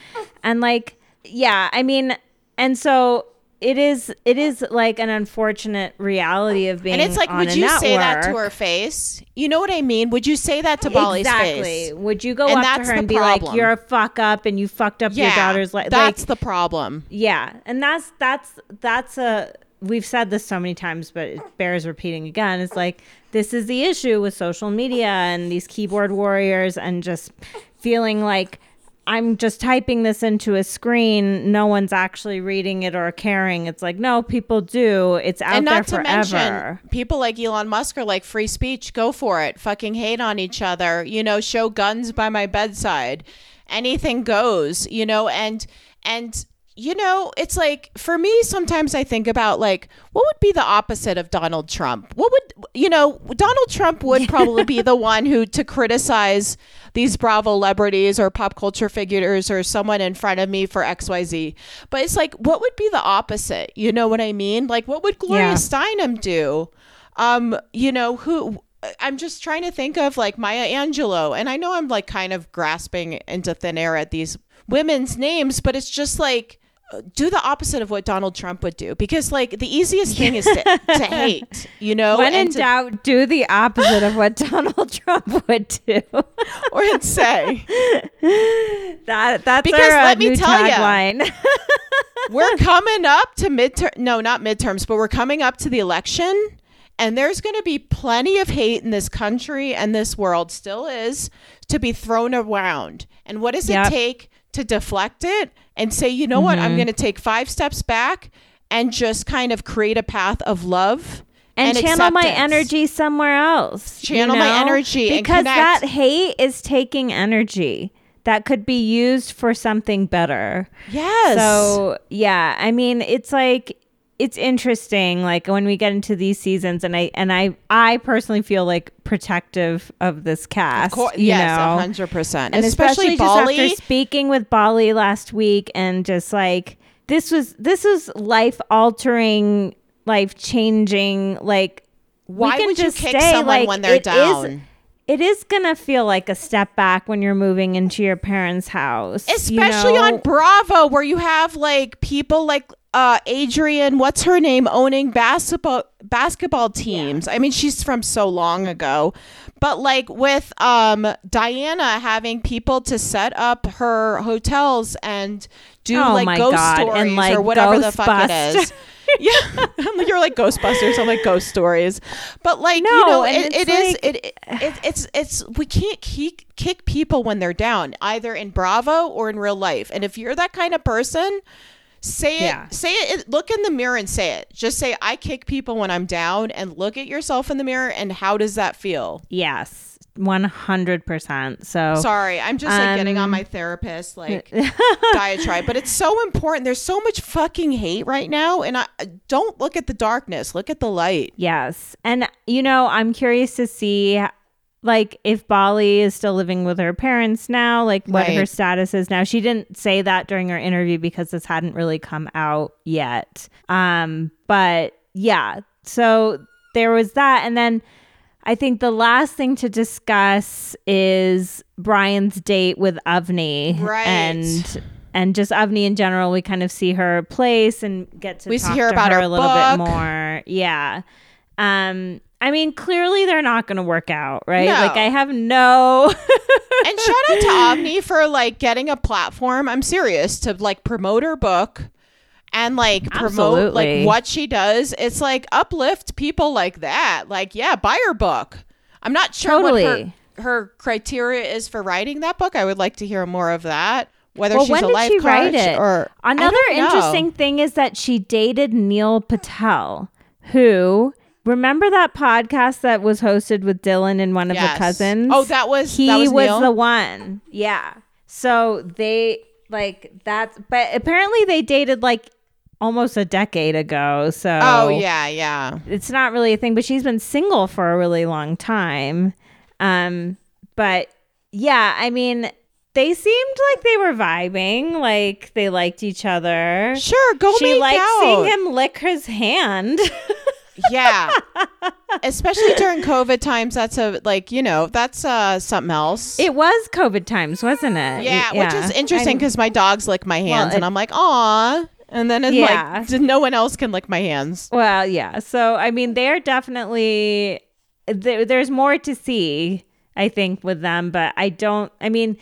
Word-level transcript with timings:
And 0.42 0.60
like 0.60 0.96
yeah 1.24 1.70
i 1.72 1.84
mean 1.84 2.18
and 2.58 2.76
so 2.80 3.28
it 3.62 3.78
is 3.78 4.14
it 4.26 4.38
is 4.40 4.66
like 4.72 4.98
an 5.00 5.10
unfortunate 5.10 5.94
reality 6.00 6.68
of 6.68 6.82
being 6.84 6.94
and 6.94 7.02
it's 7.02 7.16
like, 7.16 7.32
would 7.32 7.56
you 7.56 7.70
say 7.80 7.96
that 7.96 8.24
to 8.24 8.32
her 8.32 8.50
face? 8.50 9.22
You 9.36 9.48
know 9.50 9.60
what 9.60 9.72
I 9.72 9.82
mean? 9.82 10.10
Would 10.10 10.26
you 10.28 10.36
say 10.36 10.62
that 10.62 10.82
to 10.82 10.90
Bali's 10.90 11.22
exactly 11.28 11.62
face? 11.64 11.94
would 11.94 12.24
you 12.24 12.34
go 12.34 12.48
And 12.48 12.58
up 12.66 12.82
to 12.82 12.88
her 12.88 12.94
and 12.94 13.08
be 13.08 13.20
like 13.20 13.42
you're 13.54 13.72
a 13.72 13.78
fuck 13.78 14.20
up 14.20 14.46
and 14.46 14.60
you 14.60 14.68
fucked 14.68 15.04
up 15.04 15.16
your 15.16 15.30
daughter's 15.32 15.74
life 15.74 15.90
That's 15.92 16.22
like 16.22 16.28
the 16.28 16.36
problem. 16.36 17.06
yeah 17.10 17.54
and 17.66 17.82
that's 17.82 18.12
that's 18.20 18.60
that's 18.82 19.18
a 19.18 19.54
we've 19.80 20.06
said 20.06 20.30
this 20.32 20.46
so 20.46 20.60
many 20.60 20.74
times 20.76 21.12
but 21.12 21.28
it 21.28 21.58
bears 21.58 21.88
repeating 21.88 22.28
again 22.28 22.60
it's 22.60 22.76
like 22.76 23.02
this 23.32 23.54
is 23.54 23.66
the 23.68 23.84
issue 23.84 24.22
with 24.22 24.34
social 24.34 24.70
media 24.70 25.08
and 25.08 25.52
these 25.52 25.66
keyboard 25.68 26.12
warriors 26.12 26.78
and 26.78 27.02
just 27.04 27.32
feeling 27.78 28.24
like 28.24 28.60
i'm 29.08 29.36
just 29.38 29.60
typing 29.60 30.04
this 30.04 30.24
into 30.24 30.56
a 30.56 30.64
screen 30.64 31.52
no 31.52 31.66
one's 31.66 31.92
actually 31.92 32.40
reading 32.40 32.84
it 32.84 32.96
or 32.96 33.12
caring 33.12 33.68
it's 33.68 33.82
like 33.82 33.98
no 33.98 34.22
people 34.22 34.62
do 34.62 35.16
it's 35.16 35.42
out 35.42 35.56
and 35.56 35.68
there 35.68 35.76
not 35.76 35.88
to 35.88 35.96
forever 35.96 36.34
mention, 36.34 36.80
people 36.90 37.20
like 37.20 37.40
Elon 37.40 37.68
Musk 37.68 37.98
are 37.98 38.06
like 38.06 38.24
free 38.24 38.48
speech. 38.48 38.94
Go 38.94 39.12
for 39.12 39.42
it. 39.42 39.60
Fucking 39.60 39.96
hate 39.96 40.22
on 40.22 40.40
each 40.40 40.62
other. 40.62 41.04
You 41.04 41.24
know, 41.24 41.42
show 41.42 41.70
guns 41.70 42.12
by 42.12 42.30
my 42.30 42.46
bedside. 42.46 43.24
Anything 43.70 44.24
goes. 44.24 44.88
You 44.90 45.06
know, 45.06 45.28
and 45.30 45.66
and 46.04 46.46
you 46.82 46.96
know, 46.96 47.32
it's 47.38 47.56
like 47.56 47.92
for 47.98 48.18
me. 48.18 48.42
Sometimes 48.44 48.96
I 48.96 49.04
think 49.04 49.28
about 49.28 49.60
like 49.60 49.88
what 50.12 50.26
would 50.28 50.40
be 50.42 50.52
the 50.52 50.64
opposite 50.64 51.18
of 51.18 51.30
Donald 51.30 51.70
Trump. 51.70 52.12
What 52.16 52.32
would 52.32 52.66
you 52.74 52.90
know? 52.90 53.20
Donald 53.36 53.70
Trump 53.70 54.04
would 54.04 54.28
probably 54.28 54.66
be 54.66 54.82
the 54.92 54.96
one 54.96 55.26
who 55.26 55.46
to 55.46 55.64
criticize 55.64 56.58
these 56.94 57.18
Bravo 57.18 57.62
celebrities 57.62 58.20
or 58.20 58.32
pop 58.32 58.56
culture 58.56 58.90
figures 58.90 59.52
or 59.52 59.62
someone 59.62 60.02
in 60.02 60.16
front 60.16 60.40
of 60.40 60.50
me 60.50 60.66
for 60.66 60.82
XYZ. 60.82 61.54
But 61.92 62.02
it's 62.02 62.18
like, 62.18 62.34
what 62.36 62.60
would 62.62 62.76
be 62.76 62.90
the 62.90 63.02
opposite? 63.02 63.72
You 63.76 63.92
know 63.92 64.08
what 64.08 64.20
I 64.20 64.34
mean? 64.34 64.66
Like, 64.66 64.88
what 64.88 65.04
would 65.04 65.20
Gloria 65.20 65.50
Yeah. 65.50 65.54
Steinem 65.54 66.20
do? 66.20 66.72
Um, 67.18 67.56
you 67.74 67.92
know, 67.92 68.16
who 68.16 68.64
I'm 69.00 69.18
just 69.18 69.44
trying 69.44 69.62
to 69.62 69.72
think 69.72 69.98
of 69.98 70.18
like 70.18 70.40
Maya 70.40 70.68
Angelou. 70.68 71.38
And 71.38 71.48
I 71.48 71.58
know 71.58 71.76
I'm 71.76 71.88
like 71.88 72.08
kind 72.08 72.34
of 72.34 72.52
grasping 72.52 73.20
into 73.28 73.54
thin 73.54 73.78
air 73.78 73.96
at 73.96 74.10
these 74.10 74.40
women's 74.68 75.18
names, 75.18 75.60
but 75.60 75.76
it's 75.76 75.90
just 75.90 76.18
like, 76.18 76.58
do 77.16 77.30
the 77.30 77.42
opposite 77.44 77.82
of 77.82 77.90
what 77.90 78.06
Donald 78.06 78.36
Trump 78.36 78.64
would 78.64 78.76
do 78.76 78.96
because 78.96 79.32
like 79.32 79.60
the 79.60 79.68
easiest 79.76 80.18
thing 80.18 80.36
is 80.36 80.46
to, 80.46 80.80
to 80.88 81.06
hate, 81.06 81.68
you 81.80 81.96
know, 81.96 82.18
when 82.18 82.34
in 82.34 82.52
to, 82.52 82.58
doubt 82.58 83.04
do 83.04 83.26
the 83.26 83.48
opposite 83.50 84.04
of 84.04 84.16
what 84.16 84.36
donald 84.36 84.92
trump 84.92 85.48
would 85.48 85.68
do. 85.86 86.02
Or 86.72 86.82
to 86.82 87.00
say. 87.02 87.66
That 89.06 89.44
that's 89.46 89.64
Because 89.64 89.92
our, 89.94 90.00
uh, 90.00 90.04
let 90.04 90.18
me 90.20 90.30
new 90.30 90.36
tell 90.36 90.50
tagline. 90.50 91.32
we're 92.30 92.56
coming 92.58 93.06
up 93.06 93.36
to 93.36 93.50
midterm 93.50 93.96
no 93.98 94.22
not 94.22 94.42
midterms 94.42 94.86
but 94.88 94.96
we're 94.96 95.08
coming 95.08 95.42
up 95.42 95.58
to 95.58 95.70
the 95.70 95.80
election 95.80 96.50
and 97.00 97.18
there's 97.18 97.42
going 97.42 97.56
to 97.56 97.64
be 97.64 97.80
plenty 97.80 98.38
of 98.38 98.50
hate 98.50 98.84
in 98.84 98.92
this 98.92 99.10
country 99.10 99.74
and 99.74 99.94
this 99.96 100.18
world 100.18 100.52
still 100.52 100.86
is 100.86 101.30
to 101.68 101.80
be 101.80 101.92
thrown 101.94 102.36
around. 102.36 103.08
And 103.26 103.42
what 103.42 103.56
does 103.56 103.68
Yep. 103.70 103.88
it 103.88 103.90
take 103.90 104.30
to 104.54 104.64
deflect 104.64 105.24
it 105.24 105.52
and 105.78 105.94
say 105.94 106.10
you 106.10 106.28
know 106.28 106.40
what 106.42 106.58
Mm-hmm. 106.58 106.66
i'm 106.66 106.76
going 106.76 106.88
to 106.88 106.94
take 106.94 107.18
five 107.20 107.50
steps 107.50 107.82
back 107.82 108.30
and 108.70 108.92
just 108.92 109.26
kind 109.26 109.52
of 109.52 109.64
create 109.64 109.98
a 109.98 110.04
path 110.04 110.42
of 110.44 110.64
love 110.64 111.24
and, 111.58 111.78
channel 111.78 112.10
my 112.12 112.26
energy 112.28 112.88
somewhere 112.88 113.36
else. 113.38 114.02
you 114.10 114.16
Channel 114.16 114.36
my 114.38 114.62
energy 114.62 115.18
because 115.18 115.44
that 115.44 115.84
hate 115.84 116.36
is 116.40 116.62
taking 116.62 117.12
energy 117.14 117.92
that 118.24 118.46
could 118.46 118.66
be 118.66 118.82
used 118.82 119.32
for 119.34 119.54
something 119.54 120.06
better. 120.06 120.68
yes 120.92 121.38
So 121.38 121.98
yeah, 122.10 122.56
I 122.60 122.72
mean, 122.72 123.02
it's 123.02 123.32
like 123.32 123.78
it's 124.22 124.38
interesting. 124.38 125.24
Like 125.24 125.48
when 125.48 125.66
we 125.66 125.76
get 125.78 125.92
into 125.92 126.16
these 126.16 126.40
seasons, 126.40 126.84
and 126.84 126.96
I 126.96 127.10
and 127.16 127.34
I 127.34 127.56
I 127.70 127.98
personally 127.98 128.44
feel 128.44 128.66
like 128.66 128.92
protective 129.04 129.92
of 130.00 130.24
this 130.24 130.46
cast. 130.46 130.94
Co- 130.94 131.12
you 131.16 131.26
yes 131.28 131.58
know? 131.58 132.06
100% 132.06 132.36
and 132.54 132.56
especially, 132.64 133.14
especially, 133.14 133.18
Bali 133.18 133.56
just 133.58 133.74
after 133.74 133.84
speaking 133.84 134.30
with 134.30 134.50
Bali 134.50 134.94
last 134.94 135.34
week 135.34 135.72
and 135.74 136.06
just 136.06 136.32
like 136.32 136.78
this 137.08 137.32
was 137.32 137.54
this 137.54 137.84
is 137.84 138.12
life 138.16 138.62
altering, 138.70 139.74
life 140.06 140.36
changing. 140.36 141.40
Like 141.42 141.84
why 142.28 142.60
would 142.60 142.78
you 142.78 142.92
kick 142.92 143.20
say, 143.20 143.32
someone 143.32 143.46
like, 143.48 143.68
when 143.68 143.82
they're 143.82 143.96
it 143.96 144.08
is- 144.08 144.14
down 144.14 144.62
it 145.08 145.20
is 145.20 145.44
gonna 145.46 145.76
feel 145.76 146.06
like 146.06 146.30
a 146.30 146.36
step 146.36 146.74
back 146.78 147.10
when 147.10 147.22
you're 147.22 147.36
moving 147.36 147.76
into 147.76 148.02
your 148.02 148.16
parents' 148.16 148.70
house, 148.70 149.28
you 149.28 149.36
especially 149.60 149.94
know? 149.94 150.04
on 150.04 150.18
Bravo, 150.20 150.88
where 150.88 151.04
you 151.04 151.18
have 151.18 151.58
like 151.58 152.00
people 152.00 152.46
like 152.46 152.72
uh, 152.94 153.20
Adrienne, 153.28 153.98
what's 153.98 154.24
her 154.24 154.40
name, 154.40 154.68
owning 154.70 155.12
basketball 155.12 155.84
basketball 156.04 156.70
teams. 156.70 157.28
I 157.28 157.38
mean, 157.38 157.52
she's 157.52 157.84
from 157.84 158.04
so 158.04 158.28
long 158.28 158.68
ago, 158.68 159.14
but 159.60 159.80
like 159.80 160.10
with 160.10 160.52
um, 160.62 161.08
Diana 161.30 162.00
having 162.00 162.42
people 162.42 162.82
to 162.82 163.00
set 163.00 163.38
up 163.38 163.66
her 163.68 164.18
hotels 164.22 164.98
and 165.04 165.48
do 165.84 166.00
Oh 166.02 166.14
like 166.14 166.38
ghost 166.38 166.56
God, 166.58 166.80
and, 166.80 166.88
stories 166.90 167.14
like, 167.18 167.36
or 167.38 167.42
whatever 167.42 167.80
the 167.80 167.92
fuck 167.92 168.08
it 168.08 168.32
Ghostbusters. 168.32 168.56
is. 168.62 168.74
yeah, 169.20 170.04
you're 170.08 170.20
like 170.20 170.36
Ghostbusters. 170.36 170.98
I'm 171.00 171.08
like 171.08 171.24
ghost 171.24 171.48
stories, 171.48 172.02
but 172.44 172.60
like 172.60 172.78
you 172.78 172.84
No, 172.84 173.08
know, 173.08 173.24
and 173.24 173.46
it, 173.46 173.54
it 173.54 173.70
is 173.70 173.88
like- 173.94 174.00
it, 174.06 174.16
it, 174.26 174.34
it 174.48 174.80
it's 174.84 175.08
it's 175.14 175.48
we 175.50 175.66
can't 175.66 176.02
kick 176.02 176.46
kick 176.58 176.86
people 176.86 177.24
when 177.24 177.40
they're 177.40 177.54
down 177.54 177.96
either 178.02 178.34
in 178.36 178.50
Bravo 178.50 179.08
or 179.08 179.30
in 179.30 179.40
real 179.40 179.56
life. 179.56 179.92
And 179.94 180.04
if 180.04 180.18
you're 180.18 180.36
that 180.36 180.52
kind 180.54 180.74
of 180.74 180.84
person, 180.84 181.40
say 182.02 182.38
it 182.40 182.42
Yeah. 182.42 182.68
say 182.70 182.92
it 182.92 183.30
look 183.30 183.50
in 183.52 183.62
the 183.64 183.72
mirror 183.72 183.96
and 183.96 184.10
say 184.10 184.34
it. 184.34 184.52
Just 184.54 184.78
say 184.80 184.96
I 185.02 185.16
kick 185.16 185.46
people 185.46 185.76
when 185.78 185.90
I'm 185.92 186.06
down 186.06 186.52
and 186.52 186.78
look 186.78 186.98
at 186.98 187.08
yourself 187.08 187.50
in 187.52 187.58
the 187.58 187.64
mirror 187.64 187.90
and 187.92 188.12
how 188.12 188.38
does 188.38 188.56
that 188.56 188.76
feel? 188.76 189.22
Yes, 189.30 190.00
one 190.16 190.44
hundred 190.44 191.06
percent. 191.06 191.66
So 191.66 191.96
Sorry, 191.96 192.40
I'm 192.42 192.58
just 192.58 192.78
like 192.78 192.98
getting 192.98 193.18
on 193.18 193.26
Um, 193.26 193.30
my 193.32 193.44
therapist 193.44 194.18
like 194.18 194.52
diatribe, 195.14 195.66
but 195.66 195.78
it's 195.78 195.92
so 195.92 196.22
important. 196.24 196.66
There's 196.66 196.82
so 196.82 197.00
much 197.02 197.22
fucking 197.22 197.72
hate 197.74 198.06
right 198.06 198.30
now 198.30 198.62
and 198.62 198.78
I 198.78 198.86
don't 199.28 199.60
look 199.60 199.78
at 199.78 199.88
the 199.88 199.94
darkness, 199.94 200.54
look 200.56 200.70
at 200.70 200.80
the 200.80 200.90
light. 200.90 201.34
yes, 201.36 201.96
and 202.04 202.28
you 202.48 202.62
know, 202.64 202.88
I'm 202.88 203.14
curious 203.14 203.56
to 203.56 203.68
see. 203.68 204.22
Like 204.84 205.20
if 205.24 205.48
Bali 205.48 206.02
is 206.02 206.16
still 206.16 206.34
living 206.34 206.64
with 206.66 206.80
her 206.80 206.94
parents 206.94 207.50
now, 207.50 207.86
like 207.86 208.06
what 208.08 208.28
Right. 208.28 208.38
her 208.38 208.46
status 208.48 208.94
is 208.96 209.10
now. 209.12 209.24
She 209.24 209.40
didn't 209.40 209.78
say 209.78 210.02
that 210.02 210.28
during 210.28 210.50
her 210.50 210.58
interview 210.58 210.98
because 210.98 211.30
this 211.32 211.46
hadn't 211.46 211.76
really 211.76 212.00
come 212.00 212.30
out 212.34 212.74
yet. 212.84 213.48
Um, 213.70 214.32
but 214.48 214.94
yeah, 215.14 215.60
so 215.84 216.44
there 216.74 216.92
was 216.92 217.12
that, 217.14 217.44
and 217.46 217.56
then 217.56 217.82
I 218.44 218.56
think 218.56 218.80
the 218.80 218.90
last 218.90 219.34
thing 219.36 219.56
to 219.58 219.70
discuss 219.70 220.76
is 220.88 221.64
Brian's 221.78 222.42
date 222.42 222.80
with 222.80 222.98
Avni, 223.06 223.80
Right. 223.80 224.08
And 224.08 224.82
and 225.14 225.36
just 225.36 225.52
Avni 225.52 225.86
in 225.86 225.96
general. 225.96 226.32
We 226.32 226.42
kind 226.42 226.64
of 226.64 226.72
see 226.72 226.94
her 226.94 227.22
place 227.24 227.84
and 227.84 228.08
get 228.20 228.40
to 228.40 228.50
We 228.50 228.58
talk 228.58 228.74
hear 228.74 228.88
to 228.88 228.94
about 228.96 229.12
her, 229.12 229.18
her 229.20 229.24
a 229.24 229.28
little 229.28 229.46
book. 229.48 229.78
bit 229.86 229.92
more. 229.92 230.42
Yeah. 230.48 231.02
Um. 231.60 232.22
I 232.42 232.50
mean, 232.52 232.74
clearly 232.74 233.26
they're 233.26 233.44
not 233.44 233.68
going 233.68 233.78
to 233.78 233.84
work 233.84 234.10
out, 234.10 234.44
right? 234.48 234.66
No. 234.66 234.74
Like 234.74 234.98
I 234.98 235.10
have 235.10 235.30
no. 235.30 236.06
and 236.86 237.00
shout 237.00 237.16
out 237.30 237.40
to 237.40 237.48
Avni 237.48 238.04
for 238.04 238.28
like 238.28 238.58
getting 238.58 238.90
a 238.90 238.98
platform. 238.98 239.70
I'm 239.70 239.84
serious 239.84 240.40
to 240.42 240.54
like 240.54 240.84
promote 240.84 241.22
her 241.22 241.36
book 241.36 241.84
and 242.52 242.76
like 242.76 243.10
promote 243.12 243.74
like 243.76 244.06
what 244.08 244.26
she 244.26 244.48
does. 244.48 244.96
It's 244.98 245.22
like 245.22 245.46
uplift 245.52 246.16
people 246.16 246.52
like 246.52 246.80
that. 246.80 247.26
Like, 247.28 247.54
yeah, 247.54 247.76
buy 247.76 248.00
her 248.08 248.16
book. 248.16 248.58
I'm 249.04 249.14
not 249.14 249.36
sure 249.36 249.62
what 249.62 249.82
her, 249.84 250.14
her 250.42 250.74
criteria 250.80 251.44
is 251.44 251.68
for 251.68 251.84
writing 251.84 252.22
that 252.22 252.40
book. 252.40 252.56
I 252.56 252.66
would 252.66 252.78
like 252.80 252.96
to 252.98 253.06
hear 253.08 253.26
more 253.28 253.52
of 253.52 253.62
that. 253.64 254.10
Whether 254.34 254.56
Well, 254.56 254.66
she's 254.66 254.72
when 254.72 254.84
a 254.86 254.88
did 254.88 254.94
life 254.94 255.12
she 255.12 255.18
coach 255.18 255.26
write 255.26 255.54
it? 255.56 255.78
or 255.78 256.10
Another 256.24 256.58
interesting 256.72 257.32
thing 257.32 257.60
is 257.60 257.74
that 257.74 257.98
she 257.98 258.18
dated 258.18 258.74
Neil 258.74 259.20
Patel, 259.22 260.10
who 260.54 261.14
remember 261.46 261.90
that 261.90 262.14
podcast 262.14 262.82
that 262.82 263.02
was 263.02 263.22
hosted 263.22 263.62
with 263.64 263.82
Dylan 263.82 264.20
and 264.22 264.36
one 264.36 264.52
of 264.52 264.56
Yes. 264.56 264.74
the 264.74 264.80
cousins. 264.80 265.32
Oh, 265.34 265.44
that 265.46 265.70
was 265.70 265.96
he 265.96 266.08
that 266.08 266.18
was, 266.18 266.32
Neil? 266.32 266.60
the 266.60 266.72
one. 266.72 267.42
Yeah. 267.50 267.94
So 268.28 268.82
they 268.96 269.40
like 269.70 270.12
that's 270.24 270.58
but 270.70 270.88
apparently 270.94 271.46
they 271.46 271.62
dated 271.62 272.04
like 272.04 272.30
almost 272.80 273.16
a 273.18 273.26
decade 273.26 273.76
ago. 273.76 274.30
So 274.32 274.60
Oh 274.62 274.90
yeah, 274.90 275.28
yeah. 275.28 275.80
it's 275.88 276.10
not 276.10 276.32
really 276.34 276.54
a 276.54 276.58
thing, 276.58 276.76
but 276.76 276.84
she's 276.86 277.04
been 277.04 277.20
single 277.20 277.68
for 277.68 277.92
a 277.92 277.98
really 277.98 278.26
long 278.26 278.58
time. 278.58 279.34
Um, 279.80 280.38
but 280.76 281.08
yeah, 281.52 281.96
I 281.98 282.10
mean, 282.12 282.50
they 282.94 283.14
seemed 283.14 283.56
like 283.72 283.84
they 283.84 283.98
were 283.98 284.14
vibing, 284.14 285.00
like 285.00 285.52
they 285.54 285.70
liked 285.70 286.04
each 286.04 286.26
other. 286.26 286.94
Sure, 286.98 287.34
go 287.36 287.54
she 287.58 287.66
make 287.74 287.82
liked 287.82 288.00
out. 288.02 288.20
seeing 288.22 288.46
him 288.46 288.74
lick 288.74 288.98
his 288.98 289.26
hand. 289.26 290.00
Yeah. 290.90 291.30
Especially 292.24 292.74
during 292.76 293.02
COVID 293.04 293.40
times, 293.40 293.76
that's 293.76 293.98
a 293.98 294.20
like, 294.24 294.52
you 294.52 294.62
know, 294.64 294.88
that's 294.88 295.24
uh 295.26 295.60
something 295.60 295.92
else. 295.92 296.40
it 296.40 296.54
was 296.56 296.90
COVID 296.94 297.26
times, 297.26 297.64
wasn't 297.64 297.98
it? 297.98 298.24
yeah, 298.24 298.52
which 298.54 298.74
is 298.74 298.92
interesting 298.92 299.38
because 299.38 299.58
my 299.58 299.70
dogs 299.70 300.08
lick 300.08 300.26
my 300.26 300.40
hands 300.40 300.74
it- 300.74 300.78
and 300.78 300.86
I'm 300.86 300.94
like, 300.94 301.12
aw. 301.14 301.86
And 302.10 302.30
then 302.30 302.44
it's 302.44 302.56
Yeah. 302.56 303.06
like 303.10 303.22
no 303.22 303.40
one 303.40 303.54
else 303.54 303.78
can 303.78 303.92
lick 303.94 304.10
my 304.10 304.20
hands. 304.20 304.70
Well, 304.72 305.06
yeah. 305.06 305.40
So 305.40 305.76
I 305.76 305.92
mean, 305.92 306.14
they're 306.14 306.40
definitely 306.42 307.62
there, 308.08 308.44
there's 308.46 308.70
more 308.70 308.98
to 308.98 309.16
see. 309.16 309.86
I 310.18 310.28
think 310.28 310.62
with 310.62 310.82
them, 310.82 311.10
but 311.12 311.34
I 311.38 311.48
don't. 311.48 311.90
I 312.02 312.10
mean, 312.10 312.36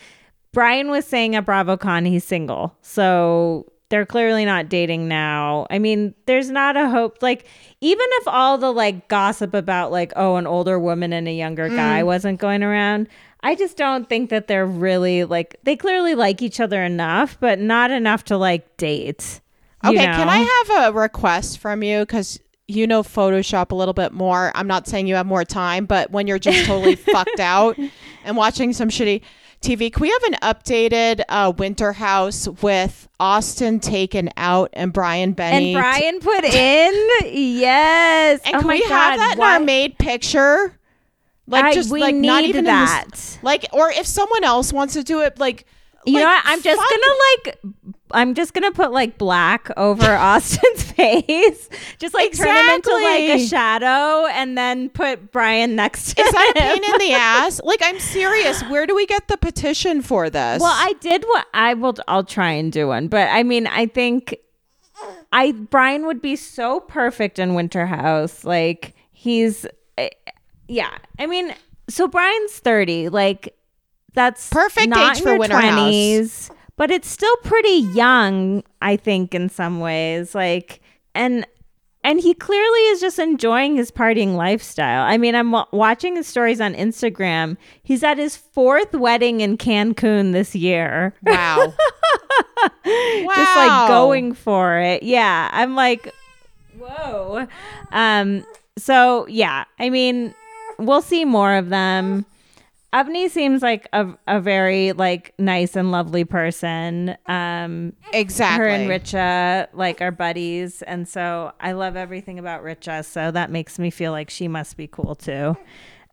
Brian 0.53 0.89
was 0.89 1.05
saying 1.05 1.35
at 1.35 1.45
BravoCon 1.45 2.07
he's 2.07 2.23
single, 2.23 2.75
so 2.81 3.71
they're 3.89 4.05
clearly 4.05 4.45
not 4.45 4.69
dating 4.69 5.07
now. 5.07 5.67
I 5.69 5.79
mean, 5.79 6.13
there's 6.25 6.49
not 6.49 6.77
a 6.77 6.89
hope. 6.89 7.21
Like, 7.21 7.45
even 7.81 8.05
if 8.07 8.27
all 8.27 8.57
the 8.57 8.71
like 8.71 9.07
gossip 9.07 9.53
about 9.53 9.91
like 9.91 10.13
oh 10.15 10.35
an 10.37 10.47
older 10.47 10.79
woman 10.79 11.11
and 11.11 11.27
a 11.27 11.33
younger 11.33 11.69
mm. 11.69 11.75
guy 11.75 12.03
wasn't 12.03 12.39
going 12.39 12.63
around. 12.63 13.07
I 13.41 13.55
just 13.55 13.77
don't 13.77 14.09
think 14.09 14.31
that 14.31 14.47
they're 14.47 14.65
really 14.65 15.23
like 15.23 15.57
they 15.63 15.75
clearly 15.75 16.13
like 16.13 16.41
each 16.41 16.59
other 16.59 16.83
enough, 16.83 17.37
but 17.39 17.59
not 17.59 17.89
enough 17.89 18.25
to 18.25 18.37
like 18.37 18.77
date. 18.77 19.41
Okay, 19.83 19.95
can? 19.95 20.27
I 20.27 20.39
have 20.67 20.93
a 20.93 20.97
request 20.97 21.59
from 21.59 21.81
you? 21.81 22.01
Because 22.01 22.39
you 22.67 22.85
know 22.85 23.01
Photoshop 23.01 23.71
a 23.71 23.75
little 23.75 23.93
bit 23.93 24.11
more. 24.11 24.51
I'm 24.55 24.67
not 24.67 24.87
saying 24.87 25.07
you 25.07 25.15
have 25.15 25.25
more 25.25 25.45
time, 25.45 25.85
but 25.85 26.11
when 26.11 26.27
you're 26.27 26.37
just 26.39 26.65
totally 26.65 26.95
fucked 26.95 27.39
out 27.39 27.77
and 28.25 28.35
watching 28.35 28.73
some 28.73 28.89
shitty 28.89 29.21
TV, 29.61 29.91
can 29.91 30.01
we 30.01 30.09
have 30.09 30.23
an 30.23 30.35
updated 30.41 31.21
uh, 31.27 31.51
Winter 31.55 31.91
House 31.93 32.47
with 32.61 33.09
Austin 33.19 33.79
taken 33.79 34.29
out 34.37 34.69
and 34.73 34.93
Brian 34.93 35.33
Benni? 35.33 35.73
And 35.73 35.81
Brian 35.81 36.19
put 36.21 36.45
in, 36.45 37.09
yes. 37.25 38.41
and 38.45 38.55
oh 38.55 38.59
can 38.59 38.67
my 38.67 38.75
we 38.75 38.87
God, 38.87 38.89
have 38.89 39.19
that 39.19 39.35
in 39.37 39.43
our 39.43 39.59
made 39.59 39.97
picture? 39.97 40.77
Like 41.45 41.65
I- 41.65 41.73
just 41.73 41.91
like 41.91 42.15
not 42.15 42.43
even 42.43 42.65
that. 42.65 43.07
This, 43.11 43.39
like, 43.41 43.65
or 43.73 43.91
if 43.91 44.05
someone 44.05 44.43
else 44.43 44.71
wants 44.71 44.93
to 44.93 45.03
do 45.03 45.21
it, 45.21 45.39
like 45.39 45.65
You 46.05 46.13
like, 46.13 46.21
know 46.23 46.27
what? 46.29 46.41
I'm 46.45 46.61
just 46.61 46.79
fuck- 46.81 46.89
gonna 46.89 47.15
like, 47.35 47.59
I'm 48.11 48.33
just 48.33 48.53
gonna 48.53 48.71
put 48.71 48.91
like 48.91 49.17
black 49.17 49.69
over 49.77 50.05
Austin's 50.15 50.83
face, 50.83 51.69
just 51.99 52.13
like 52.13 52.33
turn 52.35 52.47
him 52.55 52.69
into 52.75 52.91
like 52.93 53.23
a 53.29 53.45
shadow, 53.47 54.25
and 54.27 54.57
then 54.57 54.89
put 54.89 55.31
Brian 55.31 55.75
next 55.75 56.15
to 56.15 56.21
Is 56.21 56.31
that 56.31 56.53
a 56.55 56.61
him. 56.61 56.79
pain 56.81 56.83
in 56.93 56.99
the 57.07 57.13
ass? 57.17 57.61
Like, 57.63 57.81
I'm 57.83 57.99
serious. 57.99 58.61
Where 58.63 58.87
do 58.87 58.95
we 58.95 59.05
get 59.05 59.27
the 59.27 59.37
petition 59.37 60.01
for 60.01 60.29
this? 60.29 60.61
Well, 60.61 60.71
I 60.73 60.93
did 61.01 61.23
what 61.25 61.45
I 61.53 61.73
will. 61.73 61.95
I'll 62.07 62.23
try 62.23 62.51
and 62.51 62.71
do 62.71 62.87
one, 62.87 63.07
but 63.09 63.27
I 63.29 63.43
mean, 63.43 63.67
I 63.67 63.85
think 63.85 64.35
I 65.31 65.51
Brian 65.51 66.05
would 66.05 66.21
be 66.21 66.35
so 66.35 66.79
perfect 66.79 67.39
in 67.39 67.53
Winter 67.55 67.85
House. 67.85 68.43
Like 68.43 68.95
he's, 69.11 69.65
eh, 69.97 70.09
yeah. 70.67 70.97
I 71.19 71.25
mean, 71.27 71.53
so 71.87 72.07
Brian's 72.07 72.53
thirty. 72.53 73.09
Like 73.09 73.55
that's 74.13 74.49
Perfect 74.49 74.95
age 74.95 75.21
for 75.21 75.37
Winter 75.37 75.57
House. 75.57 75.91
20s, 75.91 76.51
but 76.75 76.91
it's 76.91 77.07
still 77.07 77.35
pretty 77.37 77.87
young. 77.93 78.63
I 78.81 78.95
think 78.95 79.33
in 79.35 79.49
some 79.49 79.79
ways, 79.79 80.33
like 80.35 80.81
and. 81.13 81.45
And 82.01 82.21
he 82.21 82.33
clearly 82.33 82.79
is 82.87 83.01
just 83.01 83.19
enjoying 83.19 83.75
his 83.75 83.91
partying 83.91 84.35
lifestyle. 84.37 85.03
I 85.03 85.17
mean, 85.17 85.35
I'm 85.35 85.51
wa- 85.51 85.65
watching 85.73 86.15
his 86.15 86.27
stories 86.27 86.61
on 86.61 86.73
Instagram. 86.73 87.57
He's 87.83 88.03
at 88.03 88.17
his 88.17 88.37
fourth 88.37 88.93
wedding 88.93 89.41
in 89.41 89.57
Cancun 89.57 90.31
this 90.31 90.55
year. 90.55 91.13
wow. 91.23 91.57
wow. 91.57 92.73
Just 93.35 93.55
like 93.57 93.87
going 93.89 94.33
for 94.33 94.79
it. 94.79 95.03
Yeah. 95.03 95.49
I'm 95.51 95.75
like, 95.75 96.13
whoa. 96.77 97.45
Um, 97.91 98.45
so 98.77 99.27
yeah, 99.27 99.65
I 99.77 99.89
mean, 99.89 100.33
we'll 100.77 101.01
see 101.01 101.25
more 101.25 101.53
of 101.55 101.67
them. 101.67 102.25
Avni 102.91 103.29
seems 103.29 103.61
like 103.61 103.87
a, 103.93 104.07
a 104.27 104.41
very 104.41 104.93
like 104.93 105.33
nice 105.37 105.75
and 105.75 105.91
lovely 105.91 106.25
person. 106.25 107.15
Um, 107.27 107.93
exactly. 108.13 108.63
her 108.65 108.69
and 108.69 108.89
Richa 108.89 109.67
like 109.73 110.01
are 110.01 110.11
buddies, 110.11 110.81
and 110.81 111.07
so 111.07 111.51
I 111.59 111.73
love 111.73 111.95
everything 111.95 112.39
about 112.39 112.63
Richa. 112.63 113.05
So 113.05 113.29
that 113.31 113.51
makes 113.51 113.77
me 113.77 113.91
feel 113.91 114.11
like 114.11 114.29
she 114.31 114.47
must 114.47 114.75
be 114.75 114.87
cool 114.87 115.13
too. 115.15 115.55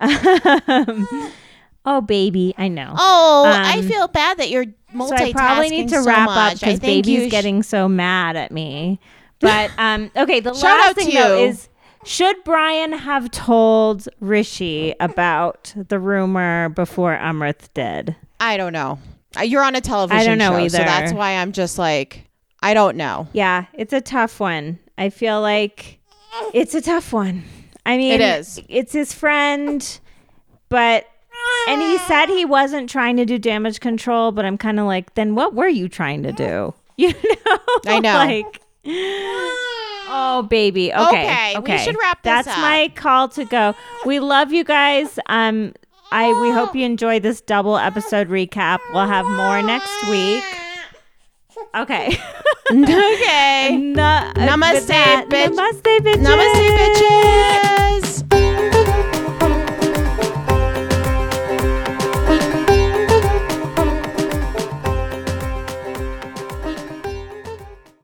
Um, 0.01 1.09
oh 1.87 2.01
baby, 2.03 2.55
I 2.59 2.69
know. 2.69 2.95
Oh, 2.99 3.45
I 3.47 3.79
Um, 3.79 3.89
feel 3.89 4.09
bad 4.09 4.37
that 4.39 4.51
you're 4.51 4.67
multitasking 4.95 5.09
so 5.19 5.25
I 5.25 5.33
probably 5.33 5.71
need 5.71 5.89
to 5.89 6.03
so 6.03 6.05
wrap 6.05 6.29
up 6.29 6.35
much. 6.35 6.63
I 6.63 6.67
because 6.67 6.81
baby's 6.81 7.29
sh- 7.29 7.31
getting 7.31 7.63
so 7.63 7.89
mad 7.89 8.37
at 8.37 8.53
me. 8.53 9.01
But 9.41 9.71
um, 9.79 10.11
okay, 10.17 10.41
the 10.41 10.53
Shout 10.55 10.79
last 10.79 10.89
out 10.91 10.95
thing 10.97 11.07
to 11.11 11.13
though 11.15 11.39
you. 11.41 11.47
is 11.49 11.69
should 12.07 12.37
Brian 12.45 12.93
have 12.93 13.31
told 13.31 14.09
Rishi 14.21 14.95
about 15.01 15.75
the 15.77 15.99
rumor 15.99 16.69
before 16.71 17.17
Amrit 17.17 17.69
did? 17.75 18.17
I 18.41 18.57
don't 18.57 18.73
know. 18.73 18.99
Uh, 19.37 19.43
You're 19.43 19.65
on 19.65 19.75
a 19.75 19.81
television 19.81 20.21
I 20.21 20.25
don't 20.25 20.39
know 20.39 20.53
show, 20.53 20.69
so 20.69 20.79
either. 20.79 20.85
that's 20.85 21.13
why 21.13 21.33
I'm 21.33 21.53
just 21.53 21.79
like, 21.79 22.29
I 22.63 22.75
don't 22.75 22.97
know. 22.97 23.29
Yeah, 23.33 23.67
it's 23.75 23.93
a 23.93 24.01
tough 24.01 24.41
one. 24.41 24.79
I 24.97 25.11
feel 25.11 25.41
like 25.41 25.99
it's 26.55 26.75
a 26.75 26.81
tough 26.81 27.13
one. 27.13 27.45
I 27.85 27.97
mean, 27.97 28.13
It 28.13 28.21
is. 28.21 28.61
It's 28.69 28.93
his 28.93 29.13
friend, 29.13 30.01
but 30.69 31.07
and 31.69 31.83
he 31.83 31.99
said 31.99 32.27
he 32.27 32.45
wasn't 32.45 32.89
trying 32.89 33.17
to 33.19 33.25
do 33.25 33.39
damage 33.39 33.81
control, 33.81 34.33
but 34.33 34.45
I'm 34.45 34.59
kind 34.59 34.81
of 34.81 34.87
like, 34.87 35.15
then 35.15 35.35
what 35.35 35.55
were 35.55 35.69
you 35.69 35.89
trying 35.89 36.23
to 36.23 36.33
do? 36.33 36.75
You 36.99 37.09
know? 37.13 37.59
I 37.87 38.01
know. 38.01 38.15
like 38.15 38.63
Oh 40.09 40.43
baby. 40.49 40.93
Okay. 40.93 41.07
Okay, 41.07 41.57
Okay. 41.59 41.73
we 41.77 41.79
should 41.83 41.97
wrap 41.99 42.23
this 42.23 42.31
That's 42.31 42.49
up. 42.49 42.59
my 42.59 42.93
call 42.95 43.29
to 43.31 43.45
go. 43.45 43.75
We 44.05 44.21
love 44.21 44.53
you 44.53 44.65
guys. 44.65 45.19
Um 45.27 45.73
I 46.13 46.29
we 46.41 46.51
hope 46.53 46.75
you 46.77 46.85
enjoy 46.85 47.19
this 47.21 47.41
double 47.41 47.77
episode 47.77 48.29
recap. 48.29 48.79
We'll 48.93 49.07
have 49.07 49.27
more 49.27 49.61
next 49.63 50.09
week. 50.09 50.45
Okay. 51.75 52.09
okay. 52.71 53.77
Na- 53.77 54.33
Namaste, 54.35 54.73
with 54.75 54.87
that, 54.89 55.27
bitch. 55.29 55.49
Namaste, 55.49 55.99
bitches. 56.01 56.25
Namaste, 56.25 56.77
bitches. 56.79 57.66